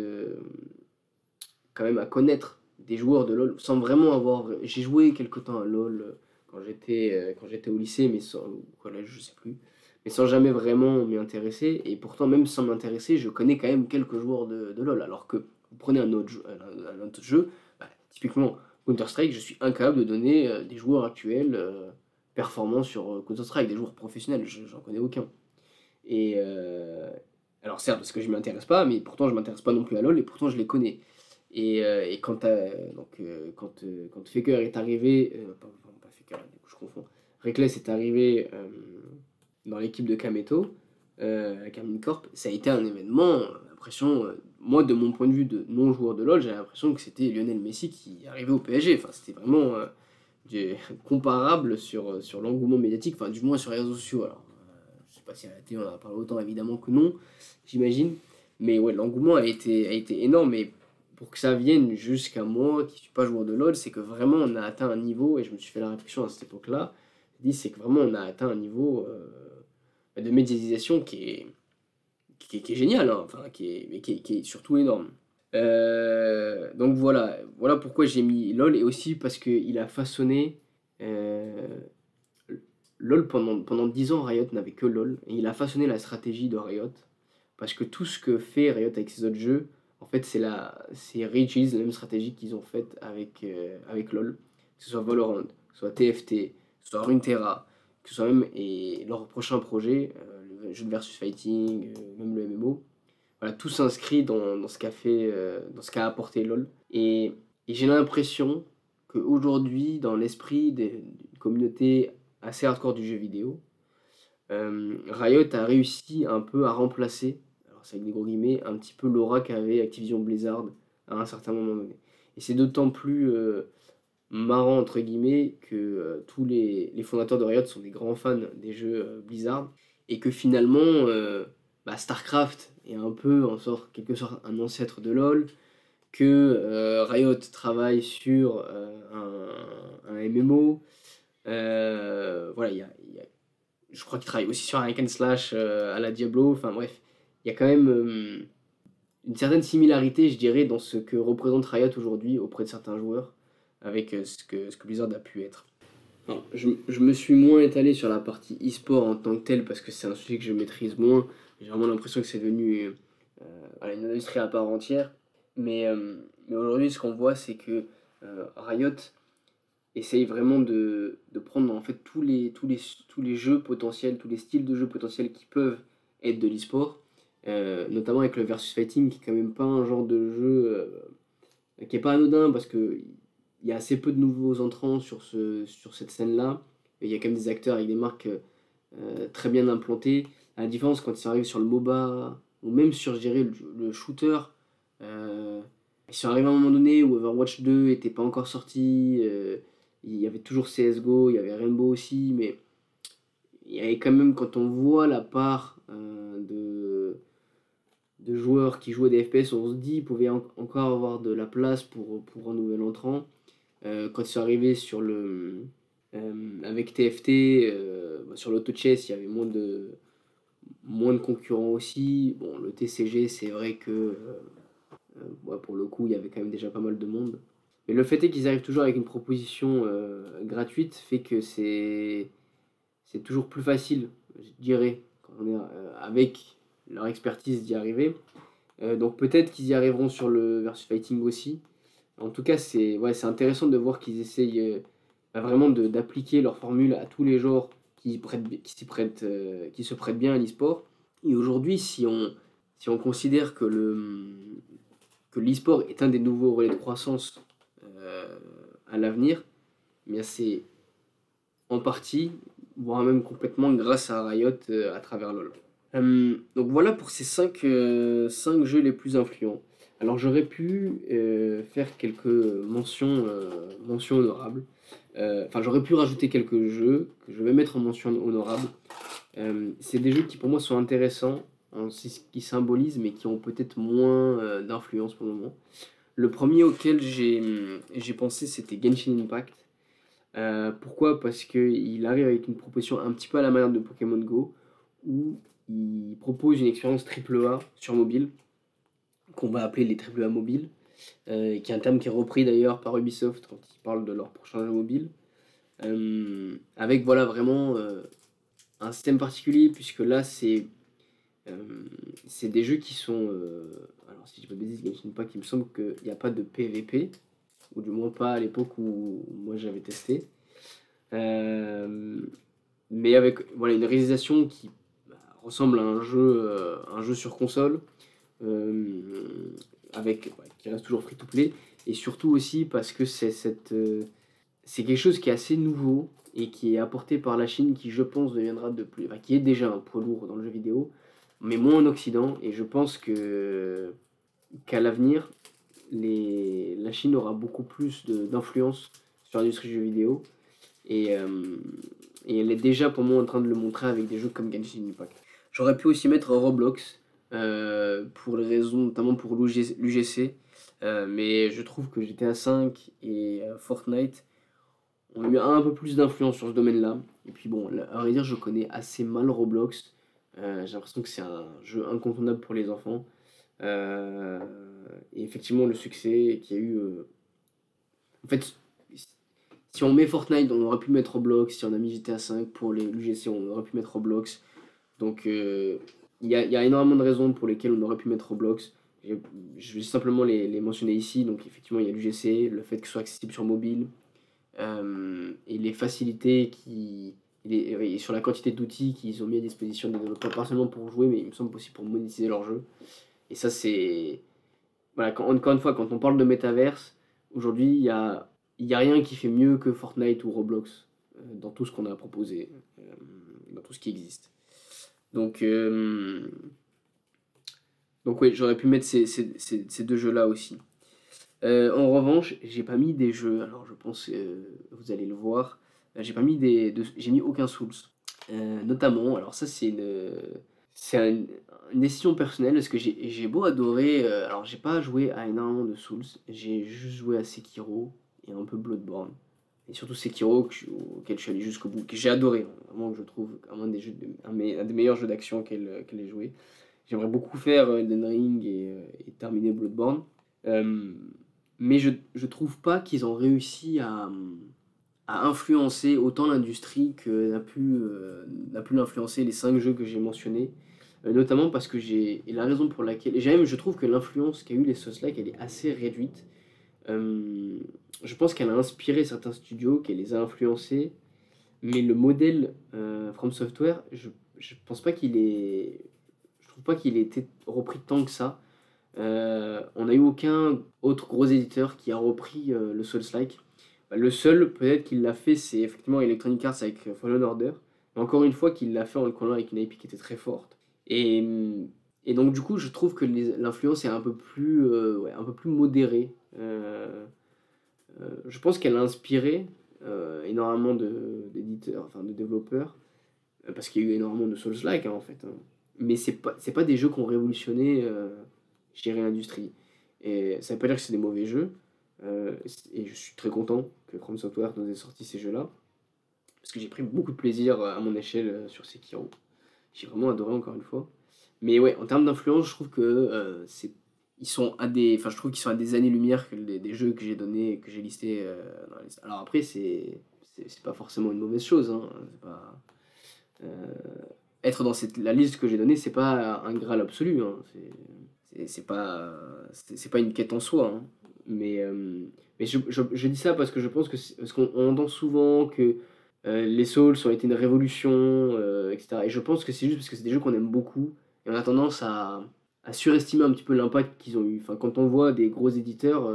[1.75, 4.45] quand même, à connaître des joueurs de LoL sans vraiment avoir.
[4.63, 6.17] J'ai joué quelque temps à LoL
[6.47, 8.43] quand j'étais quand j'étais au lycée, mais sans
[8.81, 9.55] collège, je sais plus.
[10.05, 11.81] mais sans jamais vraiment m'y intéresser.
[11.85, 15.01] Et pourtant, même sans m'intéresser, je connais quand même quelques joueurs de, de LoL.
[15.01, 15.37] Alors que
[15.71, 20.03] vous prenez un autre jeu, un, autre jeu bah, typiquement Counter-Strike, je suis incapable de
[20.03, 21.89] donner euh, des joueurs actuels euh,
[22.35, 25.27] performants sur euh, Counter-Strike, des joueurs professionnels, j'en connais aucun.
[26.05, 26.39] Et
[27.63, 29.97] alors certes, parce que je ne m'intéresse pas, mais pourtant je m'intéresse pas non plus
[29.97, 30.99] à LoL, et pourtant je les connais.
[31.53, 32.45] Et, et quand,
[32.95, 33.21] donc,
[33.55, 33.83] quand,
[34.13, 35.67] quand Faker est arrivé, pas,
[36.01, 37.05] pas Faker, du coup je confonds,
[37.43, 38.49] Reckless est arrivé
[39.65, 40.73] dans l'équipe de Kameto,
[41.21, 45.27] euh, Carmine Corp, ça a été un événement, euh, l'impression, euh, moi de mon point
[45.27, 48.59] de vue de non-joueur de LoL, j'ai l'impression que c'était Lionel Messi qui arrivait au
[48.59, 49.75] PSG, enfin c'était vraiment
[51.03, 54.43] comparable sur, sur l'engouement médiatique, enfin du moins sur les réseaux sociaux, alors
[55.09, 57.13] je sais pas si à la télé on en a parlé autant évidemment que non,
[57.65, 58.15] j'imagine,
[58.59, 60.55] mais ouais, l'engouement a été, a été énorme,
[61.21, 64.37] pour que ça vienne jusqu'à moi qui suis pas joueur de LoL, c'est que vraiment
[64.37, 66.95] on a atteint un niveau, et je me suis fait la réflexion à cette époque-là,
[67.51, 69.07] c'est que vraiment on a atteint un niveau
[70.17, 71.45] de médiatisation qui
[72.53, 75.11] est, génial, hein, enfin, qui, est, mais qui, est, surtout énorme.
[75.53, 80.57] Euh, donc voilà, voilà pourquoi j'ai mis LOL et aussi parce qu'il a façonné.
[81.01, 81.67] Euh,
[82.97, 86.49] LOL pendant, pendant 10 ans, Riot n'avait que LOL et il a façonné la stratégie
[86.49, 86.91] de Riot
[87.57, 89.67] parce que tout ce que fait Riot avec ses autres jeux,
[90.01, 94.11] en fait, c'est la c'est Riches, la même stratégie qu'ils ont faite avec, euh, avec
[94.11, 94.35] LOL,
[94.77, 97.67] que ce soit Valorant, que ce soit TFT, que ce soit Runeterra,
[98.03, 102.15] que ce soit même et leur prochain projet, euh, le jeu de versus fighting, euh,
[102.17, 102.83] même le MMO,
[103.39, 105.31] voilà, tout s'inscrit dans, ce qu'a fait,
[105.73, 106.69] dans ce qu'a apporté LoL.
[106.91, 107.33] Et,
[107.67, 108.65] j'ai l'impression
[109.07, 113.61] qu'aujourd'hui, dans l'esprit d'une communauté assez hardcore du jeu vidéo,
[114.49, 117.41] Riot a réussi un peu à remplacer,
[117.83, 120.65] c'est avec des gros guillemets, un petit peu l'aura qu'avait Activision Blizzard
[121.07, 121.97] à un certain moment donné.
[122.37, 123.29] Et c'est d'autant plus
[124.31, 128.39] marrant entre guillemets que euh, tous les, les, fondateurs de Riot sont des grands fans
[128.55, 129.71] des jeux euh, Blizzard
[130.07, 131.45] et que finalement euh,
[131.85, 133.57] bah, Starcraft est un peu en
[133.93, 135.47] quelque sorte un ancêtre de LoL
[136.11, 138.65] que Riot travaille sur
[139.13, 140.81] un, MMO
[141.45, 142.89] voilà il y a,
[143.91, 147.00] je crois qu'il travaille aussi sur un slash à la Diablo enfin bref
[147.43, 148.47] il y a quand même
[149.27, 153.33] une certaine similarité je dirais dans ce que représente Riot aujourd'hui auprès de certains joueurs
[153.81, 155.65] avec euh, ce que, ce que Blizzard a pu être.
[156.53, 159.81] je, je, me suis moins étalé sur la partie e-sport en tant que tel parce
[159.81, 161.27] que c'est un sujet que je maîtrise moins.
[161.59, 162.93] J'ai vraiment l'impression que c'est devenu
[163.41, 165.11] euh, une industrie à part entière.
[165.57, 166.15] Mais, euh,
[166.47, 167.85] mais aujourd'hui, ce qu'on voit, c'est que
[168.55, 168.95] Riot
[169.95, 174.17] essaye vraiment de, de, prendre en fait tous les, tous, les, tous les jeux potentiels,
[174.17, 175.79] tous les styles de jeux potentiels qui peuvent
[176.23, 177.00] être de l'e-sport.
[177.47, 180.93] Notamment avec le versus fighting qui est quand même pas un genre de jeu
[181.89, 183.01] qui est pas anodin parce que
[183.63, 186.61] il y a assez peu de nouveaux entrants sur, ce, sur cette scène-là.
[187.01, 188.29] Il y a quand même des acteurs avec des marques
[188.97, 190.27] euh, très bien implantées.
[190.57, 193.91] À la différence, quand ils arrivent sur le MOBA, ou même sur, je dirais, le,
[193.91, 194.39] shooter,
[195.01, 195.61] euh,
[196.09, 199.21] ils sont arrivés à un moment donné où Overwatch 2 n'était pas encore sorti.
[199.23, 199.57] Euh,
[200.03, 202.57] il y avait toujours CSGO, il y avait Rainbow aussi, mais
[203.65, 206.90] il y avait quand même, quand on voit la part de,
[208.25, 211.45] de joueurs qui jouaient des FPS, on se dit qu'il pouvait encore avoir de la
[211.45, 213.25] place pour, pour un nouvel entrant.
[213.85, 215.65] Euh, quand ils sont arrivés sur le,
[216.15, 219.89] euh, avec TFT, euh, bah, sur l'auto-chess, il y avait moins de,
[220.83, 222.35] moins de concurrents aussi.
[222.39, 224.17] Bon, le TCG, c'est vrai que
[225.63, 227.39] pour le coup, il y avait quand même déjà pas mal de monde.
[227.87, 229.85] Mais le fait est qu'ils arrivent toujours avec une proposition
[230.43, 232.29] gratuite fait que c'est
[233.23, 234.09] toujours plus facile,
[234.39, 235.59] je dirais, quand on est
[235.99, 236.55] avec
[236.91, 238.15] leur expertise d'y arriver.
[238.81, 241.61] donc peut-être qu'ils y arriveront sur le versus fighting aussi.
[242.21, 244.79] En tout cas, c'est ouais, intéressant de voir qu'ils essayent euh,
[245.33, 247.69] bah, vraiment d'appliquer leur formule à tous les genres
[248.05, 250.83] euh, qui se prêtent bien à l'e-sport.
[251.27, 252.33] Et aujourd'hui, si on,
[252.77, 254.27] si on considère que le
[255.31, 257.41] que l'e-sport est un des nouveaux relais de croissance
[257.85, 258.37] euh,
[258.91, 259.45] à l'avenir,
[260.07, 260.63] eh c'est
[261.69, 262.31] en partie,
[262.75, 264.49] voire même complètement grâce à Riot
[264.93, 265.53] à travers LoL.
[265.93, 267.65] Donc voilà pour ces 5
[268.29, 269.61] cinq, jeux les plus influents.
[270.01, 274.63] Alors j'aurais pu euh, faire quelques mentions, euh, mentions honorables.
[275.15, 278.67] Euh, enfin, j'aurais pu rajouter quelques jeux que je vais mettre en mention honorable.
[279.79, 281.43] c'est des jeux qui pour moi sont intéressants,
[282.31, 285.55] qui symbolisent, mais qui ont peut-être moins d'influence pour le moment.
[286.15, 289.53] Le premier auquel j'ai pensé, c'était Genshin Impact.
[290.81, 291.19] pourquoi?
[291.19, 294.53] Parce qu'il arrive avec une proposition un petit peu à la manière de Pokémon Go,
[295.07, 295.39] où
[296.19, 298.29] propose une expérience AAA sur mobile
[299.35, 300.69] qu'on va appeler les AAA mobiles,
[301.29, 304.11] euh, qui est un terme qui est repris d'ailleurs par Ubisoft quand ils parlent de
[304.11, 305.09] leur prochain jeu mobile.
[305.83, 308.03] Euh, avec voilà vraiment euh,
[308.79, 310.67] un système particulier, puisque là, c'est
[312.27, 313.29] c'est des jeux qui sont.
[314.07, 316.43] alors, si je ne me dis pas qu'il me semble qu'il n'y a pas de
[316.43, 317.11] PVP,
[317.75, 320.25] ou du moins pas à l'époque où moi j'avais testé.
[321.11, 321.17] mais
[323.15, 324.69] avec voilà, une réalisation qui
[325.43, 327.79] ressemble à un jeu, un jeu sur console,
[329.93, 331.53] avec, qui reste toujours free to play,
[331.87, 333.73] et surtout aussi parce que c'est cette
[334.63, 337.91] c'est quelque chose qui est assez nouveau et qui est apporté par la Chine qui
[337.91, 340.91] je pense deviendra de plus qui est déjà un poids lourd dans le jeu vidéo
[341.39, 343.93] mais moins en Occident et je pense que
[344.65, 345.31] qu'à l'avenir
[345.91, 348.91] les la Chine aura beaucoup plus d'influence
[349.23, 350.23] sur l'industrie du jeu vidéo
[350.85, 351.57] et, euh,
[352.27, 354.51] et elle est déjà pour moi en train de le montrer avec des jeux comme
[354.51, 355.20] Genshin Impact.
[355.51, 356.99] J'aurais pu aussi mettre Roblox
[357.33, 360.35] euh, pour les raisons notamment pour l'UGC
[360.83, 364.25] euh, mais je trouve que GTA 5 et Fortnite
[365.15, 366.97] ont eu un peu plus d'influence sur ce domaine-là.
[367.25, 369.93] Et puis bon, à vrai dire, je connais assez mal Roblox.
[370.37, 373.05] Euh, j'ai l'impression que c'est un jeu incontournable pour les enfants.
[373.61, 374.39] Euh,
[375.13, 376.77] et effectivement, le succès qu'il y a eu.
[376.77, 377.07] Euh,
[378.25, 378.55] en fait,
[379.71, 381.55] si on met Fortnite, on aurait pu mettre Roblox.
[381.55, 384.41] Si on a mis GTA 5 pour l'UGC, on aurait pu mettre Roblox.
[385.01, 385.79] Donc, il
[386.21, 388.71] y a, y, a, énormément de raisons pour lesquelles on aurait pu mettre Roblox.
[389.03, 391.25] Je vais simplement les, les mentionner ici.
[391.25, 393.87] Donc, effectivement, il y a l'UGC, le fait que ce soit accessible sur mobile,
[394.59, 397.15] euh, et les facilités qui,
[397.97, 401.07] sur la quantité d'outils qu'ils ont mis à disposition des développeurs, pas seulement pour jouer,
[401.07, 402.63] mais il me semble aussi pour monétiser leur jeu.
[403.29, 404.21] Et ça, c'est.
[404.95, 406.95] Voilà, encore une fois, quand on parle de métaverse,
[407.33, 408.29] aujourd'hui, il n'y a,
[408.59, 410.85] y a rien qui fait mieux que Fortnite ou Roblox
[411.17, 412.49] euh, dans tout ce qu'on a proposé,
[412.79, 412.81] euh,
[413.51, 414.29] dans tout ce qui existe.
[415.13, 415.43] Donc,
[418.05, 420.57] donc oui, j'aurais pu mettre ces, deux jeux-là aussi.
[421.43, 425.15] Euh, en revanche, j'ai pas mis des jeux, alors je pense euh, vous allez le
[425.15, 425.59] voir,
[425.97, 426.73] euh, j'ai pas mis des.
[426.97, 427.73] j'ai mis aucun Souls.
[428.29, 430.13] notamment, alors ça c'est une.
[430.73, 431.27] C'est une,
[431.73, 434.05] décision personnelle parce que j'ai beau adorer.
[434.05, 437.93] alors j'ai pas joué à énormément de Souls, j'ai juste joué à Sekiro
[438.27, 439.13] et un peu Bloodborne.
[439.71, 440.49] Et surtout Sekiro
[440.97, 443.81] auquel je suis allé jusqu'au bout, que j'ai adoré, vraiment que je trouve un des,
[444.25, 446.33] un, des meilleurs jeux d'action qu'elle ait joué.
[446.85, 448.75] J'aimerais beaucoup faire Elden Ring et,
[449.07, 450.03] et terminer Bloodborne
[451.61, 454.09] mais je, je trouve pas qu'ils ont réussi à,
[455.05, 458.25] à influencer autant l'industrie que n'a pu, euh,
[458.65, 460.51] pu l'influencer les cinq jeux que j'ai mentionnés.
[461.05, 462.23] Euh, notamment parce que j'ai.
[462.25, 463.13] Et la raison pour laquelle.
[463.19, 466.25] J'aime, je trouve que l'influence qu'a eu les Souls-like, elle est assez réduite.
[466.89, 467.59] Euh,
[468.03, 470.93] je pense qu'elle a inspiré certains studios, qu'elle les a influencés.
[471.61, 472.55] Mais le modèle
[473.13, 475.81] From Software, je, je pense pas qu'il est.
[476.39, 478.41] Je trouve pas qu'il ait été repris tant que ça.
[478.97, 483.39] Euh, on n'a eu aucun autre gros éditeur qui a repris euh, le Souls-like.
[483.89, 487.53] Bah, le seul, peut-être qu'il l'a fait, c'est effectivement Electronic Arts avec euh, Fallen Order.
[487.95, 489.97] Mais encore une fois, qu'il l'a fait en le collant avec une IP qui était
[489.97, 490.57] très forte.
[490.87, 491.23] Et,
[492.05, 494.65] et donc, du coup, je trouve que l'influence est un peu plus,
[494.97, 496.13] ouais, un peu plus modérée.
[498.25, 499.47] Je pense qu'elle a inspiré
[500.25, 502.75] énormément d'éditeurs, enfin de développeurs,
[503.53, 505.17] parce qu'il y a eu énormément de Souls-like hein, en fait.
[505.23, 505.33] Hein.
[505.79, 507.87] Mais c'est pas, pas des jeux qui ont révolutionné
[508.85, 509.51] l'industrie.
[510.03, 511.51] Et ça veut pas dire que c'est des mauvais jeux.
[512.03, 512.35] Euh,
[512.73, 515.49] et je suis très content que Chrome Software nous ait sorti ces jeux-là.
[516.41, 519.09] Parce que j'ai pris beaucoup de plaisir à mon échelle euh, sur Sekiro.
[519.73, 520.89] J'ai vraiment adoré encore une fois.
[521.41, 523.71] Mais ouais, en termes d'influence, je trouve que euh, c'est
[524.21, 526.73] ils sont à des enfin je trouve qu'ils sont à des années lumière que des
[526.73, 528.23] jeux que j'ai donné que j'ai listé
[528.69, 531.89] dans la alors après c'est c'est pas forcément une mauvaise chose hein.
[532.21, 532.61] pas,
[534.43, 537.35] être dans cette la liste que j'ai donnée c'est pas un graal absolu hein.
[538.45, 539.13] c'est pas
[539.51, 540.83] c'est pas une quête en soi hein.
[541.27, 542.05] mais euh,
[542.39, 545.77] mais je, je, dis ça parce que je pense que parce qu'on entend souvent que
[546.25, 549.77] euh, les Souls ont été une révolution euh, etc et je pense que c'est juste
[549.77, 550.93] parce que c'est des jeux qu'on aime beaucoup
[551.25, 552.23] et on a tendance à,
[552.63, 555.49] à surestimer un petit peu l'impact qu'ils ont eu enfin quand on voit des gros
[555.49, 556.11] éditeurs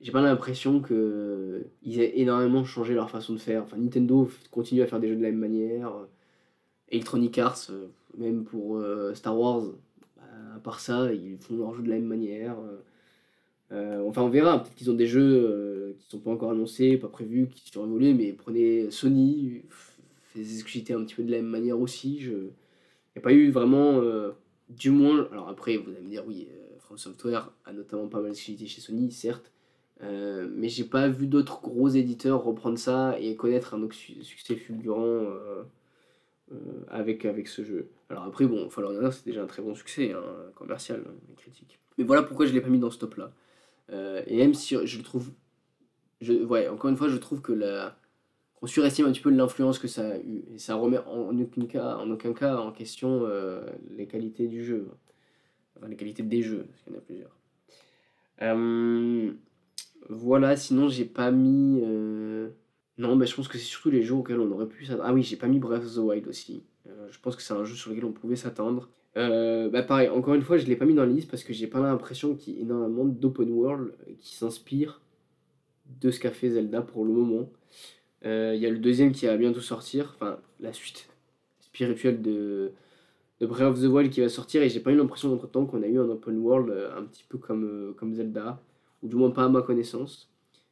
[0.00, 4.82] j'ai pas l'impression que ils aient énormément changé leur façon de faire enfin Nintendo continue
[4.82, 5.92] à faire des jeux de la même manière
[6.88, 7.70] Electronic Arts
[8.16, 8.82] même pour
[9.14, 9.64] Star Wars
[10.54, 12.56] à part ça, ils font leur jeu de la même manière.
[12.60, 12.82] Euh,
[13.72, 14.62] euh, enfin, on verra.
[14.62, 17.84] Peut-être qu'ils ont des jeux euh, qui sont pas encore annoncés, pas prévus, qui sont
[17.86, 19.62] évolués, mais prenez Sony,
[20.34, 22.16] fait des un petit peu de la même manière aussi.
[22.18, 24.00] Il n'y a pas eu vraiment,
[24.68, 25.28] du moins.
[25.32, 26.48] Alors après, vous allez me dire, oui,
[26.80, 29.52] From Software a notamment pas mal d'exclusivités chez Sony, certes.
[30.02, 35.04] Euh, mais j'ai pas vu d'autres gros éditeurs reprendre ça et connaître un succès fulgurant
[35.04, 35.62] euh,
[36.88, 37.88] avec, avec ce jeu.
[38.10, 40.22] Alors après, bon, Fallen Order, c'est déjà un très bon succès hein,
[40.54, 41.78] commercial hein, critique.
[41.98, 43.32] Mais voilà pourquoi je l'ai pas mis dans ce top-là.
[43.90, 45.30] Euh, et même si je le trouve...
[46.20, 47.96] Je, ouais, encore une fois, je trouve que la
[48.62, 50.44] on surestime un petit peu l'influence que ça a eu.
[50.54, 54.64] Et ça remet en aucun cas en, aucun cas en question euh, les qualités du
[54.64, 54.88] jeu.
[55.76, 57.36] Enfin, les qualités des jeux, parce qu'il y en a plusieurs.
[58.42, 59.32] Euh,
[60.08, 61.80] voilà, sinon j'ai pas mis.
[61.84, 62.50] euh,
[62.98, 65.04] Non, mais je pense que c'est surtout les jeux auxquels on aurait pu s'attendre.
[65.08, 66.62] Ah oui, j'ai pas mis Breath of the Wild aussi.
[67.10, 68.88] Je pense que c'est un jeu sur lequel on pouvait s'attendre.
[69.14, 71.66] Bah pareil, encore une fois, je l'ai pas mis dans la liste parce que j'ai
[71.66, 75.00] pas l'impression qu'il y ait énormément d'open world qui s'inspire
[76.00, 77.50] de ce qu'a fait Zelda pour le moment.
[78.24, 81.08] Euh, Il y a le deuxième qui va bientôt sortir, enfin la suite
[81.60, 82.72] spirituelle de,
[83.40, 85.66] de Breath of the Wild qui va sortir et j'ai pas eu l'impression d'entre temps
[85.66, 88.60] qu'on a eu un open world euh, un petit peu comme, euh, comme Zelda,
[89.02, 90.30] ou du moins pas à ma connaissance.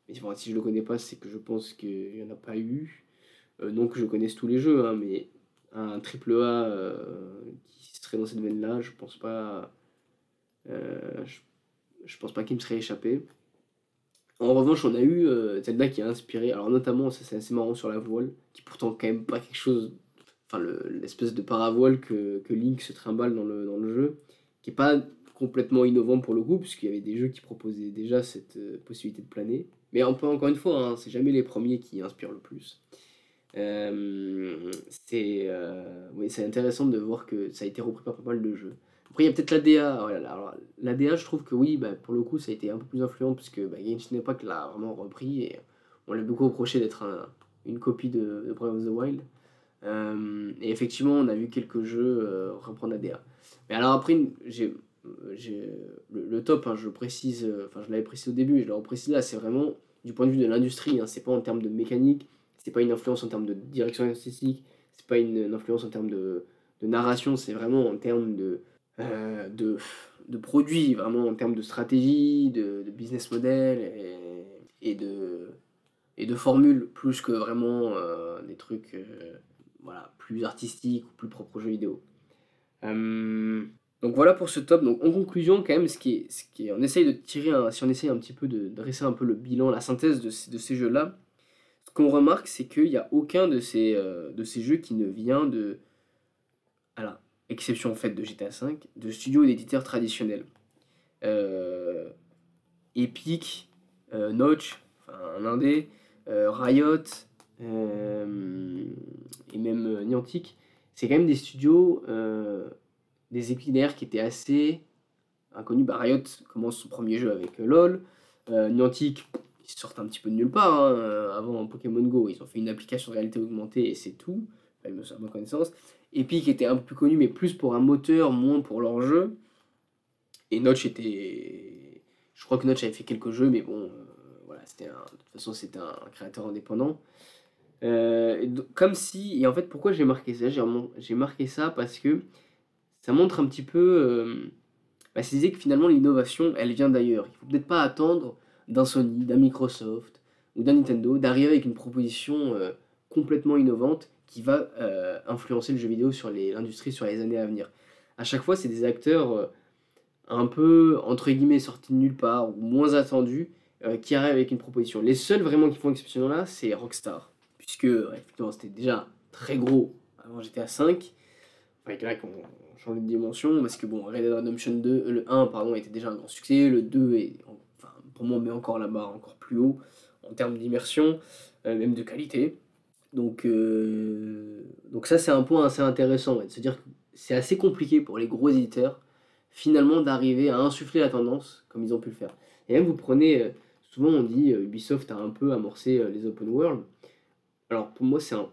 [0.08, 2.56] Mais si je le connais pas, c'est que je pense qu'il y en a pas
[2.56, 3.04] eu.
[3.62, 5.28] Euh, non que je connaisse tous les jeux, hein, mais
[5.72, 9.72] un triple A euh, qui serait dans cette veine-là, je pense pas.
[10.70, 11.24] euh,
[12.04, 13.22] je pense pas qu'il me serait échappé.
[14.40, 17.74] En revanche, on a eu euh, Zelda qui a inspiré, alors notamment, c'est assez marrant
[17.74, 19.92] sur la voile, qui pourtant quand même pas quelque chose,
[20.46, 24.18] enfin le- l'espèce de paravoile que, que Link se trimballe dans le, dans le jeu,
[24.62, 25.02] qui est pas
[25.34, 28.78] complètement innovant pour le coup, puisqu'il y avait des jeux qui proposaient déjà cette euh,
[28.86, 29.66] possibilité de planer.
[29.92, 32.80] Mais on encore une fois, hein, c'est jamais les premiers qui inspirent le plus.
[33.56, 38.42] Euh, c'est euh, oui, intéressant de voir que ça a été repris par pas mal
[38.42, 38.76] de jeux.
[39.10, 39.98] Après, il y a peut-être l'ADA.
[40.00, 42.78] Voilà, alors, l'ADA, je trouve que oui, bah, pour le coup, ça a été un
[42.78, 45.60] peu plus influent puisque bah, Genshin l'a vraiment repris et
[46.06, 47.26] on l'a beaucoup reproché d'être un-
[47.66, 49.22] une copie de, Breath of the Wild.
[49.84, 53.22] Euh, et effectivement, on a vu quelques jeux euh, reprendre l'ADA.
[53.68, 54.74] Mais alors après, j'ai,
[56.12, 58.74] le, top, hein, je précise, euh, enfin je l'avais précisé au début et je le
[58.74, 59.74] reprécise là, c'est vraiment
[60.04, 61.00] du point de vue de l'industrie.
[61.00, 62.28] Hein, c'est pas en termes de mécanique,
[62.58, 64.64] c'est pas une influence en termes de direction artistique,
[64.96, 66.44] c'est pas une, influence en termes de
[66.82, 68.60] narration, c'est vraiment en termes de,
[68.98, 69.78] euh, de,
[70.28, 73.92] de produits, vraiment en termes de stratégie, de, business model
[74.82, 75.52] et, de,
[76.16, 79.38] et de formules, plus que vraiment euh, des trucs euh,
[79.82, 82.02] voilà, plus artistiques ou plus propres aux jeux vidéo.
[82.82, 84.82] Donc voilà pour ce top.
[84.82, 87.50] Donc en conclusion, quand même, ce qui est, ce qui est, on essaye de tirer,
[87.50, 90.20] un, si on essaye un petit peu de dresser un peu le bilan, la synthèse
[90.20, 91.18] de ces, de ces jeux-là,
[91.86, 95.06] ce qu'on remarque, c'est qu'il n'y a aucun de ces, de ces jeux qui ne
[95.06, 95.80] vient de,
[97.02, 100.44] la exception en fait de GTA V, de studios et d'éditeurs traditionnels.
[101.22, 102.10] Euh,
[102.96, 103.68] Epic,
[104.14, 105.88] euh, Notch, un indé,
[106.28, 107.04] euh, Riot,
[107.62, 108.84] euh,
[109.52, 110.56] et même Niantic,
[110.94, 112.02] c'est quand même des studios,
[113.30, 114.80] des derrière qui étaient assez
[115.54, 115.86] inconnus.
[115.86, 116.22] Bah, Riot
[116.52, 118.02] commence son premier jeu avec LoL,
[118.48, 119.26] Niantic,
[119.64, 122.58] ils sortent un petit peu de nulle part, hein, avant Pokémon Go, ils ont fait
[122.58, 124.44] une application de réalité augmentée et c'est tout,
[124.84, 125.70] à ma connaissance.
[126.12, 129.36] Epic était un peu plus connu, mais plus pour un moteur, moins pour leur jeu.
[130.50, 132.02] Et Notch était.
[132.34, 133.88] Je crois que Notch avait fait quelques jeux, mais bon, euh,
[134.46, 135.04] voilà, c'était un...
[135.12, 137.00] de toute façon, c'était un créateur indépendant.
[137.82, 139.40] Euh, comme si.
[139.40, 140.48] Et en fait, pourquoi j'ai marqué ça?
[140.48, 142.22] J'ai marqué ça parce que
[143.00, 143.78] ça montre un petit peu.
[143.78, 144.50] Euh...
[145.14, 147.26] Bah, ça disait que finalement, l'innovation, elle vient d'ailleurs.
[147.28, 148.36] Il faut peut-être pas attendre
[148.68, 150.20] d'un Sony, d'un Microsoft
[150.56, 152.72] ou d'un Nintendo d'arriver avec une proposition euh,
[153.08, 157.46] complètement innovante qui va euh, influencer le jeu vidéo sur l'industrie sur les années à
[157.46, 157.70] venir.
[158.16, 159.46] À chaque fois, c'est des acteurs euh,
[160.28, 163.50] un peu, entre guillemets, sortis de nulle part ou moins attendus
[163.84, 165.02] euh, qui arrivent avec une proposition.
[165.02, 167.32] Les seuls vraiment qui font exception là, c'est Rockstar.
[167.58, 169.94] Puisque, effectivement, c'était déjà très gros
[170.24, 171.12] avant GTA 5.
[171.86, 172.28] Avec là qu'on
[172.78, 173.60] changé de dimension.
[173.62, 176.28] Parce que, bon, Red Dead Redemption 2, euh, le 1, pardon, était déjà un grand
[176.28, 176.68] succès.
[176.68, 177.32] Le 2 est,
[177.78, 179.78] enfin, pour moi, met encore la barre encore plus haut
[180.30, 181.18] en termes d'immersion,
[181.64, 182.56] même de qualité.
[183.12, 184.62] Donc, euh,
[184.92, 188.00] donc ça, c'est un point assez intéressant, ouais, de se dire que c'est assez compliqué
[188.00, 189.00] pour les gros éditeurs,
[189.50, 192.36] finalement, d'arriver à insuffler la tendance, comme ils ont pu le faire.
[192.68, 193.50] Et même, vous prenez, euh,
[193.82, 196.82] souvent on dit, euh, Ubisoft a un peu amorcé les open world.
[197.70, 198.48] Alors, pour moi, c'est un,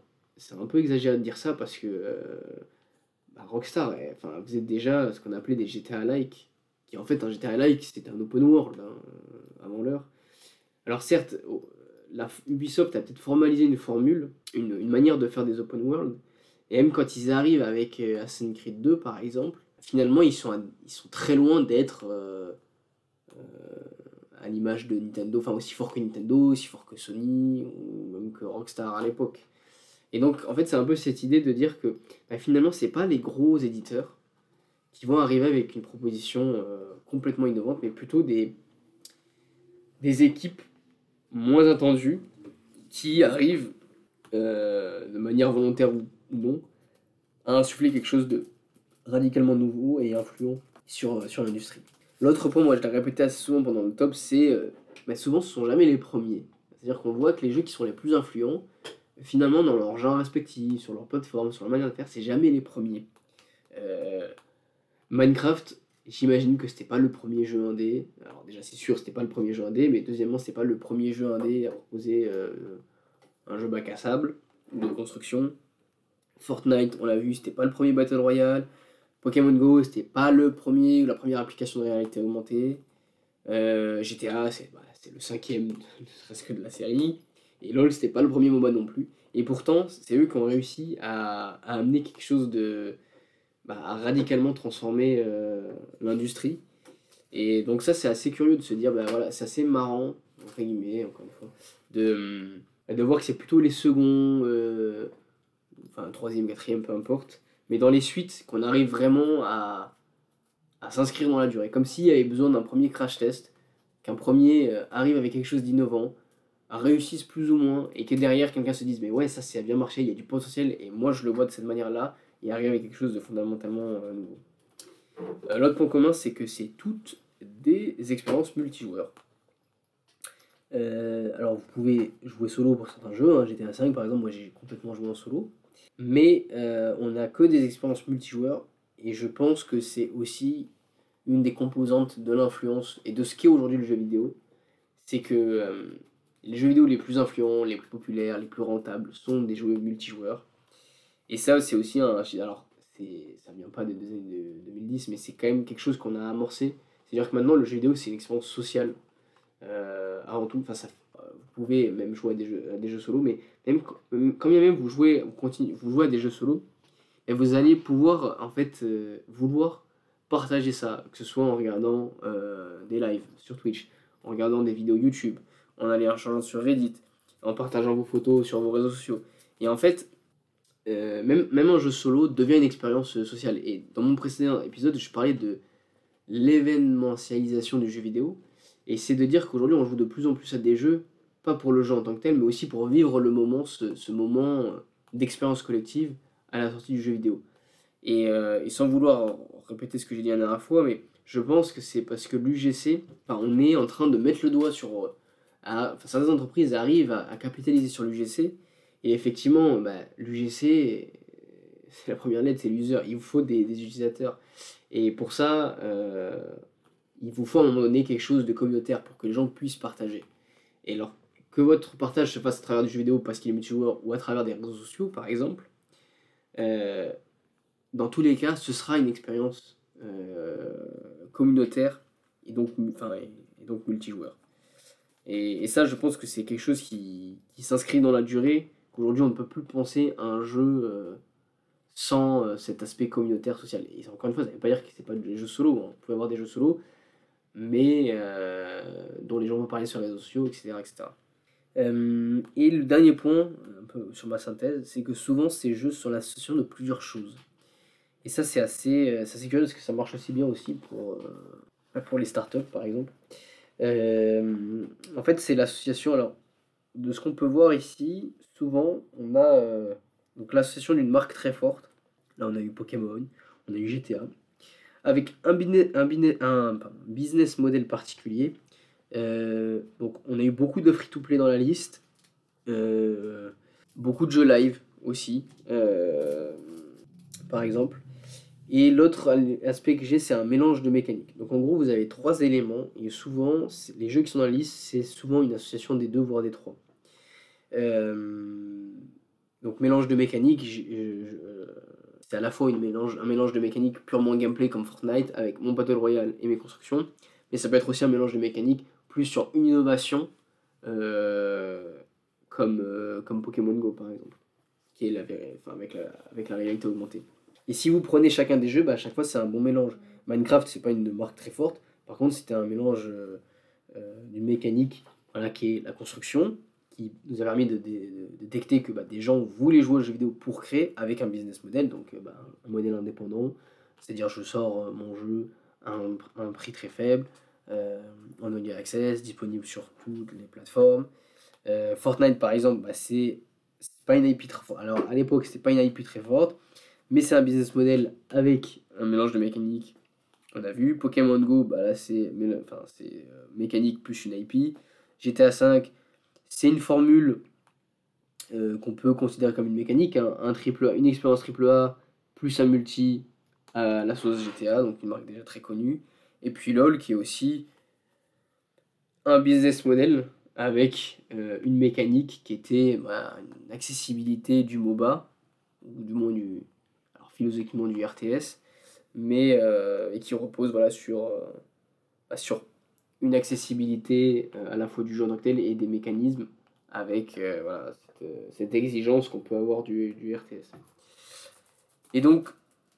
[0.60, 2.16] un peu exagéré de dire ça, parce que
[3.36, 3.96] bah, Rockstar,
[4.46, 6.50] vous êtes déjà ce qu'on appelait des GTA-like,
[6.88, 8.96] qui en fait, un GTA-like, c'était un open world, hein,
[9.64, 10.06] avant l'heure.
[10.86, 11.36] Alors certes,
[12.14, 16.18] la, Ubisoft a peut-être formalisé une formule, une, manière de faire des open world,
[16.70, 20.64] et même quand ils arrivent avec euh, Assassin's Creed 2 par exemple, finalement ils sont,
[20.86, 22.54] ils sont très loin d'être euh,
[23.38, 23.42] euh,
[24.42, 28.32] à l'image de Nintendo, enfin aussi fort que Nintendo, aussi fort que Sony, ou même
[28.32, 29.46] que Rockstar à l'époque.
[30.14, 31.98] Et donc en fait c'est un peu cette idée de dire que
[32.30, 34.16] bah, finalement c'est pas les gros éditeurs
[34.94, 36.66] qui vont arriver avec une proposition
[37.06, 38.56] complètement innovante, mais plutôt des,
[40.02, 40.64] des équipes
[41.32, 42.20] moins attendues
[42.90, 43.72] qui arrivent
[44.34, 46.62] euh, de manière volontaire ou non
[47.46, 48.46] à insuffler quelque chose de
[49.06, 51.82] radicalement nouveau et influent sur, euh, sur l'industrie.
[52.20, 54.74] L'autre point, moi je l'ai répété assez souvent pendant le top, c'est euh,
[55.08, 56.44] bah, souvent ce sont jamais les premiers.
[56.72, 58.64] C'est-à-dire qu'on voit que les jeux qui sont les plus influents,
[59.22, 62.52] finalement, dans leur genre respectif, sur leur plateforme, sur leur manière de faire, c'est jamais
[62.52, 63.06] les premiers.
[65.10, 68.08] Minecraft, j'imagine que c'était pas le premier jeu indé.
[68.26, 70.78] Alors déjà, c'est sûr, c'était pas le premier jeu indé, mais deuxièmement, c'était pas le
[70.78, 72.78] premier jeu indé à proposer euh,
[73.48, 74.36] un jeu bac à sable
[74.74, 75.54] de construction.
[76.40, 78.68] Fortnite, on l'a vu, c'était pas le premier Battle Royale.
[79.22, 82.80] Pokémon Go, c'était pas le premier la première application de réalité augmentée.
[83.50, 84.82] Euh, GTA, c'est bah,
[85.14, 85.74] le cinquième,
[86.26, 87.22] presque de la série.
[87.62, 89.10] Et LoL, c'était pas le premier MOBA non plus.
[89.34, 92.96] Et pourtant, c'est eux qui ont réussi à, à amener quelque chose de.
[93.68, 96.60] Bah, à radicalement transformer euh, l'industrie.
[97.34, 100.62] Et donc, ça, c'est assez curieux de se dire, bah voilà, c'est assez marrant, entre
[100.62, 101.50] guillemets, encore une fois,
[101.92, 105.12] de, de voir que c'est plutôt les seconds, euh,
[105.90, 109.98] enfin, troisième, quatrième, peu importe, mais dans les suites, qu'on arrive vraiment à,
[110.80, 111.70] à s'inscrire dans la durée.
[111.70, 113.52] Comme s'il y avait besoin d'un premier crash test,
[114.02, 116.16] qu'un premier euh, arrive avec quelque chose d'innovant,
[116.70, 119.62] réussisse plus ou moins, et que derrière quelqu'un se dise mais ouais ça, ça a
[119.62, 122.18] bien marché, il y a du potentiel, et moi je le vois de cette manière-là,
[122.44, 124.38] et arrive avec quelque chose de fondamentalement euh, nouveau.
[125.50, 129.14] Euh, l'autre point commun, c'est que c'est toutes des expériences multijoueurs.
[130.72, 134.52] alors vous pouvez jouer solo pour certains jeux, hein, GTA 5 par exemple, moi j'ai
[134.60, 135.52] complètement joué en solo,
[135.98, 136.48] mais
[137.00, 138.66] on n'a que des expériences multijoueurs,
[139.00, 140.70] et je pense que c'est aussi
[141.28, 144.36] une des composantes de l'influence et de ce qu'est aujourd'hui le jeu vidéo,
[145.06, 146.00] c'est que euh,
[146.44, 149.78] les jeux vidéo les plus influents, les plus populaires, les plus rentables sont des jeux
[149.78, 150.47] multijoueurs.
[151.30, 152.16] Et ça, c'est aussi un.
[152.40, 152.66] Alors,
[153.38, 156.76] ça vient pas des années 2010, mais c'est quand même quelque chose qu'on a amorcé.
[157.06, 158.94] C'est-à-dire que maintenant, le jeu vidéo, c'est une expérience sociale
[159.64, 160.64] euh, avant tout.
[160.74, 164.50] Ça, vous pouvez même jouer à des jeux, à des jeux solo, mais même quand
[164.50, 166.64] bien même vous jouez, vous, continuez, vous jouez à des jeux solo,
[167.28, 169.84] et vous allez pouvoir en fait euh, vouloir
[170.30, 173.90] partager ça, que ce soit en regardant euh, des lives sur Twitch,
[174.24, 175.40] en regardant des vidéos YouTube,
[175.80, 176.94] en allant changeant sur Reddit,
[177.42, 179.22] en partageant vos photos sur vos réseaux sociaux.
[179.60, 180.10] Et en fait,
[180.88, 183.58] euh, même, même un jeu solo devient une expérience sociale.
[183.58, 185.60] Et dans mon précédent épisode, je parlais de
[186.28, 188.38] l'événementialisation du jeu vidéo.
[188.88, 191.04] Et c'est de dire qu'aujourd'hui, on joue de plus en plus à des jeux,
[191.44, 194.12] pas pour le jeu en tant que tel, mais aussi pour vivre le moment, ce,
[194.12, 194.76] moment
[195.14, 196.14] d'expérience collective
[196.52, 197.42] à la sortie du jeu vidéo.
[198.04, 199.38] Et, euh, sans vouloir
[199.68, 202.38] répéter ce que j'ai dit la dernière fois, mais je pense que c'est parce que
[202.38, 205.14] l'UGC, enfin, on est en train de mettre le doigt sur.
[205.68, 208.54] Euh, certaines entreprises arrivent à, capitaliser sur l'UGC,
[209.04, 211.12] et effectivement, bah, l'UGC,
[211.90, 212.98] c'est la première lettre, c'est l'user.
[213.08, 214.40] Il vous faut des, des, utilisateurs.
[214.92, 216.42] Et pour ça, euh,
[217.22, 219.48] il vous faut à un moment donné quelque chose de communautaire pour que les gens
[219.48, 220.24] puissent partager.
[220.86, 221.14] Et alors,
[221.52, 224.14] que votre partage se fasse à travers du jeu vidéo parce qu'il est multijoueur ou
[224.14, 225.70] à travers des réseaux sociaux, par exemple,
[226.60, 227.12] euh,
[227.94, 230.72] dans tous les cas, ce sera une expérience euh,
[231.32, 232.02] communautaire
[232.46, 233.32] et donc, enfin, et,
[233.66, 234.38] donc multijoueur.
[235.26, 238.72] Et, et, ça, je pense que c'est quelque chose qui, qui s'inscrit dans la durée,
[238.98, 241.16] qu'aujourd'hui on ne peut plus penser à un jeu euh,
[241.94, 243.86] sans euh, cet aspect communautaire social.
[243.96, 245.84] Et encore une fois, ça ne veut pas dire que c'est pas des jeux solo,
[245.84, 245.90] hein.
[245.90, 246.82] on peut avoir des jeux solo,
[247.56, 250.74] mais euh, dont les gens vont parler sur les réseaux sociaux, etc.
[250.80, 251.10] etc.
[251.76, 256.10] Et le dernier point, un peu sur ma synthèse, c'est que souvent ces jeux sont
[256.10, 257.36] l'association de plusieurs choses.
[258.26, 261.20] Et ça, c'est assez, curieux parce que ça marche aussi bien aussi pour,
[262.08, 263.14] pour les startups, par exemple.
[263.80, 266.16] En fait, c'est l'association.
[266.16, 266.36] Alors,
[266.96, 269.62] de ce qu'on peut voir ici, souvent, on a
[270.36, 271.90] donc l'association d'une marque très forte.
[272.38, 273.26] Là, on a eu Pokémon,
[273.68, 274.28] on a eu GTA,
[275.04, 275.54] avec un,
[277.08, 278.54] business model particulier
[279.16, 282.04] euh, donc on a eu beaucoup de free-to-play dans la liste.
[282.68, 283.52] Euh,
[283.96, 286.52] beaucoup de jeux live aussi, euh,
[287.50, 288.02] par exemple.
[288.70, 289.34] Et l'autre
[289.66, 291.38] aspect que j'ai, c'est un mélange de mécaniques.
[291.38, 293.68] Donc en gros, vous avez trois éléments, et souvent,
[293.98, 296.52] les jeux qui sont dans la liste, c'est souvent une association des deux, voire des
[296.52, 296.76] trois.
[299.62, 300.86] Donc mélange de mécaniques,
[302.30, 305.62] c'est à la fois une mélange, un mélange de mécaniques purement gameplay comme Fortnite, avec
[305.62, 307.08] mon Battle Royale et mes constructions,
[307.52, 310.30] mais ça peut être aussi un mélange de mécaniques plus sur une innovation
[310.86, 311.98] euh,
[312.50, 314.38] comme, euh, comme Pokémon Go par exemple,
[314.94, 315.22] qui est la,
[315.72, 317.24] avec, la, avec la réalité augmentée.
[317.68, 319.98] Et si vous prenez chacun des jeux, bah, à chaque fois c'est un bon mélange.
[320.28, 323.38] Minecraft, c'est pas une marque très forte, par contre c'était un mélange euh,
[324.26, 326.58] d'une mécanique voilà, qui est la construction,
[326.98, 327.80] qui nous a permis de,
[328.42, 331.64] détecter que bah, des gens voulaient jouer aux jeux vidéo pour créer avec un business
[331.64, 332.34] model, donc bah,
[332.66, 333.54] un modèle indépendant,
[334.00, 335.50] c'est-à-dire je sors mon jeu
[335.86, 335.92] à
[336.38, 337.26] un, prix très faible,
[337.70, 338.02] euh,
[338.42, 341.06] en audio access, disponible sur toutes les plateformes.
[341.68, 343.40] Euh, Fortnite, par exemple, bah, c'est
[344.06, 344.80] pas une IP très forte.
[344.82, 346.58] Alors, à l'époque, c'était pas une IP très forte,
[347.12, 349.96] mais c'est un business model avec un mélange de mécanique.
[350.56, 352.32] On a vu Pokémon Go, bah là c'est
[352.64, 353.06] enfin, euh,
[353.56, 354.78] mécanique plus une IP.
[355.20, 355.92] GTA 5,
[356.50, 357.42] c'est une formule
[358.52, 360.38] qu'on peut considérer comme une mécanique, hein.
[360.40, 361.98] un triple une expérience triple A
[362.36, 363.26] plus un multi
[363.74, 366.02] à la sauce GTA, donc une marque déjà très connue.
[366.44, 367.68] Et puis LOL qui est aussi
[369.26, 375.30] un business model avec une mécanique qui était bah, une accessibilité du MOBA,
[375.84, 376.64] ou du moins du,
[377.34, 378.60] philosophiquement du RTS,
[379.14, 379.60] mais
[380.14, 381.30] et qui repose voilà, sur,
[382.30, 382.64] bah, sur
[383.22, 386.48] une accessibilité euh, à la fois du jeu en et des mécanismes
[386.92, 390.72] avec euh, voilà, cette, euh, cette, exigence qu'on peut avoir du, du, RTS.
[392.14, 392.50] Et donc,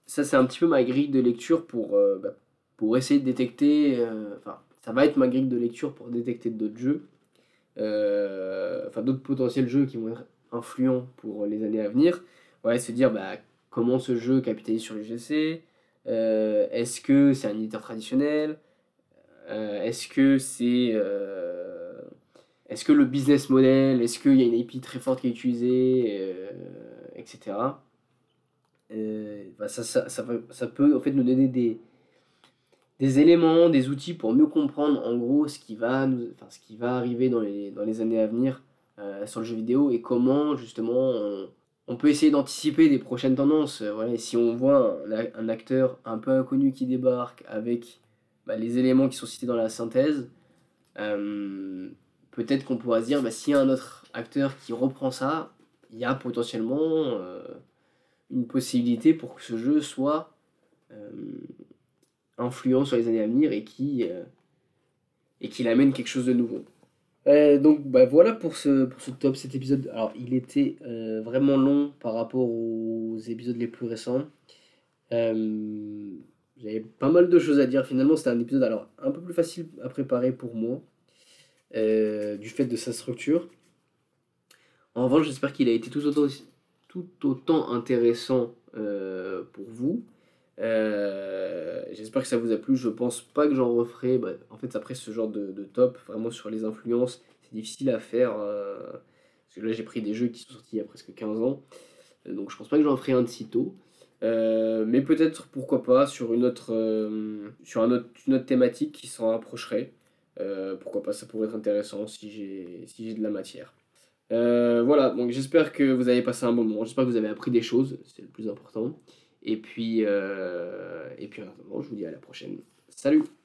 [0.05, 2.35] ça c'est un petit peu ma grille de lecture pour, bah,
[2.77, 3.97] pour essayer de détecter,
[4.37, 7.07] enfin, ça va être ma grille de lecture pour détecter d'autres jeux,
[7.75, 12.23] enfin d'autres potentiels jeux qui vont être influents pour les années à venir.
[12.63, 13.37] Ouais, se dire bah,
[13.69, 15.63] comment ce jeu capitalise sur l'UGC,
[16.05, 18.59] est-ce que c'est un éditeur traditionnel,
[19.49, 20.91] est-ce que c'est.
[20.93, 21.93] Euh,
[22.67, 25.31] est-ce que le business model, est-ce qu'il y a une IP très forte qui est
[25.31, 26.51] utilisée, euh,
[27.15, 27.57] etc.
[29.57, 31.79] Bah, ça, ça, ça, peut, en fait nous donner des,
[32.99, 36.77] des éléments, des outils pour mieux comprendre en gros ce qui va, enfin, ce qui
[36.77, 38.63] va arriver dans les, dans les années à venir
[39.25, 41.13] sur le jeu vidéo et comment justement
[41.87, 43.83] on, peut essayer d'anticiper des prochaines tendances.
[44.17, 44.99] si on voit
[45.35, 48.01] un, acteur un peu inconnu qui débarque avec
[48.49, 50.27] bah, les éléments qui sont cités dans la synthèse,
[50.97, 51.91] euh,
[52.31, 55.53] peut-être qu'on pourra se dire, bah, s'il y a un autre acteur qui reprend ça,
[55.91, 57.43] il y a potentiellement euh,
[58.31, 60.33] une possibilité pour que ce jeu soit
[60.91, 61.11] euh,
[62.39, 64.03] influent sur les années à venir et qui
[65.41, 66.65] et qu'il amène quelque chose de nouveau.
[67.27, 69.89] donc bah, voilà pour ce, pour ce top, cet épisode.
[69.93, 70.75] Alors il était
[71.23, 74.25] vraiment long par rapport aux épisodes les plus récents.
[76.61, 77.85] J'avais pas mal de choses à dire.
[77.85, 80.81] Finalement, c'était un épisode alors un peu plus facile à préparer pour moi,
[81.75, 83.47] euh, du fait de sa structure.
[84.95, 86.27] En revanche, j'espère qu'il a été tout autant,
[86.89, 90.03] tout autant intéressant euh, pour vous.
[90.59, 92.75] Euh, j'espère que ça vous a plu.
[92.75, 94.17] Je pense pas que j'en referai.
[94.17, 97.99] Bah, en fait, après ce genre de, top, vraiment sur les influences, c'est difficile à
[97.99, 98.35] faire.
[98.35, 101.41] parce que là, j'ai pris des jeux qui sont sortis il y a presque 15
[101.41, 101.63] ans.
[102.25, 103.75] Donc, je pense pas que j'en ferai un de sitôt.
[104.23, 108.91] Euh, mais peut-être, pourquoi pas, sur, une autre, euh, sur un autre, une autre thématique
[108.91, 109.93] qui s'en rapprocherait.
[110.39, 113.73] Euh, pourquoi pas, ça pourrait être intéressant si j'ai si de la matière.
[114.29, 117.51] voilà, donc j'espère que vous avez passé un bon moment, j'espère que vous avez appris
[117.51, 118.99] des choses, c'est le plus important.
[119.43, 122.59] Et puis, et puis je vous dis à la prochaine.
[122.89, 123.38] Salut